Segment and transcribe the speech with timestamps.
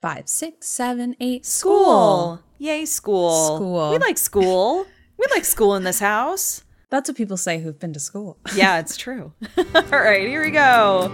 [0.00, 1.44] Five, six, seven, eight.
[1.44, 2.40] School.
[2.56, 3.56] Yay, school.
[3.56, 3.90] School.
[3.90, 4.86] We like school.
[5.18, 6.64] We like school in this house.
[6.88, 8.38] That's what people say who've been to school.
[8.54, 9.34] Yeah, it's true.
[9.58, 11.12] All right, here we go.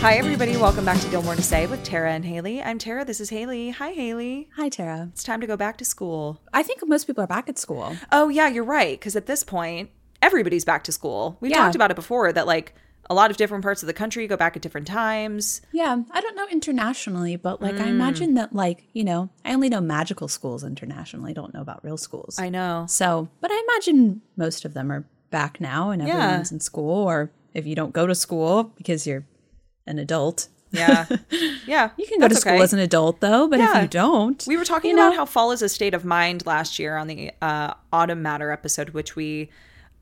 [0.00, 0.56] Hi, everybody.
[0.56, 2.62] Welcome back to Gilmore to Say with Tara and Haley.
[2.62, 3.04] I'm Tara.
[3.04, 3.70] This is Haley.
[3.70, 4.50] Hi, Haley.
[4.54, 5.08] Hi, Tara.
[5.12, 6.40] It's time to go back to school.
[6.52, 7.96] I think most people are back at school.
[8.12, 8.96] Oh, yeah, you're right.
[8.96, 9.90] Because at this point,
[10.28, 11.36] everybody's back to school.
[11.40, 11.58] We've Yeah.
[11.58, 12.74] talked about it before that, like,
[13.10, 15.62] a lot of different parts of the country go back at different times.
[15.72, 19.70] Yeah, I don't know internationally, but like I imagine that like, you know, I only
[19.70, 21.30] know magical schools internationally.
[21.30, 22.38] I don't know about real schools.
[22.38, 22.84] I know.
[22.86, 26.22] so, but I imagine most of them are back now and Yeah.
[26.22, 29.24] everyone's in school or if you don't go to school because you're
[29.86, 30.48] an adult.
[30.70, 31.06] Yeah.
[31.66, 31.90] Yeah.
[31.96, 32.62] You can go to school okay.
[32.62, 33.76] as an adult though, but Yeah.
[33.76, 35.16] if you don't, We were talking about know?
[35.16, 38.90] how fall is a state of mind last year on the uh, Autumn Matter episode,
[38.90, 39.48] which we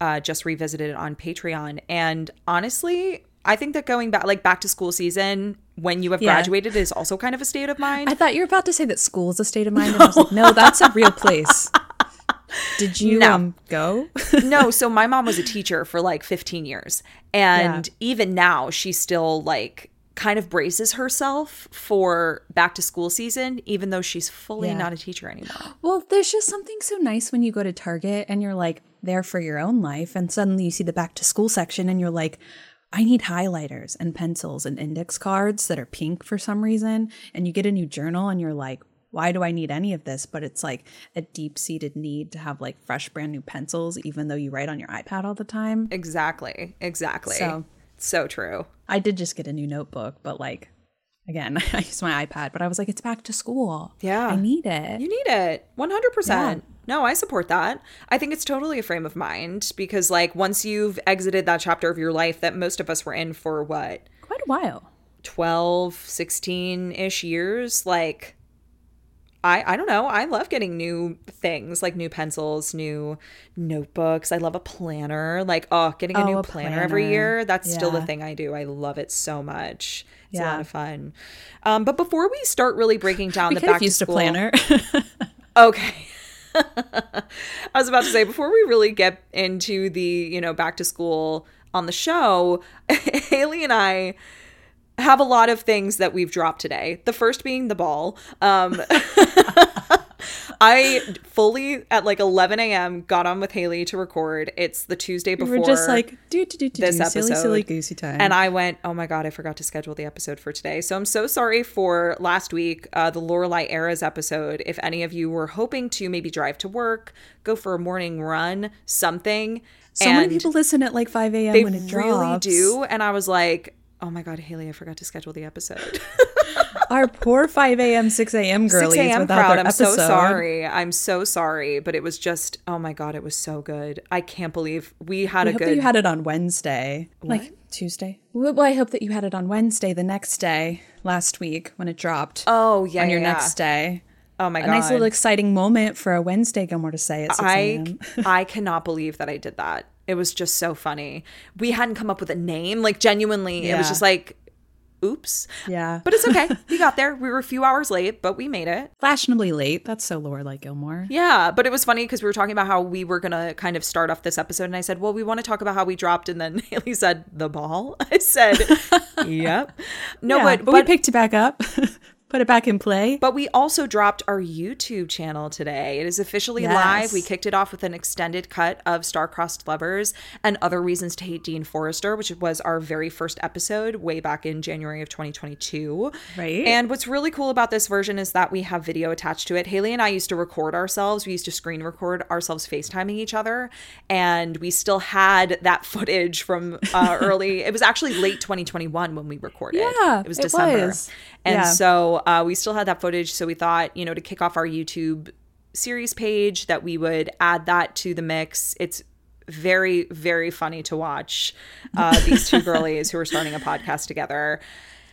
[0.01, 1.81] uh, just revisited it on Patreon.
[1.89, 6.23] And honestly, I think that going back, like back to school season when you have
[6.23, 6.35] Yeah.
[6.35, 8.09] graduated, is also kind of a state of mind.
[8.09, 9.95] I thought you were about to say that school is a state of mind.
[9.95, 11.71] And I was like, no, that's a real place.
[12.79, 13.33] Did you No.
[13.33, 14.09] um go?
[14.45, 17.03] no, so my mom was a teacher for like 15 years.
[17.35, 23.61] And even now, she still like kind of braces herself for back to school season,
[23.67, 24.79] even though she's fully Yeah.
[24.79, 25.75] not a teacher anymore.
[25.83, 29.23] Well, there's just something so nice when you go to Target and you're like there
[29.23, 32.11] for your own life, and suddenly you see the back to school section and you're
[32.11, 32.39] like,
[32.93, 37.11] I need highlighters and pencils and index cards that are pink for some reason.
[37.35, 40.05] And you get a new journal and you're like, why do I need any of
[40.05, 40.25] this?
[40.27, 44.29] But it's like a deep seated need to have like fresh, brand new pencils, even
[44.29, 45.89] though you write on your iPad all the time.
[45.91, 46.75] Exactly.
[46.81, 47.37] Exactly.
[47.37, 47.65] So-
[48.05, 48.67] so true.
[48.89, 50.69] I did just get a new notebook, but like,
[51.29, 53.95] again, I use my iPad, but I was like, it's back to school.
[54.01, 54.29] Yeah.
[54.29, 55.01] I need it.
[55.01, 55.67] You need it.
[55.79, 56.63] 100%.
[56.89, 57.83] No, I support that.
[58.09, 61.91] I think it's totally a frame of mind because, like, once you've exited that chapter
[61.91, 64.91] of your life that most of us were in for what, Quite a while.
[65.25, 68.37] 12, 16 ish years, like,
[69.47, 70.07] I, I don't know.
[70.07, 73.17] I love getting new things like new pencils, new
[73.57, 74.33] notebooks.
[74.33, 75.45] I love a planner.
[75.45, 77.45] Like, oh, getting a Oh, new a planner, every year.
[77.45, 78.55] That's still the thing I do.
[78.55, 80.05] I love it so much.
[80.31, 81.13] It's a lot of fun.
[81.63, 84.05] Um, but before we start really breaking down We the back have to used a
[84.05, 84.51] school, planner.
[85.57, 85.95] Okay.
[86.55, 87.23] I
[87.75, 91.47] was about to say before we really get into the, you know, back to school
[91.73, 94.15] on the show, Haley and I
[94.99, 97.03] have a lot of things that we've dropped today.
[97.05, 98.17] The first being the ball.
[98.41, 98.81] Um
[100.61, 103.03] I fully at like 11 a.m.
[103.03, 104.53] got on with Haley to record.
[104.57, 105.59] It's the Tuesday before.
[105.59, 107.67] We're just like do do do do this do silly silly episode.
[107.67, 108.21] goosey time.
[108.21, 110.81] And I went, oh my God, I forgot to schedule the episode for today.
[110.81, 114.63] So I'm so sorry for last week, uh, the Lorelai Eras episode.
[114.67, 117.13] If any of you were hoping to maybe drive to work,
[117.45, 119.61] go for a morning run, something.
[119.93, 121.53] so and many people listen at like five a.m.
[121.53, 122.85] they when it really do.
[122.89, 126.01] And I was like, oh my God, Haley, I forgot to schedule the episode.
[126.91, 128.11] Our poor five a.m.
[128.11, 128.69] six a.m.
[128.69, 129.21] 6 girlies a.m.
[129.23, 129.51] without crowd.
[129.53, 129.97] their I'm episode.
[129.97, 130.65] so sorry.
[130.65, 131.81] I'm so sorry.
[131.81, 134.01] But it was just, oh my God, it was so good.
[134.11, 135.69] I can't believe we had a hope good.
[135.69, 138.21] that you had it on Wednesday, like Tuesday.
[138.33, 141.89] Well, I hope that you had it on Wednesday, the next day, last week when
[141.89, 142.45] it dropped.
[142.47, 143.03] oh, yeah.
[143.03, 144.03] on your yeah, next day.
[144.39, 144.71] Oh my A God.
[144.73, 146.67] nice little exciting moment for a Wednesday.
[146.67, 147.99] Gilmore to say at six I a.m.
[148.25, 149.87] I cannot believe that I did that.
[150.07, 151.25] It was just so funny.
[151.59, 152.83] We hadn't come up with a name.
[152.83, 154.37] Like genuinely, it was just like,
[155.05, 155.47] oops.
[155.69, 156.49] Yeah, But it's okay.
[156.71, 157.15] we got there.
[157.15, 158.91] We were a few hours late, but we made it.
[159.01, 159.85] fashionably late.
[159.85, 161.07] That's so Lorelai Gilmore.
[161.11, 163.77] Yeah, but it was funny because we were talking about how we were gonna kind
[163.77, 165.85] of start off this episode, and I said, "Well, we want to talk about how
[165.85, 168.59] we dropped," and then Haley said, "The ball." I said,
[169.27, 169.73] "Yep."
[170.23, 171.63] No, Yeah, but but, but we picked it back up,
[172.29, 173.17] put it back in play.
[173.21, 176.01] But we also dropped our YouTube channel today.
[176.01, 176.75] It is officially Yes.
[176.75, 177.13] live.
[177.13, 181.25] We kicked it off with an extended cut of Star-Crossed Lovers and Other Reasons to
[181.25, 186.11] Hate Dean Forester, which was our very first episode way back in January of 2022.
[186.37, 186.67] Right.
[186.67, 189.69] And what's really cool about this version is that we have video attached to it.
[189.69, 191.27] Haley and I used to record ourselves.
[191.27, 193.71] We used to screen record ourselves FaceTiming each other.
[194.11, 199.29] And we still had that footage from uh, early, it was actually late 2021 when
[199.29, 199.77] we recorded.
[200.03, 200.87] Yeah, It was it December.
[200.89, 201.09] was.
[201.45, 201.63] And Yeah.
[201.65, 203.33] so uh, we still had that footage.
[203.33, 205.31] So we thought, you know, to kick off our YouTube
[205.75, 208.75] series page, that we would add that to the mix.
[208.81, 209.03] It's
[209.49, 211.55] very, very funny to watch
[211.97, 214.61] uh, these two girlies who are starting a podcast together.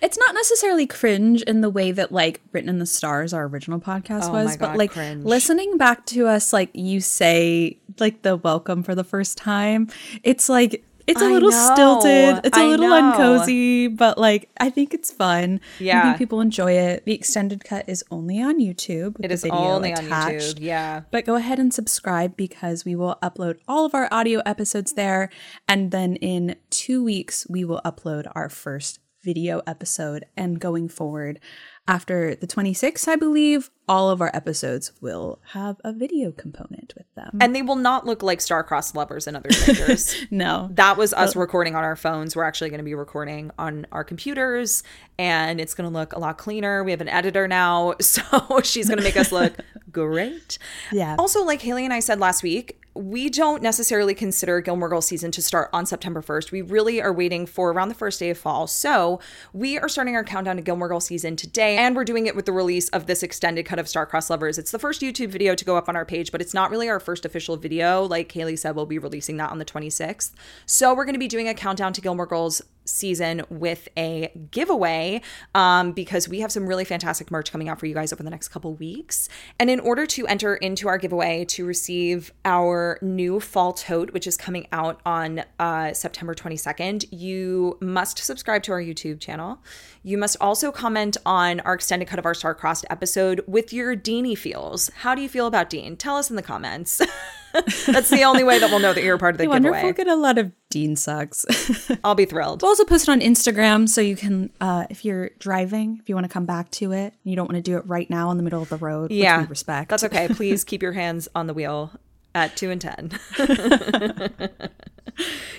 [0.01, 3.79] it's not necessarily cringe in the way that like written in the stars our original
[3.79, 5.23] podcast Oh was my but like cringe.
[5.23, 9.88] listening back to us like you say like the welcome for the first time
[10.23, 11.73] it's like It's a I little know.
[11.73, 12.45] stilted.
[12.45, 13.13] It's a I little know.
[13.13, 15.59] uncozy, but like I think it's fun.
[15.79, 17.05] Yeah, I think people enjoy it.
[17.05, 19.17] The extended cut is only on YouTube.
[19.19, 20.05] It video only on.
[20.05, 20.57] YouTube.
[20.59, 21.01] Yeah.
[21.11, 25.29] But go ahead and subscribe because we will upload all of our audio episodes there.
[25.67, 30.25] And then in two weeks, we will upload our first video episode.
[30.35, 31.39] And going forward,
[31.88, 37.06] after the 26th, I believe, all of our episodes will have a video component with
[37.15, 37.38] them.
[37.41, 40.15] And they will not look like star-crossed lovers and other strangers.
[40.31, 40.69] no.
[40.74, 42.35] that was us recording on our phones.
[42.35, 44.83] We're actually going to be recording on our computers
[45.19, 46.83] and it's going to look a lot cleaner.
[46.83, 49.53] We have an editor now, so she's going to make us look
[49.91, 50.57] great.
[50.91, 51.18] Yeah.
[51.19, 55.31] Also, like Haley and I said last week, we don't necessarily consider Gilmore Girls season
[55.31, 56.51] to start on September 1st.
[56.51, 58.67] We really are waiting for around the first day of fall.
[58.67, 59.19] So
[59.51, 62.45] we are starting our countdown to Gilmore Girls season today, and we're doing it with
[62.45, 64.57] the release of this extended cut of Starcross Lovers.
[64.57, 66.89] It's the first YouTube video to go up on our page, but it's not really
[66.89, 68.03] our first official video.
[68.03, 70.31] Like Haley said, we'll be releasing that on the 26th.
[70.65, 75.21] So we're going to be doing a countdown to Gilmore Girls season with a giveaway
[75.56, 78.30] um, because we have some really fantastic merch coming out for you guys over the
[78.30, 79.30] next couple weeks.
[79.59, 84.27] And in order to enter into our giveaway to receive our new fall tote, which
[84.27, 89.59] is coming out on uh, September 22nd, you must subscribe to our YouTube channel.
[90.03, 94.38] You must also comment on our extended cut of our Starcrossed episode with your Deanie
[94.38, 94.89] feels.
[94.97, 95.95] How do you feel about Dean?
[95.95, 97.01] Tell us in the comments.
[97.53, 99.69] That's the only way that we'll know that you're a part of the I wonder
[99.69, 99.83] if giveaway.
[99.83, 101.45] we'll get a lot of Dean sucks.
[102.03, 102.61] I'll be thrilled.
[102.61, 106.15] We'll also post it on Instagram so you can, uh, if you're driving, if you
[106.15, 108.38] want to come back to it, you don't want to do it right now in
[108.38, 109.11] the middle of the road.
[109.11, 109.89] yeah, which we respect.
[109.89, 110.27] That's okay.
[110.31, 111.91] Please keep your hands on the wheel
[112.35, 113.11] at two and ten.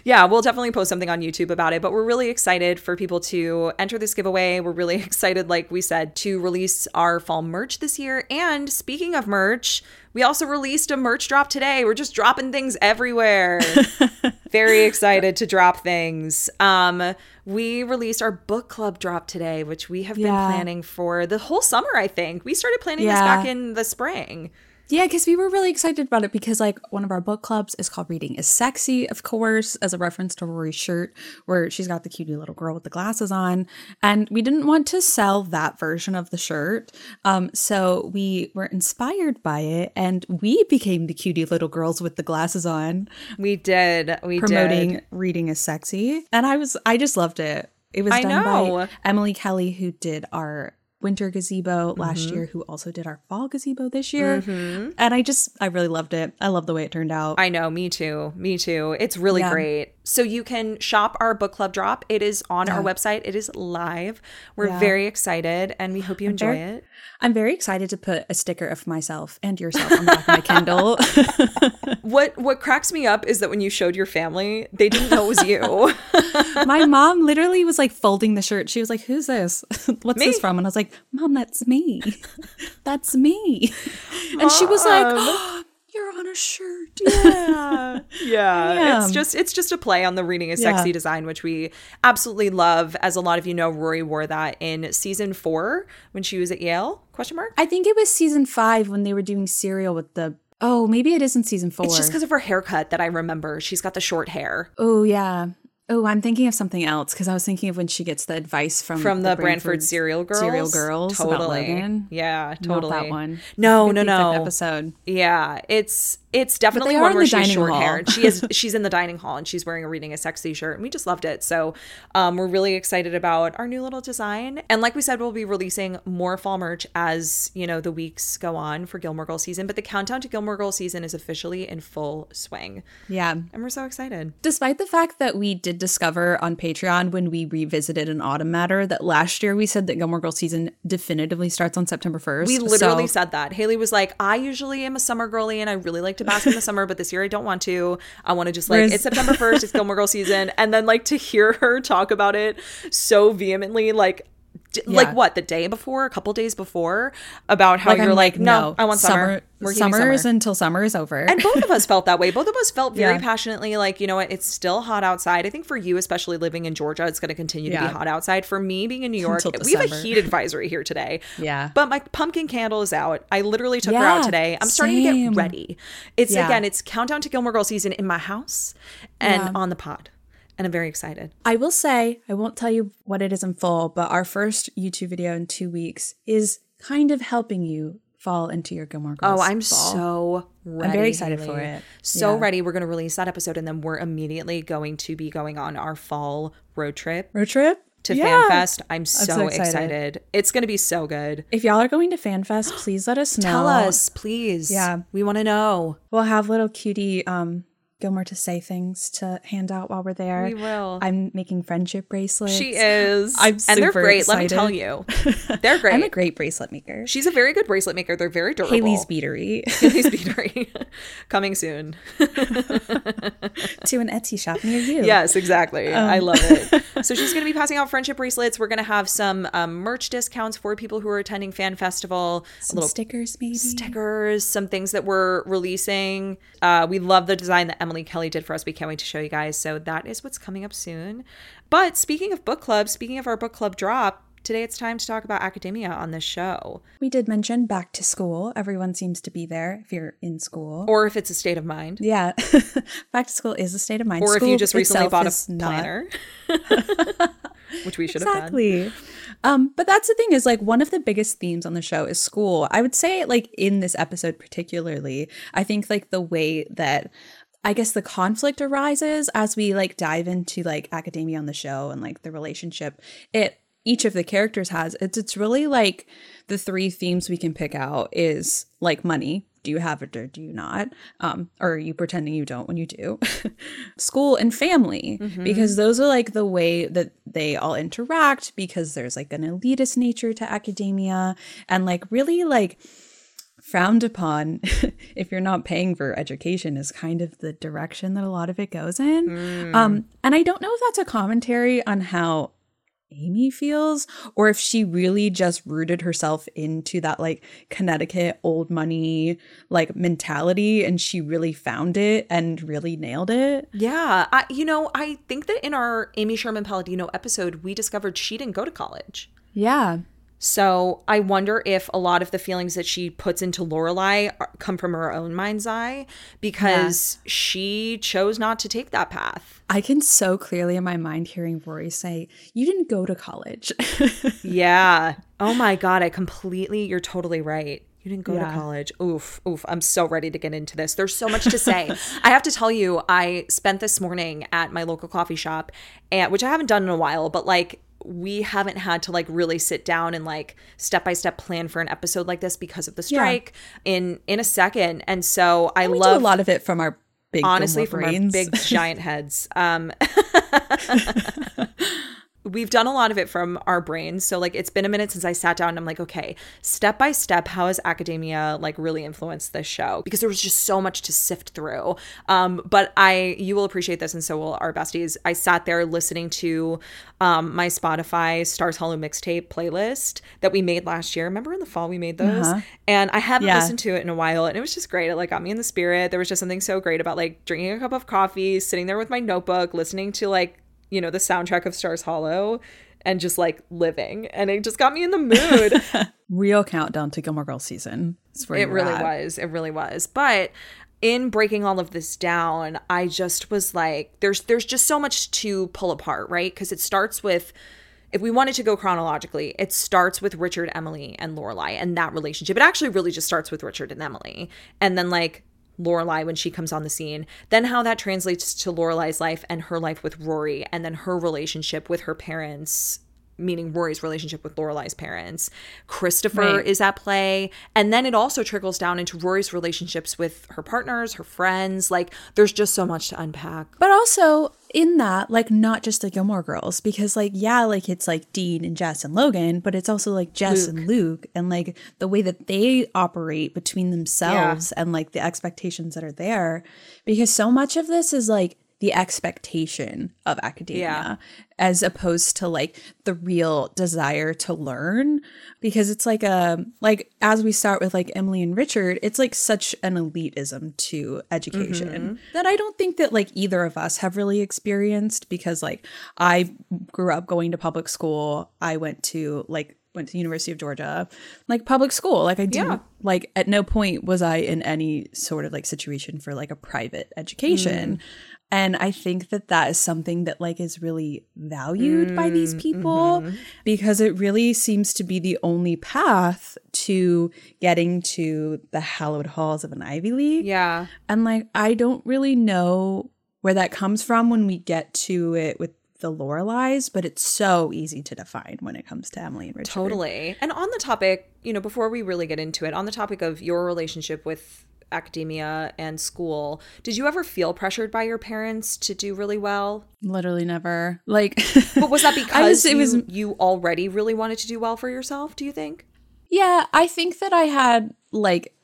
[0.04, 3.20] yeah, we'll definitely post something on YouTube about it, but we're really excited for people
[3.20, 4.60] to enter this giveaway.
[4.60, 8.26] We're really excited, like we said, to release our fall merch this year.
[8.30, 9.82] And speaking of merch,
[10.12, 11.84] we also released a merch drop today.
[11.84, 13.60] We're just dropping things everywhere.
[14.50, 16.48] Very excited to drop things.
[16.60, 17.14] Um,
[17.44, 20.26] we released our book club drop today, which we have Yeah.
[20.26, 22.44] been planning for the whole summer, I think.
[22.44, 24.50] We started planning this back in the spring.
[24.88, 27.74] Yeah, because we were really excited about it because like one of our book clubs
[27.76, 31.14] is called Reading is Sexy, of course, as a reference to Rory's shirt,
[31.46, 33.66] where she's got the cutie little girl with the glasses on.
[34.02, 36.92] And we didn't want to sell that version of the shirt.
[37.24, 42.16] Um, so we were inspired by it and we became the cutie little girls with
[42.16, 43.08] the glasses on,
[43.38, 44.18] We did.
[44.22, 45.04] We promoting did.
[45.10, 46.24] Reading is Sexy.
[46.30, 47.70] And I was I just loved it.
[47.94, 48.76] It was I done know.
[48.76, 50.74] by Emily Kelly, who did our
[51.04, 52.34] winter gazebo last Mm-hmm.
[52.34, 54.42] year, who also did our fall gazebo this year.
[54.98, 56.32] And I just, I really loved it.
[56.40, 57.38] I love the way it turned out.
[57.38, 58.32] I know, me too.
[58.34, 58.96] Me too.
[58.98, 59.50] It's really Yeah.
[59.52, 59.92] great.
[60.02, 62.04] So you can shop our book club drop.
[62.08, 63.22] It is on our website.
[63.24, 64.20] It is live.
[64.56, 64.78] We're Yeah.
[64.80, 66.84] very excited and we hope you enjoy very- it.
[67.24, 70.28] I'm very excited to put a sticker of myself and yourself on the back of
[70.28, 70.98] my Kindle.
[72.02, 75.24] What what cracks me up is that when you showed your family, they didn't know
[75.24, 75.94] it was you.
[76.66, 78.68] my mom literally was like folding the shirt.
[78.68, 79.64] She was like, Who's this?
[80.02, 80.26] What's Me.
[80.26, 80.58] this from?
[80.58, 82.02] And I was like, Mom, that's me.
[82.84, 83.72] that's me.
[84.38, 85.62] And she was like, oh,
[85.94, 87.00] You're on a shirt.
[87.06, 88.00] yeah.
[88.22, 89.02] Yeah.
[89.02, 90.74] It's just it's just a play on the reading is Yeah.
[90.76, 91.70] sexy design, which we
[92.02, 92.96] absolutely love.
[93.00, 96.50] As a lot of you know, Rory wore that in season four when she was
[96.50, 97.02] at Yale.
[97.12, 97.52] Question mark?
[97.56, 100.34] I think it was season five when they were doing cereal with the.
[100.60, 101.86] Oh, maybe it is in season four.
[101.86, 103.60] It's just because of her haircut that I remember.
[103.60, 104.70] She's got the short hair.
[104.78, 105.48] Oh yeah.
[105.88, 108.34] Oh, I'm thinking of something else because I was thinking of when she gets the
[108.34, 110.40] advice from From the, Branford, cereal girls.
[110.40, 111.60] Cereal Girls about Totally.
[111.68, 112.06] Logan.
[112.10, 112.92] Yeah, Not totally.
[112.92, 113.40] that one.
[113.58, 114.32] No, no, no.
[114.32, 114.94] Episode.
[115.04, 117.80] Yeah, it's it's definitely one where the she has dining short hall.
[117.80, 117.96] hair.
[117.98, 120.52] And she is she's in the dining hall and she's wearing a reading a sexy
[120.52, 121.42] shirt and we just loved it.
[121.42, 121.74] So
[122.14, 124.62] um, we're really excited about our new little design.
[124.68, 128.36] And like we said, we'll be releasing more fall merch as you know the weeks
[128.36, 129.66] go on for Gilmore Girls season.
[129.66, 133.30] But the countdown to Gilmore Girls season is officially in full swing, Yeah.
[133.52, 134.32] and we're so excited.
[134.42, 138.86] Despite the fact that we did discover on Patreon when we revisited an autumn matter
[138.86, 142.46] that last year we said that Gilmore Girls season definitively starts on September 1st.
[142.48, 143.52] We literally So- said that.
[143.52, 146.46] Haley was like, I usually am a summer girly and I really like to bask
[146.46, 147.98] in the summer, but this year I don't want to.
[148.24, 150.50] I want to just like, Whereas- it's September 1st, it's Gilmore Girl season.
[150.58, 152.58] And then like to hear her talk about it
[152.90, 154.26] so vehemently, like,
[154.74, 157.12] d- like what, the day before, a couple days before,
[157.48, 159.40] about how like, you're I'm like, no, I want summer.
[159.72, 160.30] Summer is summer.
[160.34, 161.20] until summer is over.
[161.20, 162.30] And both of us felt that way.
[162.30, 163.20] Both of us felt very Yeah.
[163.20, 165.46] passionately like, you know what, it's still hot outside.
[165.46, 168.06] I think for you, especially living in Georgia, it's going to continue to be hot
[168.06, 168.44] outside.
[168.44, 171.20] For me, being in New York, we have a heat advisory here today.
[171.38, 171.70] Yeah.
[171.72, 173.24] But my pumpkin candle is out.
[173.32, 174.58] I literally took her out today.
[174.60, 175.78] I'm starting to get ready.
[176.18, 176.44] It's Yeah.
[176.44, 178.74] again, it's countdown to Gilmore Girl season in my house
[179.18, 179.50] and Yeah.
[179.54, 180.10] on the pod.
[180.58, 181.32] And I'm very excited.
[181.44, 184.70] I will say, I won't tell you what it is in full, but our first
[184.76, 189.40] YouTube video in two weeks is kind of helping you fall into your Gilmore Girls.
[189.40, 189.92] Oh, I'm fall.
[189.92, 190.88] so ready.
[190.88, 191.82] I'm very excited for it.
[192.02, 192.40] So Yeah.
[192.40, 192.62] ready.
[192.62, 195.76] We're going to release that episode and then we're immediately going to be going on
[195.76, 198.48] our fall road trip road trip to Yeah.
[198.50, 198.80] FanFest.
[198.88, 199.66] I'm so, so excited.
[199.66, 200.22] excited.
[200.32, 201.44] It's going to be so good.
[201.52, 203.42] If y'all are going to FanFest, please let us know.
[203.42, 204.70] Tell us, please.
[204.70, 205.00] Yeah.
[205.12, 205.98] We want to know.
[206.10, 207.64] We'll have little cutie um
[208.04, 210.42] Gilmore to say things to hand out while we're there.
[210.44, 210.98] We will.
[211.00, 212.54] I'm making friendship bracelets.
[212.54, 213.34] She is.
[213.38, 213.72] I'm super excited.
[213.72, 214.28] and they're super great.
[214.28, 215.06] Let me tell you.
[215.62, 215.94] They're great.
[215.94, 217.06] I'm a great bracelet maker.
[217.06, 218.14] She's a very good bracelet maker.
[218.14, 218.76] They're very durable.
[218.76, 220.68] Haley's Beatery Haley's Beatery.
[221.30, 221.96] Coming soon.
[222.18, 225.02] to an Etsy shop near you.
[225.04, 225.90] Yes, exactly.
[225.90, 226.04] Um.
[226.04, 226.84] I love it.
[227.06, 228.58] So she's going to be passing out friendship bracelets.
[228.58, 232.44] We're going to have some um, merch discounts for people who are attending Fan Festival.
[232.60, 233.54] Some little stickers maybe.
[233.54, 236.36] stickers, some things that we're releasing.
[236.60, 238.64] Uh, we love the design that Emily Kelly did for us.
[238.66, 239.56] We can't wait to show you guys.
[239.56, 241.24] So that is what's coming up soon.
[241.70, 245.06] But speaking of book club, speaking of our book club drop, today it's time to
[245.06, 248.52] talk about academia on this show, we did mention back to school.
[248.54, 250.84] Everyone seems to be there if you're in school.
[250.88, 252.32] or if it's a state of mind, yeah.
[253.12, 254.22] back to school is a state of mind.
[254.22, 256.08] or if you just recently bought a planner,
[257.84, 258.36] which we should have done.
[258.36, 258.92] Exactly.
[259.42, 262.04] Um, but that's the thing is like one of the biggest themes on the show
[262.04, 262.68] is school.
[262.70, 267.10] I would say like in this episode particularly, I think like the way that
[267.64, 271.90] I guess the conflict arises as we like dive into like academia on the show
[271.90, 273.00] and like the relationship
[273.32, 274.96] it each of the characters has.
[275.00, 276.06] It's it's really like
[276.48, 279.46] the three themes we can pick out is like money.
[279.62, 280.88] Do you have it or do you not?
[281.20, 283.18] Um or are you pretending you don't when you do?
[283.98, 285.18] School and family.
[285.42, 289.96] Because those are like the way that they all interact because there's like an elitist
[289.96, 291.34] nature to academia
[291.68, 292.78] and like really like
[293.64, 294.60] frowned upon
[295.16, 298.60] if you're not paying for education is kind of the direction that a lot of
[298.60, 299.74] it goes in.
[299.74, 302.50] Um, and I don't know if that's a commentary on how
[303.10, 309.38] Amy feels or if she really just rooted herself into that like Connecticut old money
[309.70, 313.70] like mentality and she really found it and really nailed it.
[313.72, 318.18] Yeah, I, you know, I think that in our Amy Sherman Palladino episode, we discovered
[318.18, 319.30] she didn't go to college.
[319.54, 320.00] Yeah.
[320.44, 324.76] So I wonder if a lot of the feelings that she puts into Lorelai come
[324.76, 326.04] from her own mind's eye
[326.42, 329.62] because she chose not to take that path.
[329.70, 333.72] I can so clearly in my mind hearing Rory say, You didn't go to college.
[334.42, 335.14] Yeah.
[335.40, 336.02] Oh my God.
[336.02, 337.82] I completely, you're totally right.
[338.02, 338.48] You didn't go Yeah.
[338.48, 338.92] to college.
[339.00, 339.64] Oof, oof.
[339.66, 340.94] I'm so ready to get into this.
[340.94, 341.90] There's so much to say.
[342.22, 345.72] I have to tell you, I spent this morning at my local coffee shop,
[346.12, 349.26] and which I haven't done in a while, but like we haven't had to like
[349.28, 352.88] really sit down and like step by step plan for an episode like this because
[352.88, 353.52] of the strike
[353.84, 355.02] in in a second.
[355.06, 356.98] And so I love a lot of it from our
[357.32, 359.48] big honestly from our big giant heads.
[359.56, 359.92] Um
[362.44, 364.24] we've done a lot of it from our brains.
[364.24, 366.98] So like it's been a minute since i sat down and i'm like okay step
[366.98, 370.02] by step how has academia like really influenced this show?
[370.04, 371.96] Because there was just so much to sift through.
[372.28, 375.16] Um but i you will appreciate this and so will our besties.
[375.24, 376.80] I sat there listening to
[377.20, 381.24] um my spotify stars hollow mixtape playlist that we made last year.
[381.26, 382.46] Remember in the fall we made those?
[382.86, 383.56] And i haven't Yeah.
[383.56, 385.08] listened to it in a while and it was just great.
[385.10, 386.10] It like got me in the spirit.
[386.10, 388.98] There was just something so great about like drinking a cup of coffee sitting there
[388.98, 390.58] with my notebook listening to like
[390.90, 392.60] you know the soundtrack of stars hollow
[393.02, 395.82] and just like living and it just got me in the mood
[396.30, 398.16] Real countdown to Gilmore Girls season.
[398.46, 399.02] Where it really at.
[399.02, 400.50] was it really was but
[401.02, 405.30] in breaking all of this down i just was like there's there's just so much
[405.30, 407.52] to pull apart right because it starts with
[408.14, 412.12] if we wanted to go chronologically, it starts with Richard, Emily, and Lorelai and that
[412.12, 412.56] relationship.
[412.56, 414.48] It actually really just starts with Richard and Emily.
[414.80, 415.42] And then like
[415.78, 419.62] Lorelai when she comes on the scene, then how that translates to Lorelai's life and
[419.62, 423.00] her life with Rory, and then her relationship with her parents,
[423.38, 425.50] meaning Rory's relationship with Lorelai's parents.
[425.86, 426.66] Christopher Right.
[426.66, 431.14] is at play, and then it also trickles down into Rory's relationships with her partners,
[431.14, 431.90] her friends.
[431.90, 433.66] Like there's just so much to unpack.
[433.78, 438.08] But also in that, like not just the Gilmore Girls, because like yeah, like it's
[438.08, 441.76] like Dean and Jess and Logan, but it's also like Jess and Luke and like
[441.98, 446.62] the way that they operate between themselves and like the expectations that are there.
[447.04, 451.16] Because so much of this is like the expectation of academia Yeah.
[451.58, 455.22] as opposed to like the real desire to learn
[455.62, 459.34] because it's like a like as we start with like Emily and Richard it's like
[459.34, 462.14] such an elitism to education mm-hmm.
[462.34, 465.86] that I don't think that like either of us have really experienced because like
[466.18, 466.54] I
[466.92, 471.08] grew up going to public school I went to like went to University of Georgia,
[471.48, 472.24] like public school.
[472.24, 472.78] Like I didn't Yeah.
[473.02, 476.56] like at no point was I in any sort of like situation for like a
[476.56, 477.96] private education.
[477.96, 478.00] Mm.
[478.54, 482.62] And I think that that is something that like is really valued by these mm,
[482.62, 483.34] people mm-hmm.
[483.64, 489.64] because it really seems to be the only path to getting to the hallowed halls
[489.64, 490.46] of an Ivy League.
[490.46, 490.86] Yeah.
[491.08, 495.58] And like, I don't really know where that comes from when we get to it
[495.58, 499.56] with the Lorelais, but it's so easy to define when it comes to Emily and
[499.56, 499.72] Richard.
[499.72, 500.36] Totally.
[500.40, 503.20] And on the topic, you know, before we really get into it, on the topic
[503.20, 508.76] of your relationship with academia and school, did you ever feel pressured by your parents
[508.78, 509.84] to do really well?
[510.02, 511.00] Literally never.
[511.06, 511.36] Like,
[511.74, 514.58] But was that I because just- it you, was- you already really wanted to do
[514.58, 515.86] well for yourself, do you think?
[516.30, 518.54] yeah, I think that I had like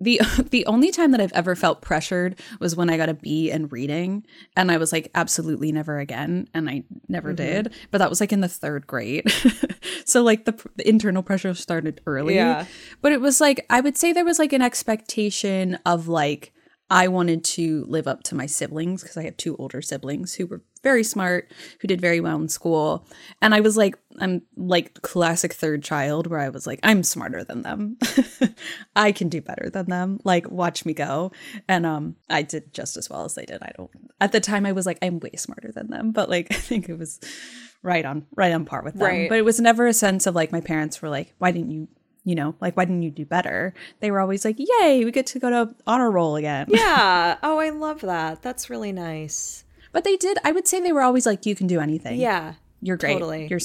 [0.00, 3.50] the the only time that I've ever felt pressured was when I got a B
[3.50, 4.24] in reading,
[4.56, 7.36] and I was like, absolutely never again, and I never mm-hmm.
[7.36, 7.74] did.
[7.90, 9.30] But that was like in the third grade,
[10.04, 12.34] so like the, the internal pressure started early.
[12.34, 12.64] Yeah.
[13.02, 16.52] But it was like I would say there was like an expectation of like
[16.90, 20.46] I wanted to live up to my siblings because I have two older siblings who
[20.46, 23.06] were very smart, who did very well in school.
[23.40, 27.44] And I was like, I'm like classic third child where I was like, I'm smarter
[27.44, 27.98] than them.
[28.96, 30.20] I can do better than them.
[30.24, 31.30] Like, watch me go.
[31.68, 33.62] And um, I did just as well as they did.
[33.62, 36.12] I don't at the time I was like, I'm way smarter than them.
[36.12, 37.20] But like I think it was
[37.82, 39.06] right on right on par with them.
[39.06, 39.28] Right.
[39.28, 41.88] But it was never a sense of like my parents were like, why didn't you
[42.24, 43.72] you know, like why didn't you do better?
[44.00, 47.36] They were always like, "Yay, we get to go to honor roll again." Yeah.
[47.42, 48.42] oh, I love that.
[48.42, 49.64] That's really nice.
[49.92, 50.38] But they did.
[50.44, 52.20] I would say they were always like, "You can do anything.
[52.20, 52.54] Yeah.
[52.82, 53.14] you're great.
[53.14, 53.46] totally.
[53.48, 53.60] You're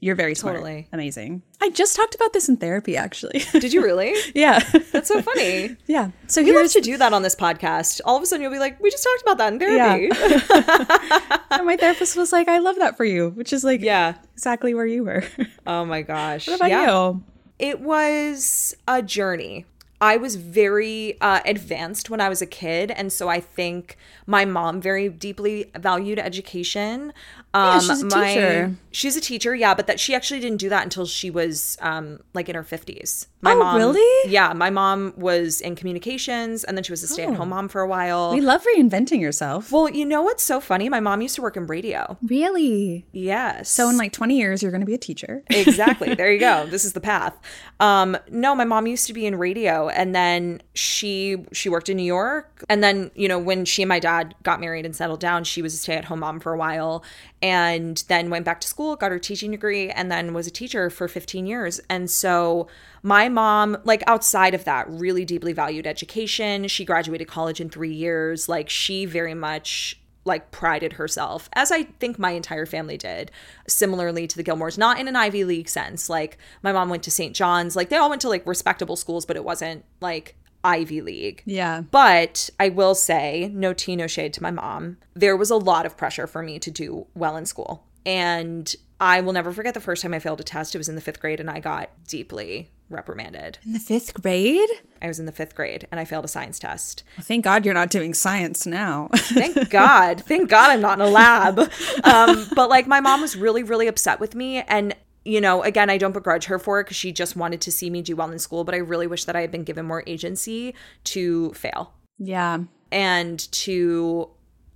[0.00, 0.56] you're very smart.
[0.56, 0.88] Totally.
[0.92, 3.42] amazing." I just talked about this in therapy, actually.
[3.52, 4.14] Did you really?
[4.34, 4.58] yeah,
[4.92, 5.76] That's so funny.
[5.86, 6.10] yeah.
[6.26, 8.00] So We love to do that on this podcast.
[8.04, 10.10] All of a sudden, you'll be like, "We just talked about that in therapy."
[11.50, 14.14] and my therapist was like, "I love that for you," which is like Yeah.
[14.34, 15.24] exactly where you were.
[15.66, 16.46] Oh my gosh.
[16.48, 16.86] what about yeah.
[17.10, 17.22] you?
[17.60, 19.66] It was a journey.
[20.00, 24.44] I was very uh, advanced when I was a kid, and so I think my
[24.44, 27.12] mom very deeply valued education.
[27.52, 28.74] Um, she's a my- teacher.
[28.92, 32.20] She's a teacher, yeah, but that she actually didn't do that until she was um,
[32.34, 33.26] like in her fifties.
[33.42, 34.30] My Oh, mom, really?
[34.30, 37.88] Yeah, my mom was in communications, and then she was a stay-at-home mom for a
[37.88, 38.32] while.
[38.34, 39.70] We love reinventing yourself.
[39.72, 40.88] well, you know what's so funny?
[40.88, 42.18] My mom used to work in radio.
[42.22, 43.06] Really?
[43.12, 43.70] Yes.
[43.70, 45.42] So in like 20 years, you're going to be a teacher.
[45.50, 47.36] exactly there you go this is the path
[47.80, 51.96] um no my mom used to be in radio and then she she worked in
[51.96, 52.64] new york.
[52.68, 55.62] And then you know when she and my dad got married and settled down she
[55.62, 57.04] was a stay-at-home mom for a while
[57.42, 60.90] and then went back to school got her teaching degree and then was a teacher
[60.90, 61.80] for 15 years.
[61.88, 62.68] And so
[63.02, 67.92] my mom like outside of that really deeply valued education she graduated college in three
[67.92, 68.48] years.
[68.48, 69.99] Like she very much
[70.30, 73.30] like prided herself, as I think my entire family did,
[73.68, 76.08] similarly to the Gilmores, not in an Ivy League sense.
[76.08, 77.36] Like my mom went to St.
[77.36, 81.42] John's, like they all went to like respectable schools, but it wasn't like Ivy League.
[81.44, 81.82] Yeah.
[81.82, 84.96] But I will say, no tea, no shade to my mom.
[85.14, 87.84] There was a lot of pressure for me to do well in school.
[88.06, 90.74] And I will never forget the first time I failed a test.
[90.74, 93.58] It was in the fifth grade and I got deeply reprimanded.
[93.64, 94.68] In the fifth grade?
[95.00, 97.04] I was in the fifth grade and I failed a science test.
[97.16, 99.08] Well, thank God you're not doing science now.
[99.14, 100.22] Thank God.
[100.22, 101.58] Thank God I'm not in a lab.
[102.04, 104.58] Um, but like my mom was really, really upset with me.
[104.62, 107.72] And, you know, again, I don't begrudge her for it because she just wanted to
[107.72, 108.64] see me do well in school.
[108.64, 110.74] But I really wish that I had been given more agency
[111.04, 112.58] to fail yeah.
[112.90, 114.30] and to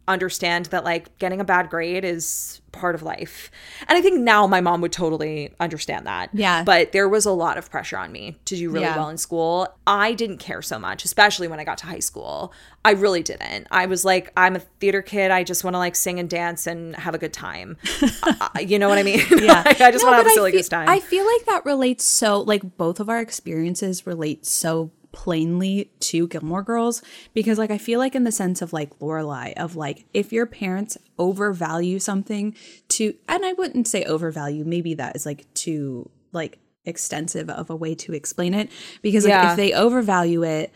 [0.07, 3.51] understand that like getting a bad grade is part of life.
[3.89, 6.29] And I think now my mom would totally understand that.
[6.35, 6.63] Yeah.
[6.65, 8.97] But there was a lot of pressure on me to do really Yeah.
[8.97, 9.69] well in school.
[9.87, 12.53] I didn't care so much, especially when I got to high school.
[12.85, 13.67] I really didn't.
[13.71, 15.31] I was like, I'm a theater kid.
[15.31, 17.77] I just want to like sing and dance and have a good time.
[18.27, 19.21] Uh, you know what I mean?
[19.31, 19.63] Yeah.
[19.67, 20.89] I just No, want to have a I silly goose time.
[20.89, 26.27] I feel like that relates so like both of our experiences relate so plainly to
[26.29, 27.01] Gilmore Girls
[27.33, 30.45] because like I feel like in the sense of like Lorelai of like if your
[30.45, 32.55] parents overvalue something
[32.89, 37.77] to and I wouldn't say overvalue maybe that is like too like extensive of a
[37.77, 38.71] way to explain it
[39.03, 39.51] because like Yeah.
[39.53, 40.75] if they overvalue it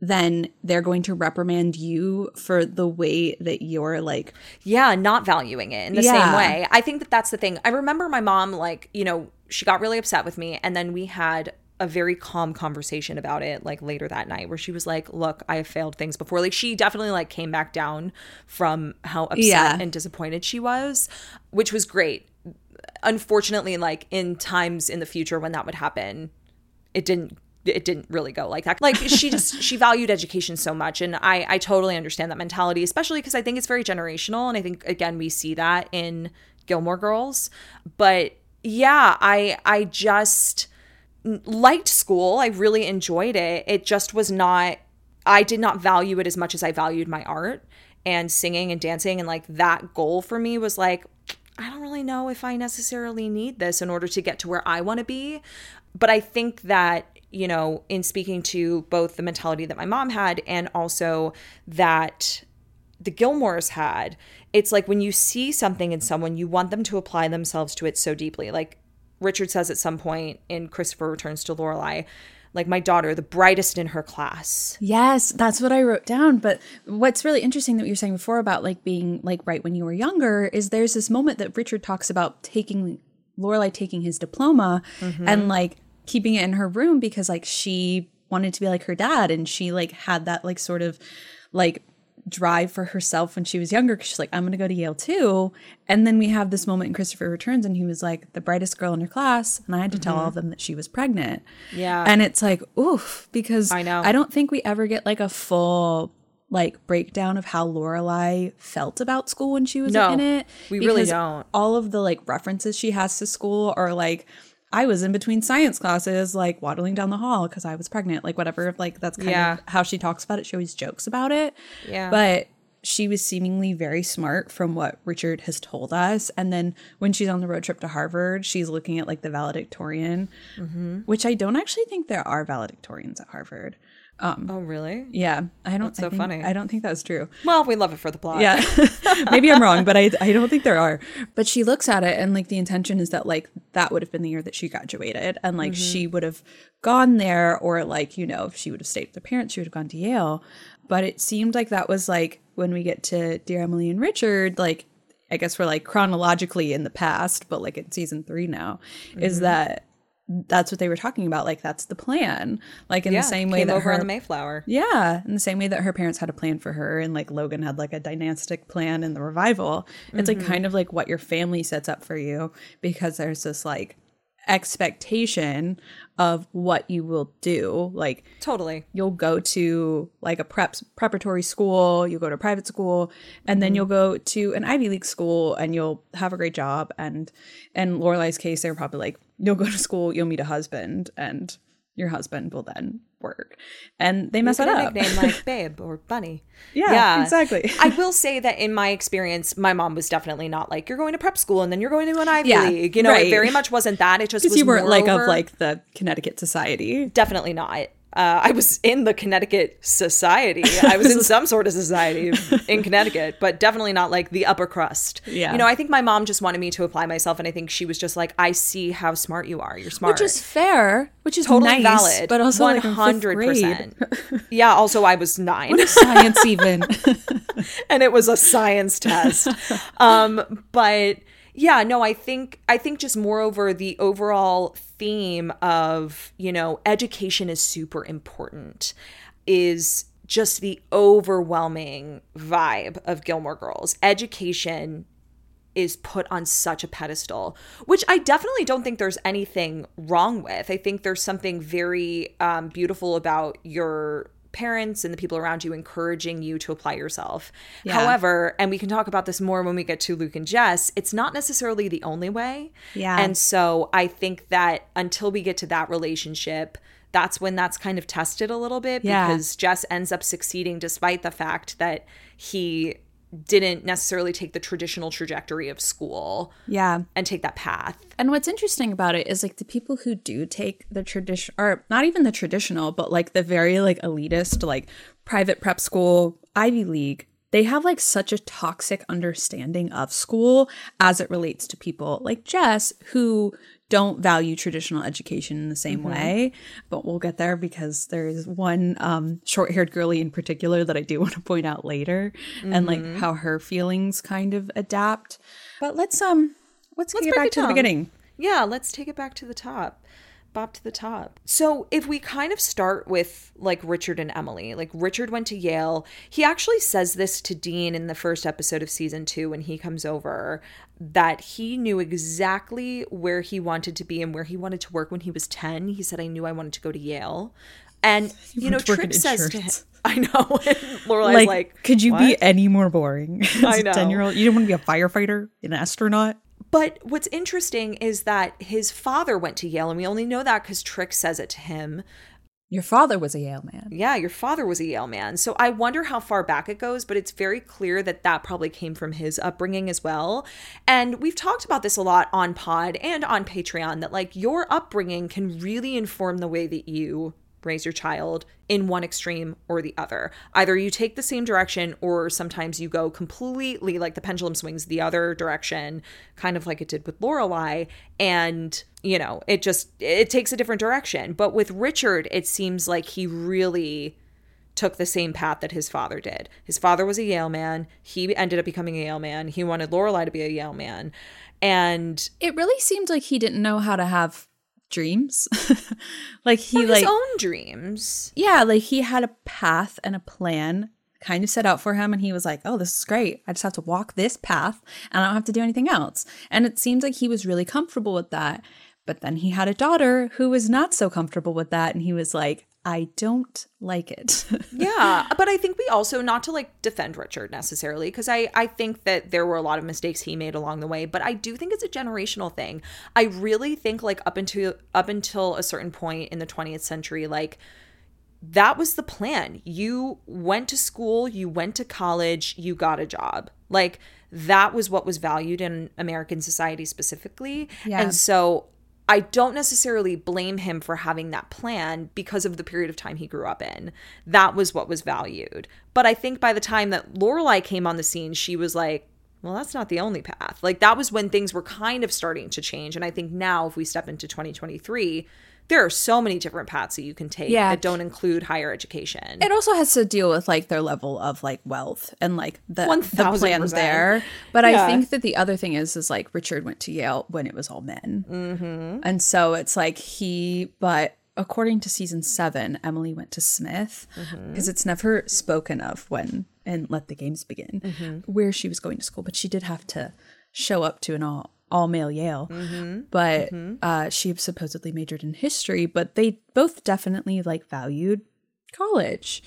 [0.00, 5.70] then they're going to reprimand you for the way that you're like yeah, not valuing
[5.70, 6.12] it in the Yeah.
[6.12, 6.66] same way.
[6.72, 7.58] I think that that's the thing.
[7.64, 10.58] I remember my mom, like, you know, she got really upset with me.
[10.64, 14.58] And then we had a very calm conversation about it, like later that night, where
[14.58, 16.40] she was like, Look, I have failed things before.
[16.40, 18.12] Like, she definitely like came back down
[18.46, 19.76] from how upset Yeah.
[19.80, 21.08] and disappointed she was,
[21.50, 22.28] which was great.
[23.02, 26.30] Unfortunately, like in times in the future when that would happen,
[26.94, 30.74] it didn't it didn't really go like that like she just she valued education so
[30.74, 34.48] much and i i totally understand that mentality especially because i think it's very generational
[34.48, 36.28] and i think again we see that in
[36.66, 37.50] gilmore girls
[37.96, 38.32] but
[38.64, 40.66] yeah, I I just
[41.24, 42.38] liked school.
[42.38, 43.64] I really enjoyed it.
[43.66, 44.78] It just was not
[45.24, 47.64] I did not value it as much as I valued my art
[48.04, 51.04] and singing and dancing and like that goal for me was like
[51.58, 54.66] I don't really know if I necessarily need this in order to get to where
[54.66, 55.42] I want to be.
[55.96, 60.10] But I think that, you know, in speaking to both the mentality that my mom
[60.10, 61.34] had and also
[61.68, 62.42] that
[62.98, 64.16] the Gilmores had,
[64.52, 67.86] it's like when you see something in someone, you want them to apply themselves to
[67.86, 68.50] it so deeply.
[68.50, 68.78] Like
[69.22, 72.04] Richard says at some point in Christopher Returns to Lorelai,
[72.54, 74.76] like my daughter, the brightest in her class.
[74.80, 76.38] Yes, that's what I wrote down.
[76.38, 79.74] But what's really interesting that you were saying before about like being like bright when
[79.74, 82.98] you were younger is there's this moment that Richard talks about taking
[83.38, 85.26] Lorelai taking his diploma mm-hmm.
[85.26, 88.94] and like keeping it in her room because like she wanted to be like her
[88.94, 90.98] dad and she like had that like sort of
[91.52, 91.82] like
[92.28, 94.74] drive for herself when she was younger because she's like, I'm going to go to
[94.74, 95.52] Yale too.
[95.88, 98.78] And then we have this moment in Christopher Returns, and he was like the brightest
[98.78, 99.60] girl in her class.
[99.66, 100.02] And I had to mm-hmm.
[100.02, 101.42] tell all of them that she was pregnant.
[101.74, 102.04] Yeah.
[102.06, 104.02] And it's like, oof, because I know.
[104.04, 106.14] I don't think we ever get like a full
[106.50, 110.46] like breakdown of how Lorelai felt about school when she was no, in it.
[110.70, 111.46] We really don't.
[111.54, 114.26] All of the like references she has to school are like
[114.72, 118.24] I was in between science classes, like waddling down the hall because I was pregnant,
[118.24, 118.74] like whatever.
[118.78, 119.52] Like that's kind yeah.
[119.54, 120.46] of how she talks about it.
[120.46, 121.54] She always jokes about it.
[121.86, 122.10] Yeah.
[122.10, 122.48] But
[122.84, 126.30] she was seemingly very smart from what Richard has told us.
[126.36, 129.30] And then when she's on the road trip to Harvard, she's looking at like the
[129.30, 131.00] valedictorian, mm-hmm.
[131.00, 133.76] which I don't actually think there are valedictorians at Harvard.
[134.22, 135.04] Um, oh, really?
[135.10, 135.88] Yeah, I don't.
[135.88, 136.44] That's so I think, funny.
[136.44, 137.28] I don't think that's true.
[137.44, 138.40] Well, we love it for the plot.
[138.40, 138.64] Yeah,
[139.32, 141.00] maybe I'm wrong, but I I don't think there are.
[141.34, 144.12] But she looks at it, and like the intention is that like that would have
[144.12, 145.82] been the year that she graduated, and like mm-hmm.
[145.82, 146.40] she would have
[146.82, 149.60] gone there, or like you know, if she would have stayed with her parents, she
[149.60, 150.44] would have gone to Yale.
[150.86, 154.56] But it seemed like that was like when we get to Dear Emily and Richard,
[154.56, 154.86] like
[155.32, 158.78] I guess we're like chronologically in the past, but like in season three now,
[159.10, 159.22] mm-hmm.
[159.24, 159.84] is that
[160.48, 161.44] that's what they were talking about.
[161.44, 162.60] Like that's the plan.
[162.88, 164.64] Like in yeah, the same way that over her on the Mayflower.
[164.66, 167.30] Yeah, in the same way that her parents had a plan for her, and like
[167.30, 169.86] Logan had like a dynastic plan in the revival.
[170.12, 170.40] It's mm-hmm.
[170.40, 173.96] like kind of like what your family sets up for you because there's this like
[174.48, 175.78] expectation
[176.18, 177.90] of what you will do.
[177.94, 178.84] Like totally.
[178.92, 183.10] you'll go to like a prep preparatory school you'll go to private school
[183.46, 183.60] and mm-hmm.
[183.60, 186.92] then you'll go to an ivy league school and you'll have a great job.
[186.98, 187.30] And
[187.74, 191.56] in lorelai's case they're probably like you'll go to school you'll meet a husband and
[191.94, 193.56] your husband will then work.
[193.98, 194.92] And they mess it up.
[194.92, 196.42] nickname like Babe or Bunny.
[196.74, 197.70] Yeah, yeah, exactly.
[197.80, 201.12] I will say that in my experience, my mom was definitely not like you're going
[201.12, 202.96] to prep school and then you're going to an Ivy yeah, League.
[202.96, 203.26] You know, right.
[203.26, 204.20] it very much wasn't that.
[204.20, 207.06] It just was you weren't like of like the Connecticut Society.
[207.06, 207.88] Definitely not.
[208.14, 210.64] Uh, I was in the Connecticut Society.
[210.82, 212.32] I was in some sort of society
[212.68, 215.22] in Connecticut, but definitely not like the upper crust.
[215.26, 215.52] Yeah.
[215.52, 217.70] You know, I think my mom just wanted me to apply myself, and I think
[217.70, 219.78] she was just like, "I see how smart you are.
[219.78, 221.10] You're smart." Which is fair.
[221.22, 223.96] Which is totally nice, valid, but also one hundred percent.
[224.50, 224.74] Yeah.
[224.74, 225.70] Also, I was nine.
[225.70, 226.82] What is science even?
[227.90, 229.48] and it was a science test.
[229.98, 231.18] Um, but
[231.54, 237.50] yeah, no, I think I think just moreover the overall theme of, you know, education
[237.50, 238.94] is super important
[239.46, 243.96] is just the overwhelming vibe of Gilmore Girls.
[244.02, 245.04] Education
[245.74, 250.70] is put on such a pedestal, which I definitely don't think there's anything wrong with.
[250.70, 255.72] I think there's something very um, beautiful about your parents and the people around you
[255.72, 257.50] encouraging you to apply yourself.
[257.84, 257.94] Yeah.
[257.94, 260.92] However, and we can talk about this more when we get to Luke and Jess,
[260.94, 262.72] it's not necessarily the only way.
[262.94, 263.18] Yeah.
[263.18, 266.78] And so I think that until we get to that relationship,
[267.12, 269.26] that's when that's kind of tested a little bit yeah.
[269.26, 272.96] because Jess ends up succeeding despite the fact that he
[273.44, 276.52] didn't necessarily take the traditional trajectory of school.
[276.66, 277.02] Yeah.
[277.16, 277.98] And take that path.
[278.18, 281.84] And what's interesting about it is like the people who do take the tradition or
[281.88, 284.88] not even the traditional, but like the very like elitist, like
[285.24, 290.68] private prep school, Ivy League, they have like such a toxic understanding of school
[290.98, 293.52] as it relates to people like Jess, who
[293.92, 296.08] don't value traditional education in the same mm-hmm.
[296.08, 296.52] way.
[296.88, 301.02] But we'll get there because there's one um, short haired girly in particular that I
[301.02, 302.72] do want to point out later mm-hmm.
[302.72, 303.18] and like mm-hmm.
[303.18, 305.38] how her feelings kind of adapt.
[305.78, 306.56] But let's um
[306.96, 308.10] let's, let's get back to the beginning.
[308.38, 310.02] Yeah, let's take it back to the top
[310.52, 311.40] bop to the top.
[311.44, 315.56] So if we kind of start with like Richard and Emily, like Richard went to
[315.56, 316.06] Yale.
[316.28, 319.78] He actually says this to Dean in the first episode of season two when he
[319.78, 320.62] comes over
[321.00, 325.10] that he knew exactly where he wanted to be and where he wanted to work
[325.10, 325.88] when he was 10.
[325.88, 327.54] He said, I knew I wanted to go to Yale.
[328.02, 329.70] And, you, you know, Trip says to him,
[330.04, 330.28] I know.
[331.06, 332.20] Lorelai's like, like, could you what?
[332.20, 333.42] be any more boring?
[333.64, 333.92] I know.
[333.92, 336.36] 10 year old, you don't want to be a firefighter, an astronaut?
[336.72, 340.62] But what's interesting is that his father went to Yale, and we only know that
[340.62, 342.02] because Trix says it to him.
[342.70, 343.88] Your father was a Yale man.
[343.92, 345.36] Yeah, your father was a Yale man.
[345.36, 348.70] So I wonder how far back it goes, but it's very clear that that probably
[348.70, 350.46] came from his upbringing as well.
[350.88, 354.66] And we've talked about this a lot on Pod and on Patreon that like your
[354.72, 359.82] upbringing can really inform the way that you raise your child in one extreme or
[359.82, 360.30] the other.
[360.54, 364.86] Either you take the same direction or sometimes you go completely like the pendulum swings
[364.86, 366.02] the other direction,
[366.36, 367.86] kind of like it did with Lorelai
[368.18, 371.32] and you know, it just it takes a different direction.
[371.32, 374.16] But with Richard, it seems like he really
[374.74, 376.48] took the same path that his father did.
[376.64, 377.86] His father was a Yale man.
[378.02, 379.48] He ended up becoming a Yale man.
[379.48, 381.12] He wanted Lorelai to be a Yale man.
[381.60, 384.48] And It really seemed like he didn't know how to have
[384.92, 385.48] dreams.
[386.44, 388.32] like he like his like own dreams.
[388.36, 392.12] yeah, like he had a path and a plan kind of set out for him
[392.12, 393.42] and he was like, "Oh, this is great.
[393.46, 396.24] I just have to walk this path and I don't have to do anything else."
[396.50, 398.64] And it seems like he was really comfortable with that.
[399.04, 402.12] But then he had a daughter who was not so comfortable with that and he
[402.12, 406.80] was like, "I don't like it." yeah but i think we also not to like
[406.82, 410.36] defend richard necessarily because i i think that there were a lot of mistakes he
[410.36, 412.80] made along the way but i do think it's a generational thing
[413.16, 417.26] i really think like up until up until a certain point in the 20th century
[417.26, 417.58] like
[418.42, 423.06] that was the plan you went to school you went to college you got a
[423.06, 423.98] job like
[424.32, 428.00] that was what was valued in american society specifically Yeah.
[428.02, 428.66] and so
[429.12, 433.16] I don't necessarily blame him for having that plan because of the period of time
[433.16, 433.92] he grew up in.
[434.26, 435.68] That was what was valued.
[435.92, 439.06] But I think by the time that Lorelai came on the scene, she was like,
[439.42, 440.60] well, that's not the only path.
[440.62, 442.96] Like that was when things were kind of starting to change.
[442.96, 445.28] And I think now, if we step into 2023,
[445.68, 447.70] there are so many different paths that you can take Yeah.
[447.70, 449.38] that don't include higher education.
[449.40, 452.82] It also has to deal with like their level of like wealth and like the,
[452.82, 453.38] the 1000%.
[453.38, 454.22] plans there.
[454.52, 454.84] But Yeah.
[454.84, 457.54] I think that the other thing is, is like Richard went to Yale when it
[457.54, 458.24] was all men.
[458.28, 459.00] Mm-hmm.
[459.02, 464.06] And so it's like he, but according to season seven, Emily went to Smith
[464.48, 468.98] because it's never spoken of when and let the games begin where she was going
[468.98, 469.24] to school.
[469.24, 470.12] But she did have to
[470.50, 472.48] show up to an all all male Yale.
[473.10, 473.50] But
[473.82, 478.20] uh, she supposedly majored in history, but they both definitely like valued
[478.72, 479.42] college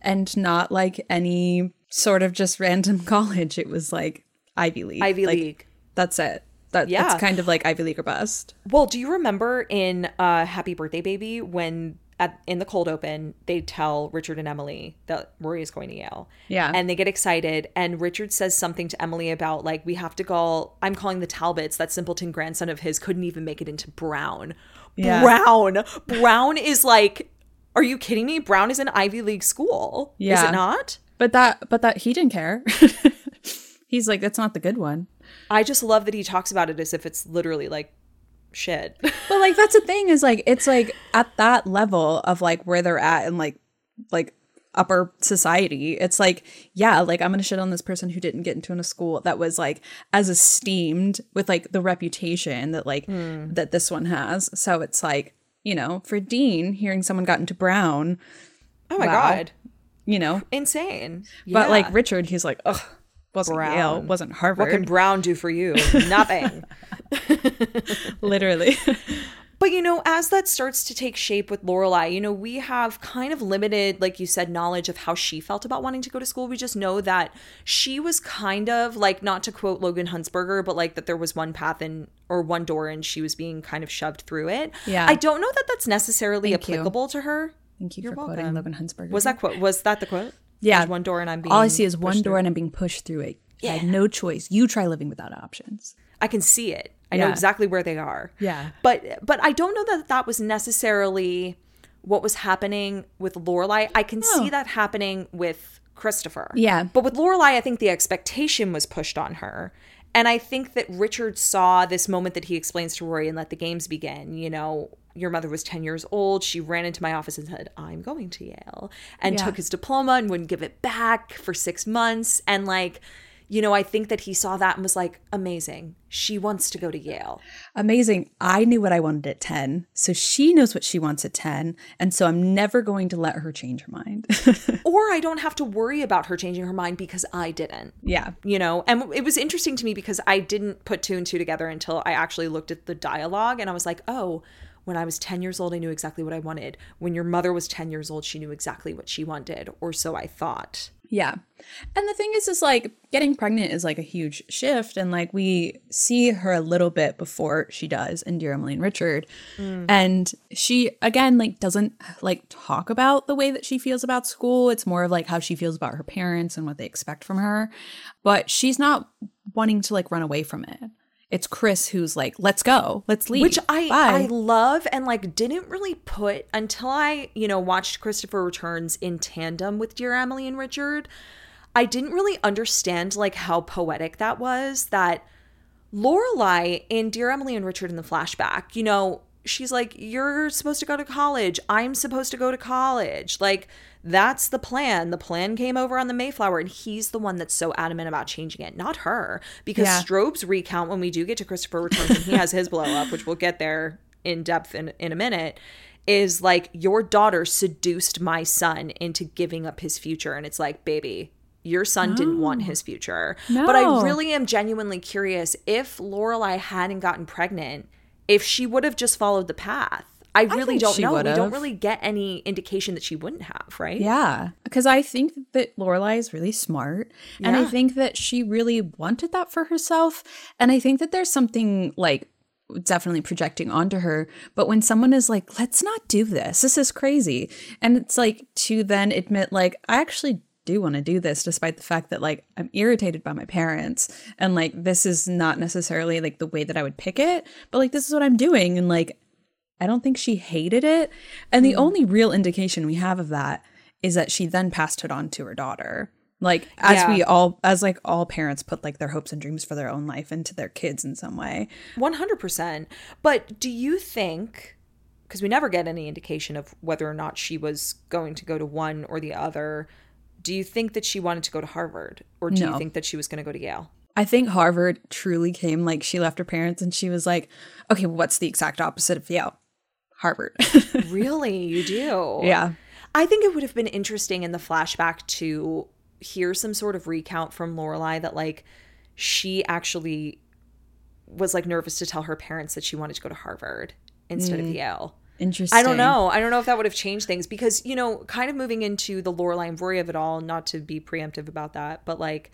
[0.00, 3.58] and not like any sort of just random college.
[3.58, 4.24] It was like
[4.56, 5.02] Ivy League.
[5.02, 5.66] Ivy Like, League.
[5.94, 6.42] That's it.
[6.72, 7.02] That, Yeah.
[7.04, 8.54] That's kind of like Ivy League or bust.
[8.70, 13.34] Well, do you remember in uh, Happy Birthday Baby when at in the cold open
[13.46, 16.28] they tell Richard and Emily that Rory is going to Yale?
[16.48, 16.72] Yeah.
[16.74, 20.24] and they get excited, and Richard says something to Emily about like we have to
[20.24, 20.72] go.
[20.82, 21.76] I'm calling the Talbots.
[21.76, 24.54] That simpleton grandson of his couldn't even make it into Brown.
[24.96, 25.22] Yeah.
[25.22, 25.84] Brown.
[26.06, 27.30] Brown is like.
[27.76, 28.40] Are you kidding me?
[28.40, 30.14] Brown is an Ivy League school.
[30.18, 30.42] Yeah.
[30.42, 30.98] Is it not?
[31.16, 32.64] But that, but that he didn't care.
[33.86, 35.06] He's like, that's not the good one.
[35.50, 37.92] I just love that he talks about it as if it's literally like
[38.52, 38.96] shit.
[39.02, 42.82] But like that's the thing is like it's like at that level of like where
[42.82, 43.56] they're at in like
[44.10, 44.34] like
[44.74, 45.94] upper society.
[45.94, 48.82] It's like yeah, like I'm gonna shit on this person who didn't get into a
[48.84, 49.80] school that was like
[50.12, 53.52] as esteemed with like the reputation that like hmm.
[53.52, 54.48] that this one has.
[54.58, 55.34] So it's like
[55.64, 58.18] you know for Dean hearing someone got into Brown,
[58.90, 59.12] oh my Wow.
[59.12, 59.50] god.
[60.06, 61.24] you know, Insane.
[61.46, 62.80] but like Richard, he's like ugh.
[63.38, 63.76] Wasn't Brown.
[63.76, 64.66] Yale, wasn't Harvard.
[64.66, 65.74] What can Brown do for you?
[66.08, 66.64] Nothing.
[68.20, 68.76] Literally.
[69.58, 73.00] but you know, as that starts to take shape with Lorelai, you know, we have
[73.00, 76.18] kind of limited, like you said, knowledge of how she felt about wanting to go
[76.18, 76.48] to school.
[76.48, 77.32] We just know that
[77.64, 81.36] she was kind of like, not to quote Logan Huntzberger, but like that there was
[81.36, 84.72] one path in or one door and she was being kind of shoved through it.
[84.86, 85.06] Yeah.
[85.08, 86.74] I don't know that that's necessarily Thank you.
[86.74, 87.54] applicable to her.
[87.78, 88.52] Thank you You're for quoting.
[88.54, 89.10] Logan Huntzberger.
[89.10, 89.58] Was that quote?
[89.58, 90.34] Was that the quote?
[90.60, 90.78] Yeah.
[90.80, 91.52] There's one door and I'm being.
[91.52, 92.36] All I see is one door through.
[92.36, 93.40] and I'm being pushed through it.
[93.62, 93.82] I Yeah.
[93.84, 94.50] no choice.
[94.50, 95.94] You try living without options.
[96.20, 96.92] I can see it.
[97.10, 98.30] I know exactly where they are.
[98.38, 98.70] Yeah.
[98.82, 101.56] But but I don't know that that was necessarily
[102.02, 103.88] what was happening with Lorelai.
[103.94, 106.50] I can see that happening with Christopher.
[106.54, 106.84] Yeah.
[106.84, 109.72] But with Lorelai, I think the expectation was pushed on her.
[110.14, 113.50] And I think that Richard saw this moment that he explains to Rory and let
[113.50, 114.34] the games begin.
[114.34, 116.42] You know, your mother was 10 years old.
[116.44, 119.44] She ran into my office and said, I'm going to Yale, and Yeah.
[119.44, 122.40] took his diploma and wouldn't give it back for six months.
[122.46, 123.00] And like,
[123.50, 125.94] you know, I think that he saw that and was like, amazing.
[126.10, 127.40] She wants to go to Yale.
[127.74, 128.28] Amazing.
[128.40, 129.86] I knew what I wanted at 10.
[129.94, 131.74] So she knows what she wants at 10.
[131.98, 134.26] And so I'm never going to let her change her mind.
[134.84, 137.94] Or I don't have to worry about her changing her mind because I didn't.
[138.02, 138.32] yeah.
[138.44, 141.36] you know and it was interesting to me because i didn't put two and two
[141.38, 144.42] together until i actually looked at the dialogue and i was like oh
[144.88, 147.52] when i was 10 years old i knew exactly what i wanted when your mother
[147.52, 151.34] was 10 years old she knew exactly what she wanted or so i thought Yeah.
[151.96, 154.96] And the thing is, is like getting pregnant is like a huge shift.
[154.96, 158.82] And like we see her a little bit before she does in Dear Emily and
[158.82, 159.26] Richard.
[159.56, 159.86] Mm.
[159.88, 164.70] And she, again, like doesn't like talk about the way that she feels about school.
[164.70, 167.38] It's more of like how she feels about her parents and what they expect from
[167.38, 167.70] her.
[168.22, 169.08] But she's not
[169.54, 170.90] wanting to like run away from it
[171.30, 174.22] it's Chris who's like, "Let's go, let's leave." Which I Bye.
[174.22, 179.18] I love and like didn't really put until I you know watched Christopher Returns in
[179.18, 181.08] tandem with Dear Emily and Richard.
[181.76, 184.86] I didn't really understand like how poetic that was.
[184.86, 185.24] That
[185.92, 190.80] Lorelai in Dear Emily and Richard in the flashback, you know, she's like, "You're supposed
[190.80, 191.58] to go to college.
[191.68, 193.68] I'm supposed to go to college." Like
[194.04, 195.10] that's the plan.
[195.10, 198.26] The plan came over on the Mayflower, and he's the one that's so adamant about
[198.26, 199.40] changing it, not her.
[199.64, 200.00] Because yeah.
[200.00, 203.10] Straub's recount, when we do get to Christopher Returns and he has his blow up,
[203.10, 205.58] which we'll get there in depth in, in a minute,
[206.06, 210.34] is like, Your daughter seduced my son into giving up his future.
[210.34, 211.32] And it's like, baby,
[211.62, 212.16] your son no.
[212.16, 213.36] didn't want his future.
[213.48, 213.66] No.
[213.66, 217.88] But I really am genuinely curious if Lorelai hadn't gotten pregnant,
[218.28, 220.04] if she would have just followed the path
[220.38, 221.12] I really I don't know.
[221.12, 221.32] Would've.
[221.32, 224.00] We don't really get any indication that she wouldn't have, right?
[224.00, 227.10] Yeah, because I think that Lorelai is really smart,
[227.42, 227.62] and yeah.
[227.62, 230.22] I think that she really wanted that for herself,
[230.60, 232.28] and I think that there's something like
[232.82, 234.28] definitely projecting onto her.
[234.54, 236.60] But when someone is like, "Let's not do this.
[236.60, 237.50] This is crazy,"
[237.82, 241.76] and it's like to then admit, like, I actually do want to do this despite
[241.76, 246.20] the fact that like I'm irritated by my parents and like this is not necessarily
[246.20, 248.78] like the way that I would pick it but like this is what I'm doing
[248.78, 249.18] and like
[249.80, 251.10] I don't think she hated it.
[251.52, 251.78] And the mm.
[251.78, 253.64] only real indication we have of that
[254.02, 256.12] is that she then passed it on to her daughter.
[256.40, 257.14] Like as yeah.
[257.14, 260.06] we all as like all parents put like their hopes and dreams for their own
[260.06, 261.68] life into their kids in some way.
[261.96, 262.86] 100%.
[263.22, 264.76] But do you think
[265.24, 268.56] because we never get any indication of whether or not she was going to go
[268.56, 269.86] to one or the other,
[270.48, 272.72] do you think that she wanted to go to Harvard or do no.
[272.72, 273.90] you think that she was going to go to Yale?
[274.16, 277.50] I think Harvard truly came like she left her parents and she was like,
[277.90, 279.58] okay, what's the exact opposite of Yale?
[280.16, 280.56] Harvard.
[281.08, 281.54] really?
[281.66, 282.40] You do?
[282.44, 282.72] Yeah.
[283.14, 285.86] I think it would have been interesting in the flashback to
[286.18, 288.64] hear some sort of recount from Lorelai that like
[289.16, 290.40] she actually
[291.26, 293.92] was like nervous to tell her parents that she wanted to go to Harvard
[294.30, 294.70] instead mm.
[294.70, 295.14] of Yale.
[295.38, 295.78] Interesting.
[295.78, 296.28] I don't know.
[296.28, 298.82] I don't know if that would have changed things because, you know, kind of moving
[298.82, 302.18] into the Lorelai and Rory of it all, not to be preemptive about that, but
[302.18, 302.50] like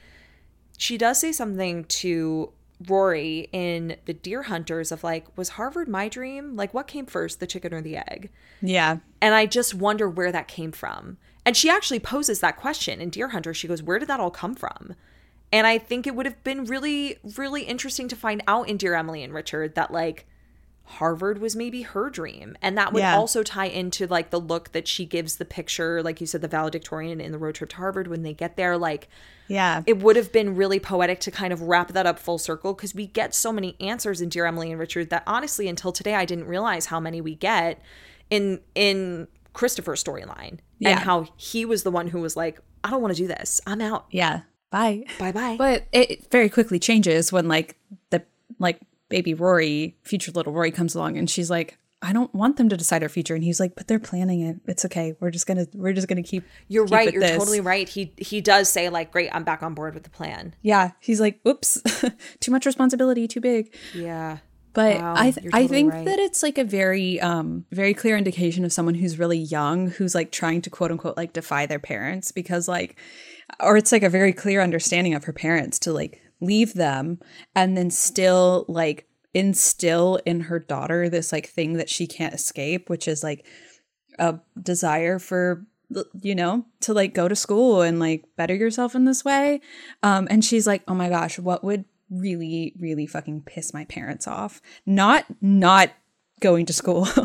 [0.77, 2.53] she does say something to
[2.87, 6.57] Rory in The Deer Hunters of like, was Harvard my dream?
[6.57, 8.31] Like, what came first, the chicken or the egg?
[8.61, 8.99] Yeah.
[9.21, 11.17] And I just wonder where that came from.
[11.47, 13.55] And she actually poses that question in Deer Hunter.
[13.55, 14.95] She goes, Where did that all come from?
[15.53, 18.95] And I think it would have been really, really interesting to find out in Dear
[18.95, 20.27] Emily and Richard that, like,
[20.87, 22.57] Harvard was maybe her dream.
[22.61, 23.17] And that would yeah.
[23.17, 26.49] also tie into like the look that she gives the picture, like you said, the
[26.49, 28.77] valedictorian in the road trip to Harvard when they get there.
[28.77, 29.09] Like,
[29.49, 32.75] yeah, it would have been really poetic to kind of wrap that up full circle
[32.75, 36.15] because we get so many answers in Dear Emily and Richard that honestly, until today,
[36.15, 37.81] I didn't realize how many we get
[38.29, 40.91] in in Christopher's storyline yeah.
[40.91, 43.61] and how he was the one who was like, I don't want to do this.
[43.67, 44.07] I'm out.
[44.11, 44.43] Yeah.
[44.71, 45.05] Bye.
[45.19, 45.57] Bye bye.
[45.57, 47.77] But it very quickly changes when like
[48.11, 48.23] the
[48.59, 52.69] like baby Rory, future little Rory comes along and she's like, I don't want them
[52.69, 53.35] to decide our future.
[53.35, 54.61] And he's like, but they're planning it.
[54.67, 55.17] It's okay.
[55.21, 57.39] We're just gonna we're just gonna keep You're keep right, you're this.
[57.39, 57.89] totally right.
[57.89, 60.55] He he does say, like, great, I'm back on board with the plan.
[60.61, 60.91] Yeah.
[61.01, 61.81] He's like, oops,
[62.41, 63.75] too much responsibility, too big.
[63.95, 64.39] Yeah.
[64.75, 66.05] But wow, I th- totally I think right.
[66.05, 70.15] that it's like a very um very clear indication of someone who's really young who's
[70.15, 72.97] like trying to quote unquote like defy their parents because like
[73.61, 77.19] or it's like a very clear understanding of her parents to like leave them
[77.55, 82.89] and then still like instill in her daughter this like thing that she can't escape
[82.89, 83.45] which is like
[84.19, 85.67] a desire for
[86.21, 89.61] you know to like go to school and like better yourself in this way.
[90.03, 94.27] Um and she's like oh my gosh what would really really fucking piss my parents
[94.27, 94.61] off?
[94.87, 95.91] Not not
[96.41, 97.09] going to school.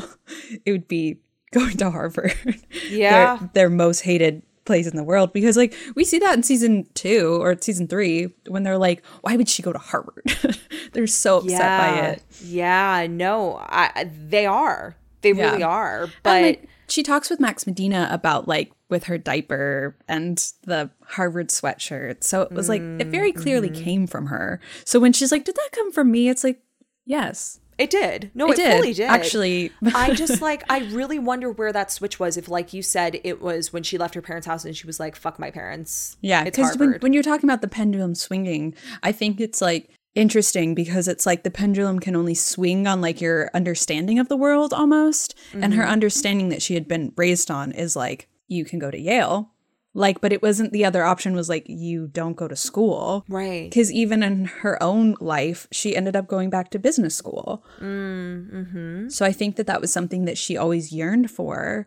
[0.66, 1.20] It would be
[1.52, 2.36] going to harvard.
[2.90, 3.38] Yeah.
[3.38, 6.86] their, their most hated place in the world because like we see that in season
[6.94, 10.24] two or season three when they're like why would she go to harvard?
[10.94, 12.02] They're so upset yeah.
[12.02, 12.24] by it.
[12.44, 14.96] Yeah no I, they are.
[15.22, 15.50] They yeah.
[15.50, 19.96] really are but and, like, she talks with max medina about like with her diaper
[20.08, 23.84] and the harvard sweatshirt so it was like it very clearly mm-hmm.
[23.84, 24.60] came from her.
[24.86, 26.30] So when she's like did that come from me?
[26.30, 26.62] It's like
[27.06, 28.30] yes it did.
[28.36, 29.08] No, it, it did, fully did.
[29.08, 32.36] Actually, I just like I really wonder where that switch was.
[32.36, 35.00] If, like you said, it was when she left her parents' house and she was
[35.00, 39.14] like, "Fuck my parents." Yeah, because when, when you're talking about the pendulum swinging, I
[39.14, 43.50] think it's like interesting because it's like the pendulum can only swing on like your
[43.54, 45.64] understanding of the world almost, mm-hmm.
[45.64, 45.92] and her mm-hmm.
[45.92, 49.52] understanding that she had been raised on is like you can go to Yale
[50.00, 53.26] Like, but it wasn't the other option was like, you don't go to school.
[53.28, 53.70] Right.
[53.70, 57.66] Because even in her own life, she ended up going back to business school.
[57.82, 59.10] Mm-hmm.
[59.10, 61.86] So I think that that was something that she always yearned for,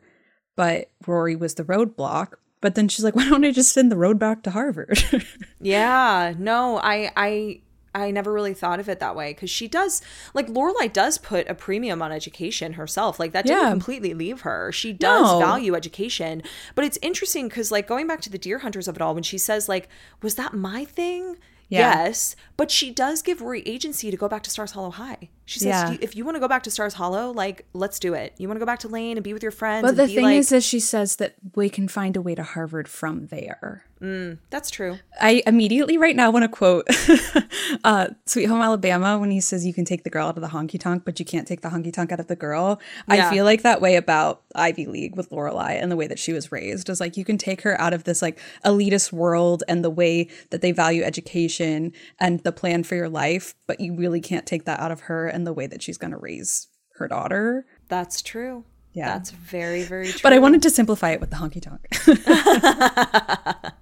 [0.56, 2.34] but Rory was the roadblock.
[2.60, 5.02] But then she's like, why don't I just send the road back to Harvard?
[5.58, 7.60] Yeah, no, I I
[7.94, 10.00] I never really thought of it that way because she does
[10.32, 13.20] like Lorelai does put a premium on education herself.
[13.20, 13.70] Like that didn't Yeah.
[13.70, 14.72] completely leave her.
[14.72, 15.38] She does No.
[15.38, 16.42] value education,
[16.74, 19.22] but it's interesting because like going back to the deer hunters of it all, when
[19.22, 19.88] she says like,
[20.22, 21.36] "Was that my thing?"
[21.68, 22.04] Yeah.
[22.04, 25.30] Yes, but she does give Rory agency to go back to Stars Hollow High.
[25.46, 25.96] She says, Yeah.
[26.02, 28.34] "If you want to go back to Stars Hollow, like let's do it.
[28.36, 30.24] You want to go back to Lane and be with your friends." but the thing
[30.24, 33.84] like, is that she says that we can find a way to Harvard from there.
[34.50, 34.98] That's true.
[35.20, 36.88] I immediately right now want to quote
[37.84, 40.48] uh, Sweet Home Alabama when he says you can take the girl out of the
[40.48, 42.80] honky tonk, but you can't take the honky tonk out of the girl.
[43.08, 43.28] Yeah.
[43.28, 46.32] I feel like that way about Ivy League with Lorelai and the way that she
[46.32, 49.84] was raised is like you can take her out of this like elitist world and
[49.84, 54.20] the way that they value education and the plan for your life, but you really
[54.20, 57.06] can't take that out of her and the way that she's going to raise her
[57.06, 57.66] daughter.
[57.88, 58.64] That's true.
[58.94, 59.16] Yeah.
[59.16, 60.20] That's very very true.
[60.24, 61.86] But I wanted to simplify it with the honky tonk.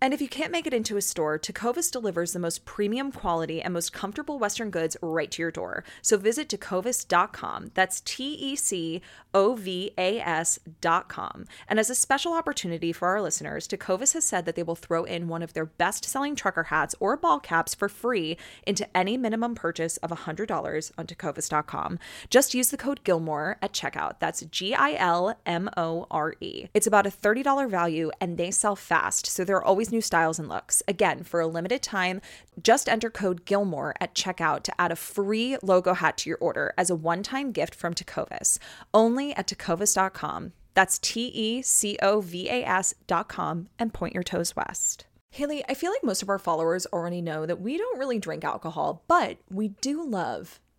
[0.00, 3.62] And if you can't make it into a store, Tecovas delivers the most premium quality
[3.62, 5.84] and most comfortable Western goods right to your door.
[6.02, 7.70] So visit tecovas.com.
[7.72, 9.00] That's T E C
[9.32, 11.46] O V A S.com.
[11.66, 15.04] And as a special opportunity for our listeners, Tecovas has said that they will throw
[15.04, 18.36] in one of their best selling trucker hats or ball caps for free
[18.66, 21.98] into any minimum purchase of $100 on tecovas.com.
[22.28, 24.18] Just use the code Gilmore at checkout.
[24.18, 26.66] That's G I L M O R E.
[26.74, 30.38] It's about a $30 value and they sell fast, so there are always new styles
[30.38, 30.82] and looks.
[30.88, 32.20] Again, for a limited time,
[32.60, 36.74] just enter code Gilmore at checkout to add a free logo hat to your order
[36.76, 38.58] as a one time gift from Tecovas.
[38.92, 40.52] Only at tecovas.com.
[40.74, 45.06] That's T E C O V A S.com and point your toes west.
[45.30, 48.44] Haley, I feel like most of our followers already know that we don't really drink
[48.44, 50.60] alcohol, but we do love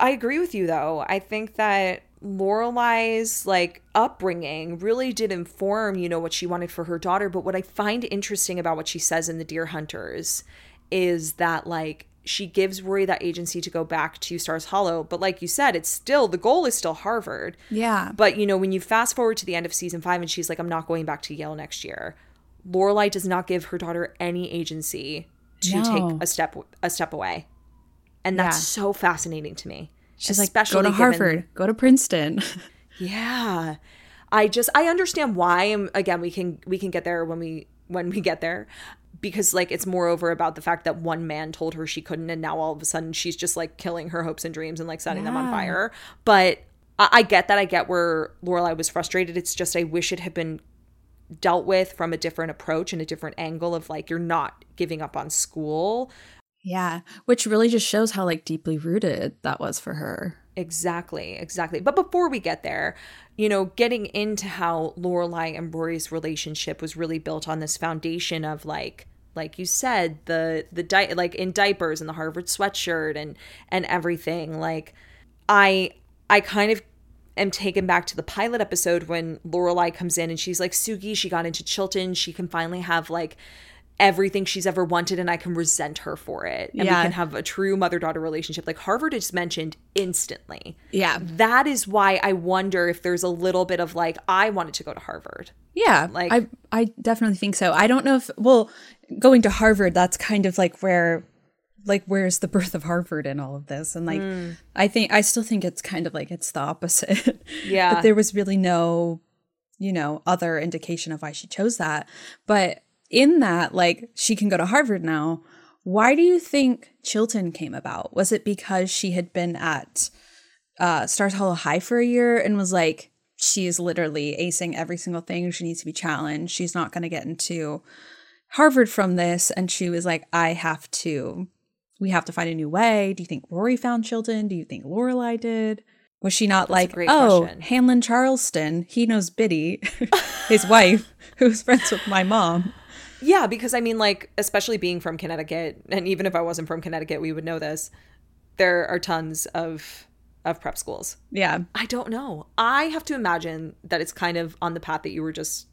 [0.00, 1.04] I agree with you though.
[1.08, 6.84] I think that Lorelai's like upbringing really did inform, you know, what she wanted for
[6.84, 7.28] her daughter.
[7.28, 10.44] But what I find interesting about what she says in the Deer Hunters
[10.90, 15.02] is that like she gives Rory that agency to go back to Stars Hollow.
[15.02, 17.56] But like you said, it's still the goal is still Harvard.
[17.70, 18.12] Yeah.
[18.14, 20.48] But you know, when you fast forward to the end of season five and she's
[20.48, 22.16] like, I'm not going back to Yale next year,
[22.68, 25.26] Lorelai does not give her daughter any agency
[25.60, 26.10] to No.
[26.10, 27.46] take a step a step away.
[28.28, 28.82] And that's Yeah.
[28.82, 29.90] so fascinating to me.
[30.16, 32.40] She's like, go to given- Harvard, go to Princeton.
[32.98, 33.76] Yeah.
[34.32, 37.68] I just I understand why and again we can we can get there when we
[37.86, 38.66] when we get there.
[39.20, 42.42] because like it's moreover about the fact that one man told her she couldn't and
[42.42, 45.00] now all of a sudden she's just like killing her hopes and dreams and like
[45.00, 45.90] setting them on fire
[46.24, 46.58] but
[46.98, 50.20] I, I get that i get where lorelai was frustrated it's just i wish it
[50.20, 50.60] had been
[51.40, 55.02] dealt with from a different approach and a different angle of like you're not giving
[55.02, 56.10] up on school
[56.62, 60.36] Yeah, which really just shows how like deeply rooted that was for her.
[60.56, 61.80] Exactly, exactly.
[61.80, 62.96] But before we get there,
[63.36, 68.44] you know, getting into how Lorelai and Rory's relationship was really built on this foundation
[68.44, 69.06] of like
[69.36, 73.36] like you said, the the di- like in diapers and the Harvard sweatshirt and
[73.68, 74.58] and everything.
[74.58, 74.94] Like
[75.48, 75.92] I
[76.28, 76.82] I kind of
[77.36, 81.16] am taken back to the pilot episode when Lorelai comes in and she's like, Sookie,
[81.16, 82.14] she got into Chilton.
[82.14, 83.36] She can finally have like
[84.00, 86.70] everything she's ever wanted and I can resent her for it.
[86.72, 86.98] And Yeah.
[87.00, 88.66] we can have a true mother daughter relationship.
[88.66, 90.76] Like Harvard is mentioned instantly.
[90.92, 94.74] Yeah, That is why I wonder if there's a little bit of like, I wanted
[94.74, 95.50] to go to Harvard.
[95.74, 97.72] yeah, Like- I I definitely think so.
[97.72, 98.70] I don't know if well,
[99.18, 101.24] going to Harvard, that's kind of like where
[101.86, 104.50] like where's the birth of Harvard in all of this, and like hmm.
[104.76, 107.40] I think I still think it's kind of like it's the opposite.
[107.64, 107.94] Yeah.
[107.94, 109.20] that there was really no
[109.78, 112.06] you know other indication of why she chose that,
[112.46, 115.42] but in that like she can go to Harvard now.
[115.84, 118.14] Why do you think Chilton came about?
[118.14, 120.10] Was it because she had been at
[120.78, 124.96] uh, Stars Hollow High for a year and was like, she is literally acing every
[124.96, 125.50] single thing.
[125.50, 126.52] She needs to be challenged.
[126.52, 127.82] She's not going to get into
[128.50, 129.50] Harvard from this.
[129.52, 131.46] And she was like, I have to,
[132.00, 133.14] we have to find a new way.
[133.14, 134.48] Do you think Rory found Chilton?
[134.48, 135.84] Do you think Lorelai did?
[136.20, 137.62] Was she not like, great oh, question.
[137.62, 139.80] Hanlin Charleston, he knows Biddy,
[140.48, 142.74] his wife, who's friends with my mom?
[143.20, 146.80] Yeah, because I mean, like, especially being from Connecticut, and even if I wasn't from
[146.80, 147.90] Connecticut, we would know this.
[148.56, 150.06] There are tons of
[150.44, 151.16] of prep schools.
[151.30, 151.58] Yeah.
[151.74, 152.46] I don't know.
[152.56, 155.66] I have to imagine that it's kind of on the path that you were just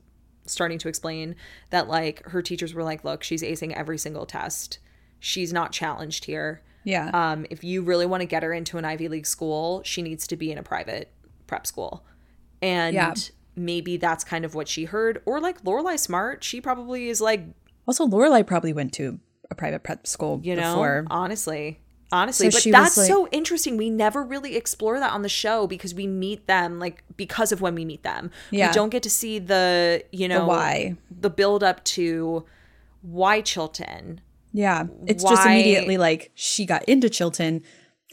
[0.45, 1.35] starting to explain
[1.69, 4.79] that like her teachers were like, look, she's acing every single test.
[5.19, 6.61] She's not challenged here.
[6.83, 7.09] Yeah.
[7.13, 10.27] Um, if you really want to get her into an Ivy League school, she needs
[10.27, 11.11] to be in a private
[11.47, 12.05] prep school.
[12.61, 13.13] And Yeah.
[13.55, 15.21] Maybe that's kind of what she heard.
[15.25, 17.43] Or like Lorelai Smart, she probably is like,
[17.87, 19.19] also, Lorelai probably went to
[19.51, 21.05] a private prep school you know, before.
[21.09, 21.79] honestly.
[22.11, 23.77] Honestly, So but that's like- so interesting.
[23.77, 27.61] We never really explore that on the show because we meet them like because of
[27.61, 28.31] when we meet them.
[28.51, 28.67] Yeah.
[28.67, 30.95] We don't get to see the, you know, why.
[31.09, 32.45] the build up to
[33.01, 34.21] why Chilton.
[34.53, 34.85] Yeah.
[35.07, 37.63] It's just immediately like she got into Chilton.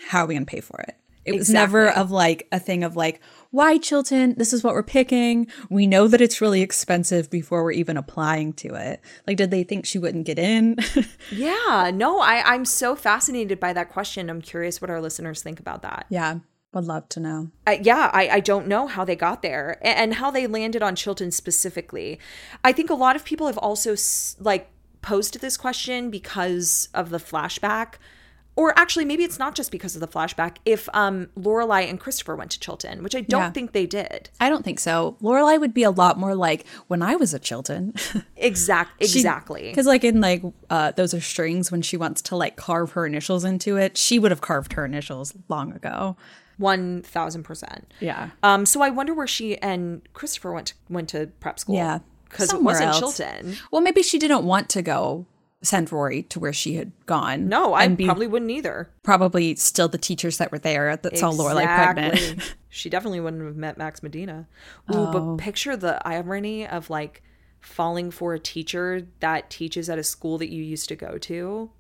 [0.08, 0.96] How are we going to pay for it?
[1.24, 1.54] It was Exactly.
[1.82, 3.20] never of like a thing of like,
[3.52, 4.34] why Chilton?
[4.36, 5.46] This is what we're picking.
[5.70, 9.00] We know that it's really expensive before we're even applying to it.
[9.26, 10.76] Like, did they think she wouldn't get in?
[11.30, 14.28] Yeah, no, I, I'm so fascinated by that question.
[14.28, 16.06] I'm curious what our listeners think about that.
[16.08, 16.40] yeah.
[16.74, 17.50] Would love to know.
[17.66, 20.96] uh, yeah, I, I don't know how they got there and how they landed on
[20.96, 22.18] Chilton specifically.
[22.64, 24.70] I think a lot of people have also s- like
[25.02, 27.96] posed this question because of the flashback,
[28.54, 30.56] or actually maybe it's not just because of the flashback.
[30.64, 33.50] If um Lorelai and Christopher went to Chilton, which I don't Yeah.
[33.50, 34.30] think they did.
[34.40, 35.16] I don't think so.
[35.22, 37.94] Lorelai would be a lot more like when I was at Chilton.
[38.36, 39.68] Exact, exactly.
[39.70, 43.06] Because like in like uh, those are strings when she wants to like carve her
[43.06, 46.16] initials into it, she would have carved her initials long ago.
[46.58, 47.90] One thousand percent.
[48.00, 48.30] Yeah.
[48.42, 48.66] Um.
[48.66, 51.76] So I wonder where she and Christopher went to, went to prep school.
[51.76, 52.00] Yeah.
[52.28, 52.98] because it wasn't else.
[52.98, 53.56] Chilton.
[53.70, 55.26] Well, maybe she didn't want to go
[55.62, 57.48] send Rory to where she had gone.
[57.48, 58.90] No, I be probably wouldn't either.
[59.02, 62.02] probably still the teachers that were there that saw Lorelai Exactly.
[62.10, 62.56] pregnant.
[62.68, 64.48] she definitely wouldn't have met Max Medina.
[64.92, 65.12] Ooh, Oh.
[65.36, 67.22] but picture the irony of like
[67.60, 71.70] falling for a teacher that teaches at a school that you used to go to.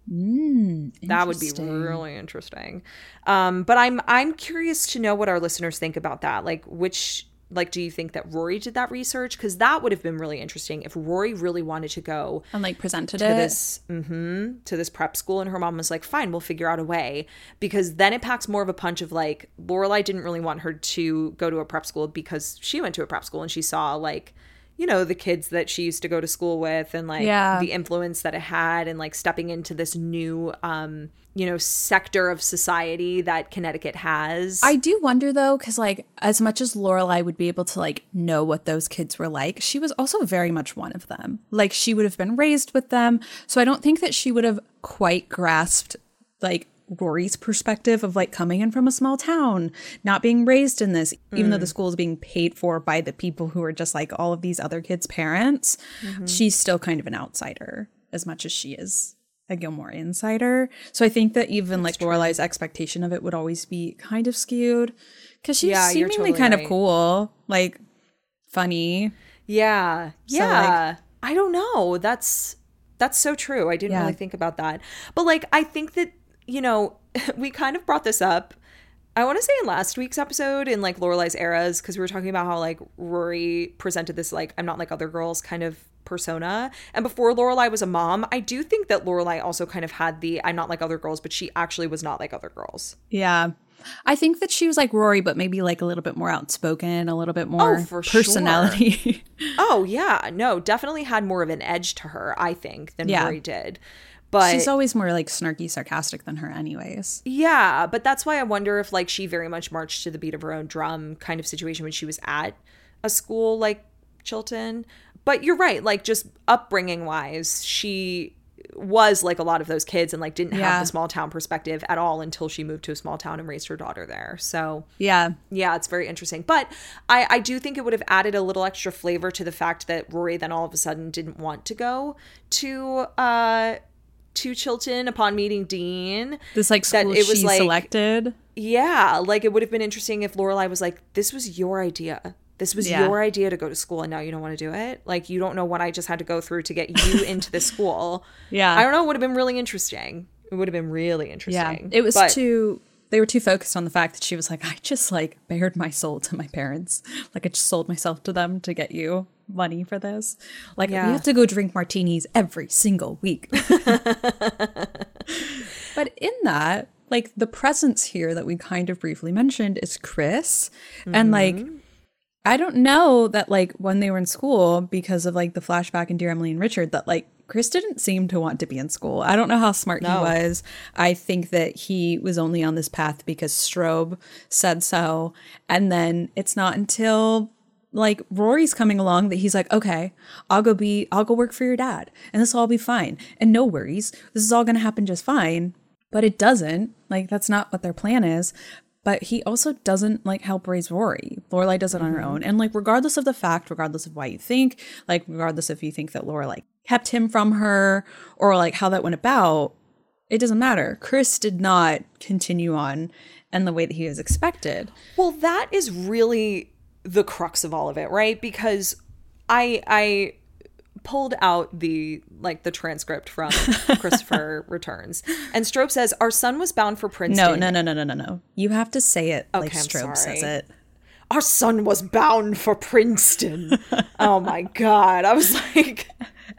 [1.02, 2.82] that would be really interesting.
[3.26, 6.44] Um, but I'm I'm curious to know what our listeners think about that.
[6.44, 9.36] Like which like do you think that Rory did that research?
[9.36, 12.78] Because that would have been really interesting if Rory really wanted to go and like
[12.78, 13.34] presented to it.
[13.34, 16.78] this hmm to this prep school and her mom was like fine we'll figure out
[16.78, 17.26] a way
[17.60, 20.72] because then it packs more of a punch of like lorelai didn't really want her
[20.72, 23.62] to go to a prep school because she went to a prep school and she
[23.62, 24.34] saw like
[24.76, 27.60] you know the kids that she used to go to school with and like Yeah.
[27.60, 32.28] the influence that it had and like stepping into this new um you know sector
[32.30, 37.24] of society that connecticut has I do wonder though, because like as much as Lorelai
[37.24, 40.50] would be able to like know what those kids were like, she was also very
[40.50, 41.38] much one of them.
[41.50, 44.44] Like she would have been raised with them, so I don't think that she would
[44.44, 45.96] have quite grasped
[46.42, 49.72] like Rory's perspective of like coming in from a small town,
[50.04, 51.68] not being raised in this, even though the mm.
[51.68, 54.60] school is being paid for by the people who are just like all of these
[54.60, 55.78] other kids' parents.
[56.02, 56.26] Mm-hmm.
[56.26, 59.16] She's still kind of an outsider as much as she is
[59.48, 60.68] a Gilmore insider.
[60.92, 64.36] So I think that even like Lorelai's expectation of it would always be kind of
[64.36, 64.92] skewed
[65.40, 66.62] because she's Yeah, seemingly totally kind right.
[66.62, 67.78] of cool, like
[68.48, 69.12] funny.
[69.46, 70.10] Yeah.
[70.26, 70.96] So, Yeah.
[71.22, 71.98] I don't know.
[71.98, 72.56] That's
[72.98, 73.68] That's so true.
[73.68, 74.02] I didn't Yeah.
[74.02, 74.80] really think about that.
[75.16, 76.12] But like I think that,
[76.46, 76.96] you know,
[77.36, 78.54] we kind of brought this up
[79.14, 82.08] I want to say in last week's episode in like Lorelai's eras because we were
[82.08, 85.78] talking about how like Rory presented this like I'm not like other girls kind of
[86.04, 86.70] persona.
[86.94, 90.20] And before Lorelai was a mom, I do think that Lorelai also kind of had
[90.22, 92.96] the I'm not like other girls, but she actually was not like other girls.
[93.10, 93.50] Yeah.
[94.06, 97.08] I think that she was like Rory, but maybe like a little bit more outspoken,
[97.08, 98.20] a little bit oh, more Oh, for sure.
[98.20, 99.24] personality.
[99.58, 103.24] Oh yeah, no, definitely had more of an edge to her, I think, than Yeah.
[103.24, 103.80] Rory did.
[104.32, 107.22] But She's always more like snarky, sarcastic than her, anyways.
[107.24, 110.34] Yeah, but that's why I wonder if like she very much marched to the beat
[110.34, 112.56] of her own drum kind of situation when she was at
[113.04, 113.84] a school like
[114.24, 114.84] Chilton.
[115.24, 118.34] But you're right, like just upbringing wise, she
[118.74, 120.70] was like a lot of those kids and like didn't Yeah.
[120.70, 123.46] have the small town perspective at all until she moved to a small town and
[123.46, 124.36] raised her daughter there.
[124.40, 125.32] So Yeah.
[125.50, 126.40] yeah, it's very interesting.
[126.42, 126.72] But
[127.08, 129.88] I, I do think it would have added a little extra flavor to the fact
[129.88, 132.16] that Rory then all of a sudden didn't want to go
[132.50, 133.76] to uh
[134.34, 136.38] to Chilton upon meeting Dean.
[136.54, 138.34] This like That school it was, she like- selected.
[138.54, 142.34] Yeah, like it would have been interesting if Lorelai was like, "This was your idea.
[142.58, 143.06] This was Yeah.
[143.06, 145.00] your idea to go to school, and now you don't want to do it.
[145.06, 147.50] Like you don't know what I just had to go through to get you into
[147.50, 148.76] this school." Yeah.
[148.76, 149.02] I don't know.
[149.04, 150.26] It would have been really interesting.
[150.50, 151.88] It would have been really interesting.
[151.90, 151.98] Yeah.
[151.98, 154.64] It was But- too they were too focused on the fact that she was like,
[154.64, 157.02] I just like bared my soul to my parents.
[157.34, 160.36] Like I just sold myself to them to get you money for this.
[160.76, 161.06] Like Yeah.
[161.06, 163.48] we have to go drink martinis every single week.
[165.94, 170.70] but in that, like the presence here that we kind of briefly mentioned is Chris.
[171.06, 171.32] And mm-hmm.
[171.32, 171.66] like
[172.44, 176.10] I don't know that like when they were in school because of like the flashback
[176.10, 178.88] in Dear Emily and Richard that like Chris didn't seem to want to be in
[178.88, 179.20] school.
[179.20, 180.62] I don't know how smart he was.
[180.96, 185.34] I think that he was only on this path because Straub said so.
[185.68, 187.50] And then it's not until
[187.92, 190.12] like Rory's coming along that he's like, okay,
[190.48, 193.18] I'll go be, I'll go work for your dad and this will all be fine.
[193.38, 194.12] And no worries.
[194.32, 195.74] This is all going to happen just fine.
[196.10, 196.94] But it doesn't.
[197.08, 198.52] Like, that's not what their plan is.
[199.04, 201.38] But he also doesn't like help raise Rory.
[201.50, 202.28] Lorelai does it on her mm-hmm.
[202.28, 202.42] own.
[202.42, 205.90] And like, regardless of the fact, regardless of why you think, like, regardless if you
[205.90, 208.04] think that Laura like kept him from her
[208.36, 209.74] or like how that went about,
[210.28, 210.98] it doesn't matter.
[211.00, 213.10] Chris did not continue on
[213.52, 214.90] in the way that he was expected.
[215.16, 216.71] Well, that is really
[217.02, 218.40] the crux of all of it, right?
[218.40, 218.96] Because
[219.48, 220.34] I I
[221.04, 223.50] pulled out the like the transcript from
[223.98, 225.22] Christopher Returns,
[225.52, 227.58] and Straub says our son was bound for Princeton.
[227.60, 228.40] No, no, no, no, no, no, no.
[228.54, 230.70] You have to say it like Okay, I'm Straub says it.
[231.30, 233.78] Our son was bound for Princeton.
[234.20, 235.24] oh my god!
[235.24, 236.08] I was like,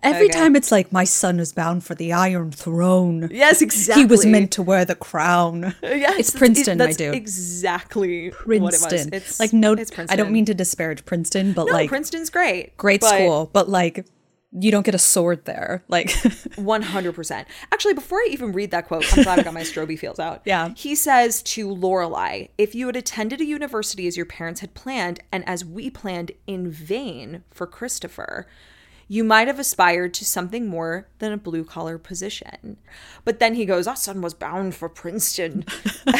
[0.03, 0.37] Every Okay.
[0.39, 3.29] time it's like my son is bound for the Iron Throne.
[3.31, 4.03] yes, exactly.
[4.03, 5.75] He was meant to wear the crown.
[5.81, 7.15] Yes, it's Princeton, that's my dude.
[7.15, 8.35] Exactly what
[8.73, 8.79] it.
[8.81, 9.09] Princeton.
[9.13, 12.75] It's like no, It's I don't mean to disparage Princeton, but No, like Princeton's great.
[12.77, 14.05] great but- school, but like
[14.55, 15.83] you don't get a sword there.
[15.87, 16.09] Like
[16.57, 17.45] 100%.
[17.71, 20.41] Actually, before I even read that quote, I'm glad I got my Stroby feels out.
[20.45, 20.73] Yeah.
[20.75, 25.21] He says to Lorelai, if you had attended a university as your parents had planned
[25.31, 28.45] and as we planned in vain for Christopher,
[29.13, 32.77] you might have aspired to something more than a blue collar position.
[33.23, 35.65] But then he goes, Our son was bound for Princeton.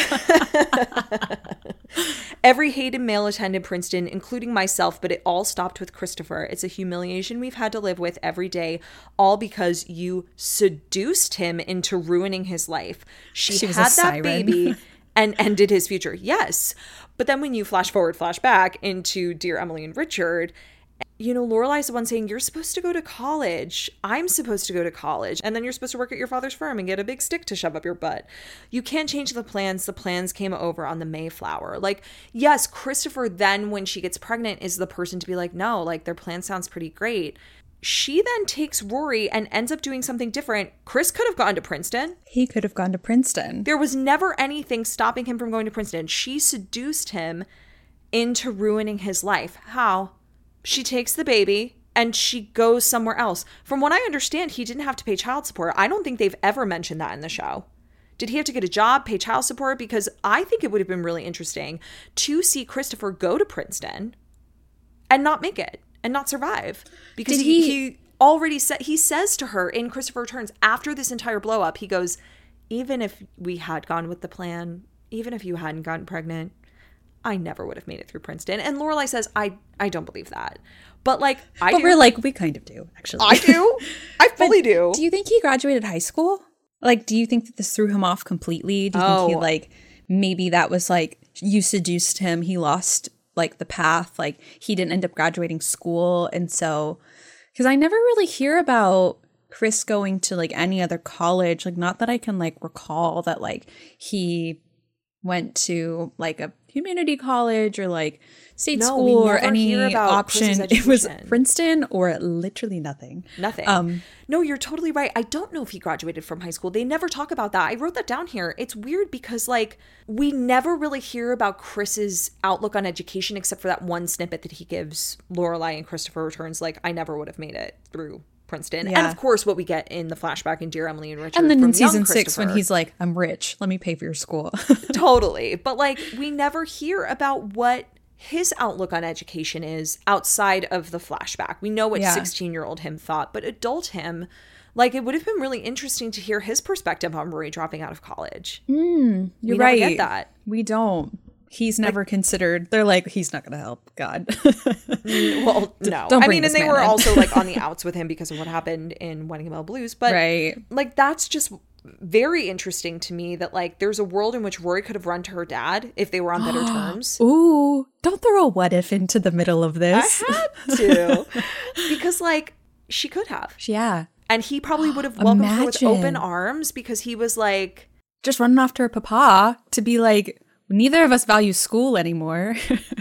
[2.43, 6.43] Every Hayden male attended Princeton, including myself, but it all stopped with Christopher.
[6.43, 8.79] It's a humiliation we've had to live with every day,
[9.17, 13.03] all because you seduced him into ruining his life.
[13.33, 14.21] She, She had that siren.
[14.21, 14.75] baby
[15.15, 16.13] and ended his future.
[16.13, 16.75] Yes.
[17.17, 20.53] But then when you flash forward, flash back into Dear Emily and Richard,
[21.19, 23.89] you know, Lorelai's the one saying, You're supposed to go to college.
[24.03, 25.39] I'm supposed to go to college.
[25.43, 27.45] And then you're supposed to work at your father's firm and get a big stick
[27.45, 28.25] to shove up your butt.
[28.71, 29.85] You can't change the plans.
[29.85, 31.79] The plans came over on the Mayflower.
[31.79, 35.81] Like, yes, Christopher, then when she gets pregnant, is the person to be like, No,
[35.83, 37.37] like their plan sounds pretty great.
[37.81, 40.71] She then takes Rory and ends up doing something different.
[40.85, 42.15] Chris could have gone to Princeton.
[42.25, 43.65] he could have gone to Princeton.
[43.65, 46.07] There was never anything stopping him from going to Princeton.
[46.07, 47.43] She seduced him
[48.11, 49.57] into ruining his life.
[49.67, 50.11] How?
[50.63, 53.45] She takes the baby and she goes somewhere else.
[53.63, 55.73] From what I understand, he didn't have to pay child support.
[55.77, 57.65] I don't think they've ever mentioned that in the show.
[58.17, 59.77] Did he have to get a job, pay child support?
[59.77, 61.79] Because I think it would have been really interesting
[62.15, 64.15] to see Christopher go to Princeton
[65.09, 66.83] and not make it and not survive.
[67.15, 71.11] Because he, he- he already said, he says to her in Christopher Returns after this
[71.11, 72.17] entire blow up, he goes,
[72.69, 76.53] even if we had gone with the plan, even if you hadn't gotten pregnant,
[77.25, 78.59] I never would have made it through Princeton.
[78.59, 80.59] And Lorelai says, I, I don't believe that.
[81.03, 81.83] But like, I But do.
[81.83, 83.25] we're like, we kind of do, actually.
[83.25, 83.77] I do.
[84.19, 84.91] I fully do.
[84.95, 86.41] Do you think he graduated high school?
[86.81, 88.89] Like, do you think that this threw him off completely?
[88.89, 89.39] Do you think he Oh.
[89.39, 89.69] like
[90.09, 94.91] maybe that was like you seduced him, he lost like the path, like he didn't
[94.91, 96.99] end up graduating school, and so
[97.51, 99.17] because I never really hear about
[99.49, 101.65] Chris going to like any other college.
[101.65, 103.65] Like, not that I can like recall that like
[103.97, 104.59] he
[105.23, 108.19] went to like a community college or like
[108.55, 110.61] state No, school or any option.
[110.71, 111.07] It was.
[111.27, 113.25] Princeton or literally nothing.
[113.37, 113.67] Nothing.
[113.67, 115.11] Um, no, you're totally right.
[115.15, 116.71] I don't know if he graduated from high school.
[116.71, 117.69] They never talk about that.
[117.69, 118.55] I wrote that down here.
[118.57, 123.67] It's weird because like we never really hear about Chris's outlook on education except for
[123.67, 127.39] that one snippet that he gives Lorelai and Christopher returns like I never would have
[127.39, 128.87] made it through Princeton.
[128.87, 131.39] And of course what we get in the flashback in Dear Emily and Richard.
[131.39, 134.13] And then in season six, when he's like, I'm rich, let me pay for your
[134.13, 134.51] school.
[134.93, 137.85] totally but like we never hear about what
[138.15, 142.13] his outlook on education is outside of the flashback we know what Yeah.
[142.13, 144.27] 16 year old him thought but adult him
[144.75, 147.91] like it would have been really interesting to hear his perspective on Rory dropping out
[147.91, 149.25] of college hmm.
[149.41, 149.79] You're never right.
[149.79, 150.31] get that.
[150.45, 151.19] We don't.
[151.53, 152.71] He's never considered.
[152.71, 153.91] They're like, he's not going to help.
[153.95, 154.25] God.
[154.25, 156.85] Mm, well no i mean and they were in.
[156.85, 159.93] also like on the outs with him because of what happened in wedding bell blues
[159.93, 160.55] but right.
[160.69, 161.51] like that's just
[161.83, 165.21] very interesting to me that like there's a world in which Rory could have run
[165.23, 168.93] to her dad if they were on better terms Ooh, don't throw a what if
[168.93, 170.23] into the middle of this.
[170.27, 171.25] I had to
[171.89, 172.53] because like
[172.89, 174.05] she could have yeah.
[174.29, 177.89] and he probably would have welcomed her with open arms because he was like
[178.23, 182.55] Just running off to her papa to be like, neither of us value school anymore.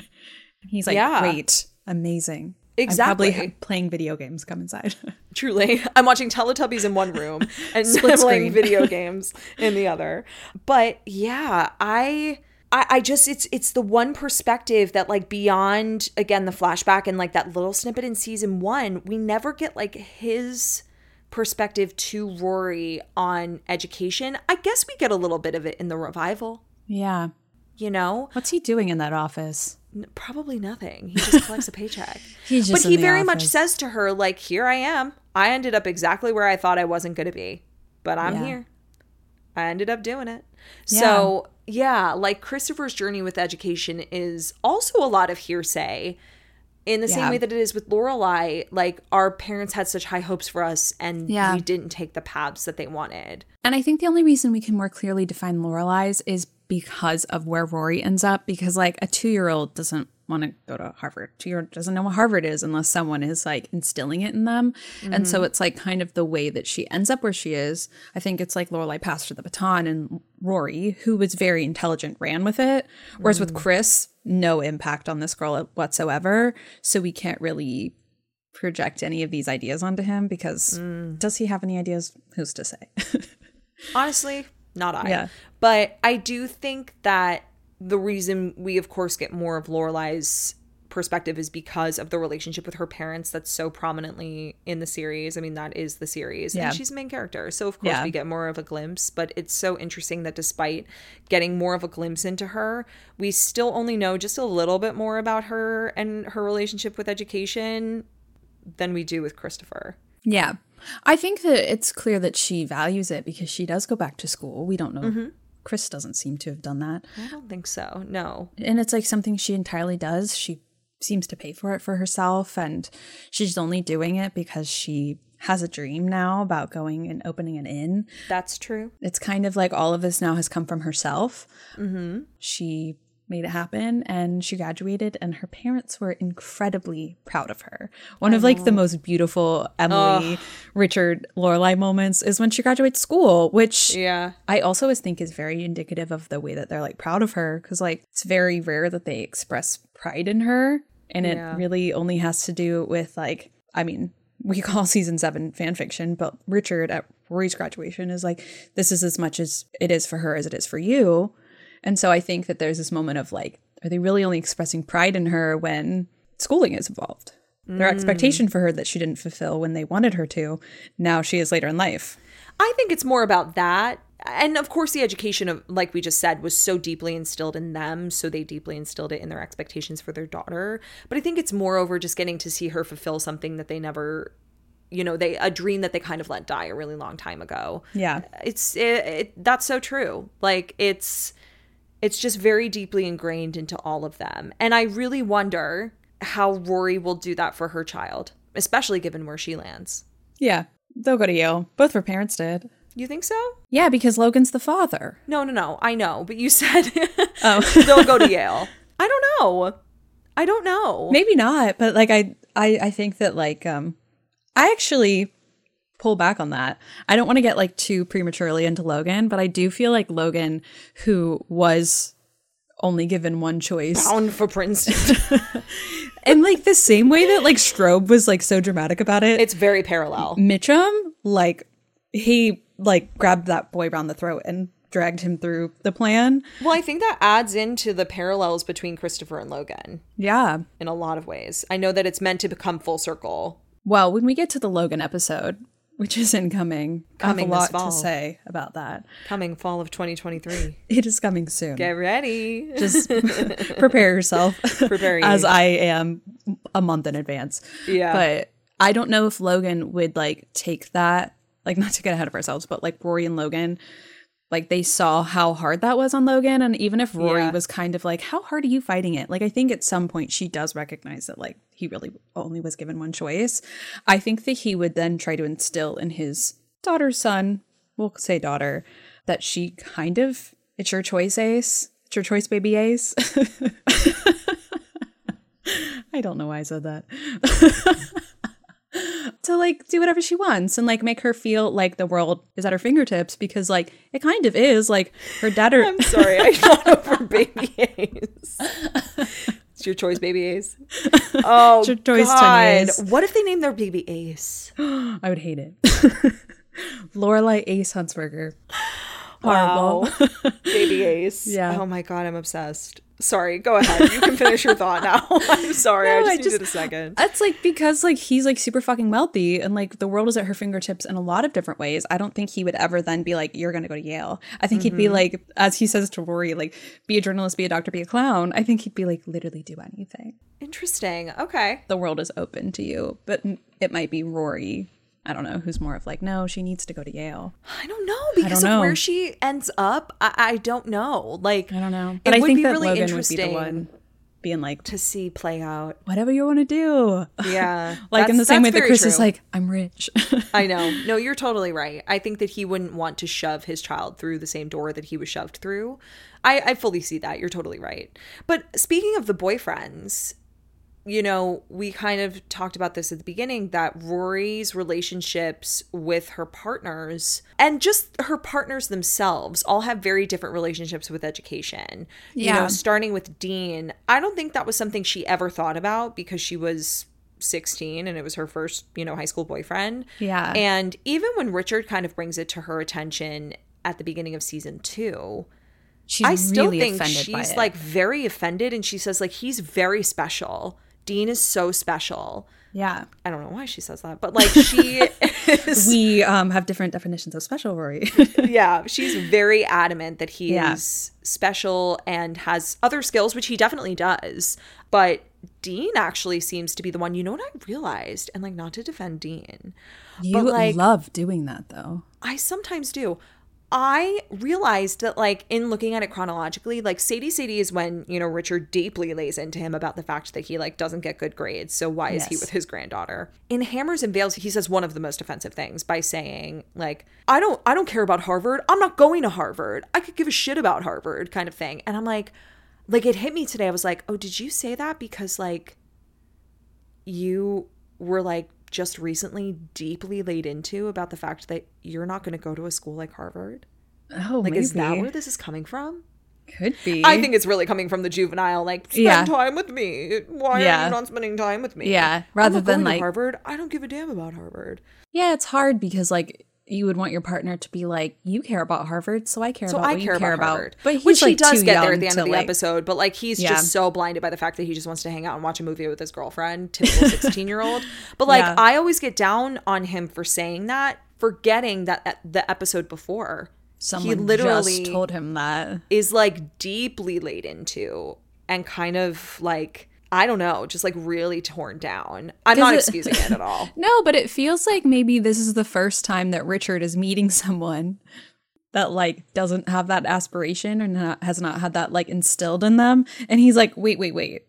[0.69, 1.23] He's like, Yeah.
[1.23, 2.55] wait, amazing.
[2.77, 3.29] Exactly.
[3.29, 4.45] I'm probably playing video games.
[4.45, 4.95] Come inside.
[5.35, 7.41] truly i'm watching teletubbies in one room
[7.75, 10.25] and Split I'm playing video games in the other
[10.67, 12.39] but yeah i
[12.71, 17.19] I, I just it's it's the one perspective that like beyond again the flashback and
[17.19, 20.83] like that little snippet in season one we never get like his
[21.31, 25.89] perspective to rory on education i guess we get a little bit of it in
[25.89, 27.29] the revival yeah.
[27.77, 29.79] You know What's he doing in that office?
[30.15, 31.09] Probably nothing.
[31.09, 32.21] He just collects a paycheck.
[32.49, 35.13] He's just but he very much says to her, like, here I am.
[35.35, 37.63] I ended up exactly where I thought I wasn't going to be,
[38.03, 38.45] but I'm Yeah.
[38.47, 38.67] here.
[39.55, 40.45] I ended up doing it.
[40.87, 46.17] So, yeah, like Christopher's journey with education is also a lot of hearsay
[46.87, 48.65] in the same way that it is with Lorelai.
[48.71, 51.55] Like, our parents had such high hopes for us and Yeah.
[51.55, 53.45] we didn't take the paths that they wanted.
[53.63, 57.47] And I think the only reason we can more clearly define Lorelai's is because of
[57.47, 58.47] where Rory ends up.
[58.47, 61.31] Because like a two year old doesn't want to go to Harvard.
[61.39, 64.47] Two year old doesn't know what Harvard is unless someone is like instilling it in
[64.47, 64.73] them.
[65.03, 65.45] And so mm-hmm.
[65.45, 67.91] it's like kind of the way that she ends up where she is.
[68.15, 72.17] I think it's like Lorelai passed her the baton and Rory, who was very intelligent,
[72.21, 72.87] ran with it.
[73.19, 73.59] Whereas with mm-hmm.
[73.59, 76.55] Chris, no impact on this girl whatsoever.
[76.81, 77.95] So we can't really
[78.55, 81.19] project any of these ideas onto him because mm.
[81.19, 82.17] does he have any ideas?
[82.35, 82.89] Who's to say?
[83.95, 85.09] Honestly, not I.
[85.09, 85.29] Yeah.
[85.61, 87.45] But I do think that
[87.81, 90.55] the reason we, of course, get more of Lorelai's
[90.89, 95.39] perspective is because of the relationship with her parents that's so prominently in the series.
[95.39, 96.55] I mean, that is the series.
[96.55, 96.67] Yeah.
[96.67, 97.51] And she's the main character.
[97.51, 98.05] So, of course, Yeah.
[98.05, 99.09] we get more of a glimpse.
[99.09, 100.87] But it's so interesting that despite
[101.31, 102.85] getting more of a glimpse into her,
[103.19, 107.09] we still only know just a little bit more about her and her relationship with
[107.09, 108.05] education
[108.77, 109.97] than we do with Christopher.
[110.25, 110.55] Yeah.
[111.05, 114.29] I think that it's clear that she values it because she does go back to
[114.29, 114.67] school.
[114.67, 115.31] We don't know.
[115.65, 117.05] Chris doesn't seem to have done that.
[117.17, 118.05] I don't think so.
[118.09, 118.51] No.
[118.59, 120.37] And it's like something she entirely does.
[120.37, 120.61] She
[121.01, 122.59] seems to pay for it for herself.
[122.59, 122.89] And
[123.31, 127.67] she's only doing it because she has a dream now about going and opening an
[127.67, 128.07] inn.
[128.29, 128.93] That's true.
[129.01, 131.47] It's kind of like all of this now has come from herself.
[131.77, 132.21] Mm-hmm.
[132.39, 132.97] She
[133.33, 137.91] made it happen and she graduated and her parents were incredibly proud of her.
[138.21, 140.39] One of like the most beautiful Emily,
[140.75, 144.33] Richard, Lorelai moments is when she graduates school, which Yeah.
[144.47, 147.33] I also always think is very indicative of the way that they're like proud of
[147.33, 150.81] her because like it's very rare that they express pride in her
[151.11, 154.13] and it really only has to do with like I mean
[154.43, 159.03] we call season seven fan fiction, but Richard at Rory's graduation is like this is
[159.03, 161.33] as much as it is for her as it is for you,
[161.83, 164.83] and so I think that there's this moment of like are they really only expressing
[164.83, 166.07] pride in her when
[166.39, 167.33] schooling is involved?
[167.67, 167.95] Their mm.
[167.95, 170.61] expectation for her that she didn't fulfill when they wanted her to,
[170.99, 172.17] now she is later in life.
[172.59, 174.01] I think it's more about that.
[174.27, 177.73] And of course, the education of, like we just said, was so deeply instilled in
[177.73, 178.11] them.
[178.11, 180.81] So they deeply instilled it in their expectations for their daughter.
[181.09, 184.33] But I think it's moreover just getting to see her fulfill something that they never,
[184.91, 187.43] you know, they, a dream that they kind of let die a really long time
[187.43, 187.83] ago.
[187.95, 188.23] Yeah.
[188.45, 190.29] It's, it, it, that's so true.
[190.41, 191.33] Like it's,
[192.03, 194.53] it's just very deeply ingrained into all of them.
[194.61, 199.39] And I really wonder how Rory will do that for her child, especially given where
[199.39, 200.05] she lands.
[200.39, 200.65] Yeah.
[200.95, 201.69] They'll go to Yale.
[201.77, 202.69] Both of her parents did.
[202.95, 203.35] You think so?
[203.71, 205.19] Yeah, because Logan's the father.
[205.27, 205.79] No, no, no.
[205.81, 206.91] I know, but you said
[207.43, 207.61] Oh.
[207.87, 208.69] they'll go to Yale.
[209.01, 209.75] I don't know.
[210.37, 211.11] I don't know.
[211.11, 213.97] Maybe not, but like I, I I think that like um
[214.57, 215.33] I actually
[216.03, 216.79] pull back on that.
[217.09, 220.11] I don't want to get like too prematurely into Logan, but I do feel like
[220.11, 220.61] Logan,
[221.05, 222.15] who was
[222.83, 225.41] only given one choice, Bound for Princeton.
[226.25, 229.55] and like the same way that like Straub was like so dramatic about it, it's
[229.55, 230.35] very parallel.
[230.37, 230.91] Mitchum,
[231.23, 231.69] like
[232.13, 236.43] he like grabbed that boy around the throat and dragged him through the plan.
[236.61, 240.59] Well, I think that adds into the parallels between Christopher and Logan Yeah.
[240.81, 241.65] in a lot of ways.
[241.71, 243.61] I know that it's meant to become full circle.
[243.85, 245.65] Well, when we get to the Logan episode,
[246.03, 249.07] which is incoming, Coming I have a lot to say about that.
[249.27, 250.77] Coming fall of 2023.
[250.89, 251.77] It is coming soon.
[251.77, 252.73] Get ready.
[252.77, 253.09] Just
[253.79, 254.61] prepare yourself.
[254.79, 255.25] Prepare you.
[255.25, 256.21] as I am
[256.75, 257.63] a month in advance.
[257.87, 258.13] Yeah.
[258.13, 262.27] But I don't know if Logan would like take that, like not to get ahead
[262.27, 263.79] of ourselves, but like Rory and Logan,
[264.53, 266.63] like they saw how hard that was on Logan.
[266.63, 267.51] And even if Rory Yeah.
[267.51, 269.29] was kind of like, how hard are you fighting it?
[269.31, 272.77] Like I think at some point she does recognize that like he really only was
[272.77, 273.61] given one choice.
[274.07, 277.63] I think that he would then try to instill in his daughter's son,
[277.97, 278.85] we'll say daughter,
[279.27, 281.89] that she kind of it's your choice, Ace.
[282.07, 283.15] It's your choice, baby Ace.
[286.15, 287.05] I don't know why I said that.
[289.43, 292.65] to like do whatever she wants and like make her feel like the world is
[292.67, 296.39] at her fingertips because like it kind of is like her dad or I'm sorry,
[296.39, 298.59] I got over baby Ace.
[299.73, 300.77] It's your choice, baby Ace.
[301.45, 302.89] Oh, your choice, God.
[303.09, 304.73] What if they named their baby Ace?
[304.79, 305.75] I would hate it.
[307.15, 308.55] Lorelai Ace Huntzberger.
[309.43, 310.09] Wow.
[310.65, 311.47] Baby Ace.
[311.47, 311.79] Yeah.
[311.81, 313.01] Oh my God, I'm obsessed.
[313.23, 314.13] Sorry, go ahead.
[314.13, 315.27] You can finish your thought now.
[315.31, 316.11] I'm sorry.
[316.11, 317.17] I just I needed just- a second.
[317.17, 320.47] That's like because like he's like super fucking wealthy and like the world is at
[320.47, 322.05] her fingertips in a lot of different ways.
[322.11, 324.41] I don't think he would ever then be like, You're gonna go to Yale.
[324.61, 325.15] I think he'd be mm-hmm.
[325.15, 326.75] like, as he says to Rory, like,
[327.07, 328.53] be a journalist, be a doctor, be a clown.
[328.55, 330.35] I think he'd be like, literally do anything.
[330.61, 331.31] Interesting.
[331.39, 331.83] Okay.
[331.89, 333.19] The world is open to you.
[333.27, 333.43] But
[333.81, 334.89] it might be Rory.
[335.25, 337.55] I don't know, who's more of like, no, she needs to go to Yale.
[337.81, 338.75] I don't know because know.
[338.75, 340.17] of where she ends up.
[340.21, 341.39] I, I don't know.
[341.41, 342.19] Like I don't know.
[342.25, 343.89] It I would think be that really Logan would be interesting the one
[344.43, 345.97] being like, to see play out.
[346.05, 347.27] whatever you want to do.
[347.53, 350.11] Yeah, like in the same way that Chris is like, I'm rich.
[350.55, 350.91] I know.
[351.07, 352.03] No, you're totally right.
[352.09, 355.07] I think that he wouldn't want to shove his child through the same door that
[355.07, 355.99] he was shoved through.
[356.45, 357.39] I, I fully see that.
[357.39, 358.17] You're totally right.
[358.47, 360.35] But speaking of the boyfriends,
[361.05, 366.31] you know, we kind of talked about this at the beginning that Rory's relationships with
[366.31, 372.07] her partners and just her partners themselves all have very different relationships with education.
[372.35, 372.61] You Yeah.
[372.61, 376.41] know, starting with Dean, I don't think that was something she ever thought about because
[376.41, 377.07] she was
[377.41, 380.05] 16 and it was her first, you know, high school boyfriend.
[380.21, 380.53] Yeah.
[380.55, 384.43] And even when Richard kind of brings it to her attention at the beginning of
[384.43, 385.47] season 2,
[386.05, 390.03] She's I still really think she's like very offended and she says like he's very
[390.03, 390.79] special.
[391.07, 392.47] Dean is so special.
[392.73, 393.05] yeah.
[393.25, 395.01] I don't know why she says that, but like she
[395.47, 398.11] is We um, have different definitions of special, Rory.
[398.45, 400.73] yeah, she's very adamant that he Yeah.
[400.75, 404.57] is special and has other skills, which he definitely does.
[404.91, 405.23] But
[405.61, 407.15] Dean actually seems to be the one.
[407.15, 409.73] You know what I realized, and like not to defend Dean,
[410.23, 412.03] you but like love doing that, though.
[412.23, 413.19] I sometimes do.
[413.75, 418.21] I realized that, like, in looking at it chronologically, like, Sadie Sadie is when, you
[418.21, 421.35] know, Richard deeply lays into him about the fact that he, like, doesn't get good
[421.35, 421.73] grades.
[421.73, 423.31] So why is he with his granddaughter?
[423.49, 427.07] In Hammers and Veils, he says one of the most offensive things by saying, like,
[427.27, 428.61] I don't, I don't care about Harvard.
[428.69, 429.85] I'm not going to Harvard.
[429.95, 431.81] I could give a shit about Harvard kind of thing.
[431.87, 432.31] And I'm like,
[432.89, 433.69] like, it hit me today.
[433.69, 435.79] I was like, oh, did you say that because, like,
[437.07, 437.69] you
[437.99, 442.43] were like just recently deeply laid into about the fact that you're not going to
[442.43, 443.67] go to a school like Harvard?
[444.31, 444.59] Oh, Like, maybe.
[444.59, 446.03] is that where this is coming from?
[446.59, 447.03] Could be.
[447.05, 449.25] I think it's really coming from the juvenile, like, spend Yeah.
[449.25, 450.21] time with me.
[450.29, 451.91] Why are you not spending time with me?
[451.93, 453.39] Yeah, rather than, like- Harvard.
[453.47, 454.81] I don't give a damn about Harvard.
[455.13, 458.61] Yeah, it's hard because like you would want your partner to be like, you care
[458.63, 460.47] about Harvard, so I care So about I what care, you care about.
[460.49, 460.77] Harvard.
[460.85, 462.97] But he's Which he does get there at the end of the like- episode, but
[462.97, 463.51] like he's Yeah.
[463.51, 465.59] just so blinded by the fact that he just wants to hang out and watch
[465.61, 467.83] a movie with his girlfriend, typical 16 year old.
[468.19, 468.55] But like Yeah.
[468.57, 473.51] I always get down on him for saying that, forgetting that at the episode before,
[473.79, 475.81] Someone he literally told him that.
[475.91, 478.17] is like deeply laid into
[478.49, 482.33] and kind of like I don't know, just like really torn down.
[482.47, 483.71] I'm not it- excusing it at all.
[483.75, 487.31] No, but it feels like maybe this is the first time that Richard is meeting
[487.45, 487.99] someone
[488.73, 492.77] that like doesn't have that aspiration or not, has not had that like instilled in
[492.77, 494.43] them, and he's like, wait, wait, wait,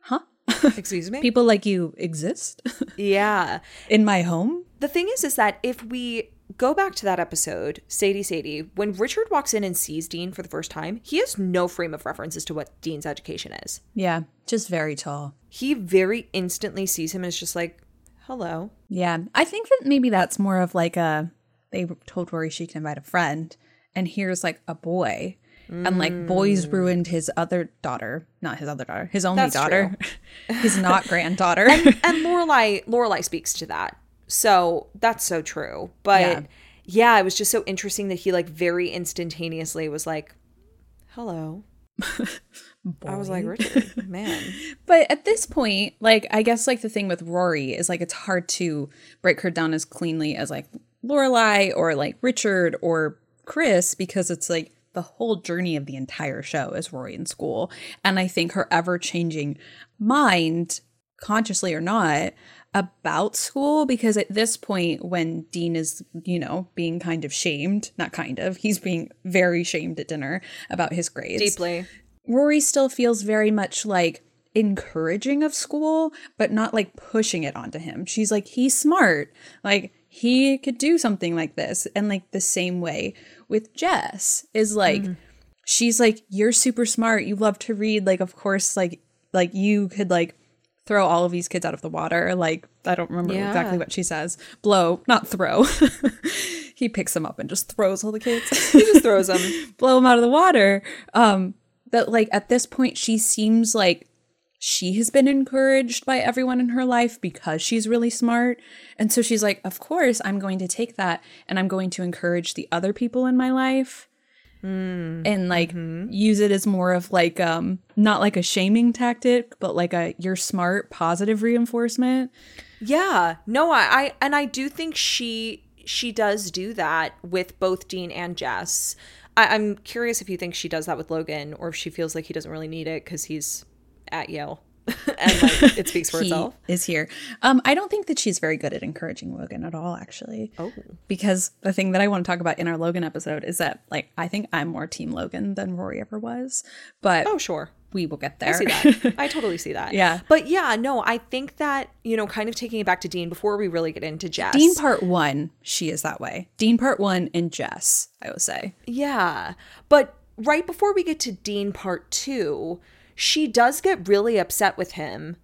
[0.00, 0.20] huh?
[0.76, 1.20] Excuse me?
[1.20, 2.62] People like you exist
[2.96, 3.60] Yeah.
[3.88, 4.64] in my home.
[4.80, 8.92] The thing is, is that if we go back to that episode, Sadie Sadie, when
[8.92, 12.06] Richard walks in and sees Dean for the first time, he has no frame of
[12.06, 13.80] reference as to what Dean's education is.
[13.94, 15.34] Yeah, just very tall.
[15.48, 17.80] He very instantly sees him and is just like,
[18.26, 18.70] hello.
[18.88, 19.18] Yeah.
[19.34, 21.30] I think that maybe that's more of like a
[21.70, 23.54] they told Rory she can invite a friend,
[23.94, 25.36] and here's like a boy.
[25.68, 26.72] And like boys mm.
[26.72, 29.96] ruined his other daughter, not his other daughter, his only That's daughter,
[30.48, 31.66] his not granddaughter.
[31.68, 33.96] and Lorelai Lorelai speaks to that.
[34.26, 35.90] So that's so true.
[36.02, 36.40] But Yeah.
[36.84, 37.18] yeah.
[37.18, 40.34] it was just so interesting that he like very instantaneously was like,
[41.10, 41.64] "Hello."
[43.06, 44.42] I was like, Richard, man.
[44.84, 48.12] But at this point, like I guess like the thing with Rory is like it's
[48.12, 48.90] hard to
[49.22, 50.66] break her down as cleanly as like
[51.04, 56.42] Lorelai or like Richard or Chris because it's like the whole journey of the entire
[56.42, 57.70] show is Rory in school.
[58.04, 59.58] And I think her ever changing
[59.98, 60.80] mind,
[61.20, 62.32] consciously or not,
[62.76, 67.90] about school because at this point when Dean is, you know, being kind of shamed,
[67.96, 71.42] not kind of, he's being very shamed at dinner about his grades.
[71.42, 71.86] Deeply.
[72.28, 74.22] Rory still feels very much like
[74.54, 78.04] encouraging of school, but not like pushing it onto him.
[78.04, 79.32] She's like, he's smart.
[79.64, 81.86] Like, he could do something like this.
[81.96, 83.14] And like the same way
[83.48, 85.16] with Jess is like, mm.
[85.64, 87.24] she's like, you're super smart.
[87.24, 88.04] You love to read.
[88.06, 89.00] Like, of course, like,
[89.32, 90.38] like you could like
[90.86, 92.34] throw all of these kids out of the water.
[92.34, 93.48] Like, I don't remember Yeah.
[93.48, 94.38] exactly what she says.
[94.62, 95.64] Blow, not throw.
[96.74, 98.48] he picks them up and just throws all the kids.
[98.72, 99.74] He just throws them.
[99.78, 100.82] blow them out of the water.
[101.14, 101.54] Um,
[101.90, 104.08] that like at this point she seems like
[104.58, 108.58] she has been encouraged by everyone in her life because she's really smart.
[108.98, 112.02] And so she's like, of course, I'm going to take that and I'm going to
[112.02, 114.08] encourage the other people in my life.
[114.62, 119.76] And like use it as more of like um not like a shaming tactic, but
[119.76, 122.30] like a you're smart positive reinforcement.
[122.80, 123.36] Yeah.
[123.46, 128.10] No, I, I and I do think she she does do that with both Dean
[128.10, 128.96] and Jess.
[129.36, 132.14] I, I'm curious if you think she does that with Logan or if she feels
[132.14, 133.64] like he doesn't really need it because he's
[134.10, 136.54] at Yale and like it speaks for he itself.
[136.68, 137.08] is here.
[137.42, 140.52] Um, I don't think that she's very good at encouraging Logan at all, actually.
[140.58, 140.72] Oh.
[141.08, 143.82] Because the thing that I want to talk about in our Logan episode is that,
[143.90, 146.62] like, I think I'm more Team Logan than Rory ever was,
[147.02, 147.70] but Oh, sure.
[147.92, 148.50] we will get there.
[148.50, 149.14] I see that.
[149.18, 149.92] I totally see that.
[149.92, 150.20] Yeah.
[150.28, 153.28] But yeah, no, I think that, you know, kind of taking it back to Dean
[153.28, 154.52] before we really get into Jess.
[154.54, 156.48] Dean part one, she is that way.
[156.58, 158.74] Dean part one and Jess, I would say.
[158.86, 159.54] Yeah.
[159.88, 162.80] But right before we get to Dean part two,
[163.16, 165.36] she does get really upset with him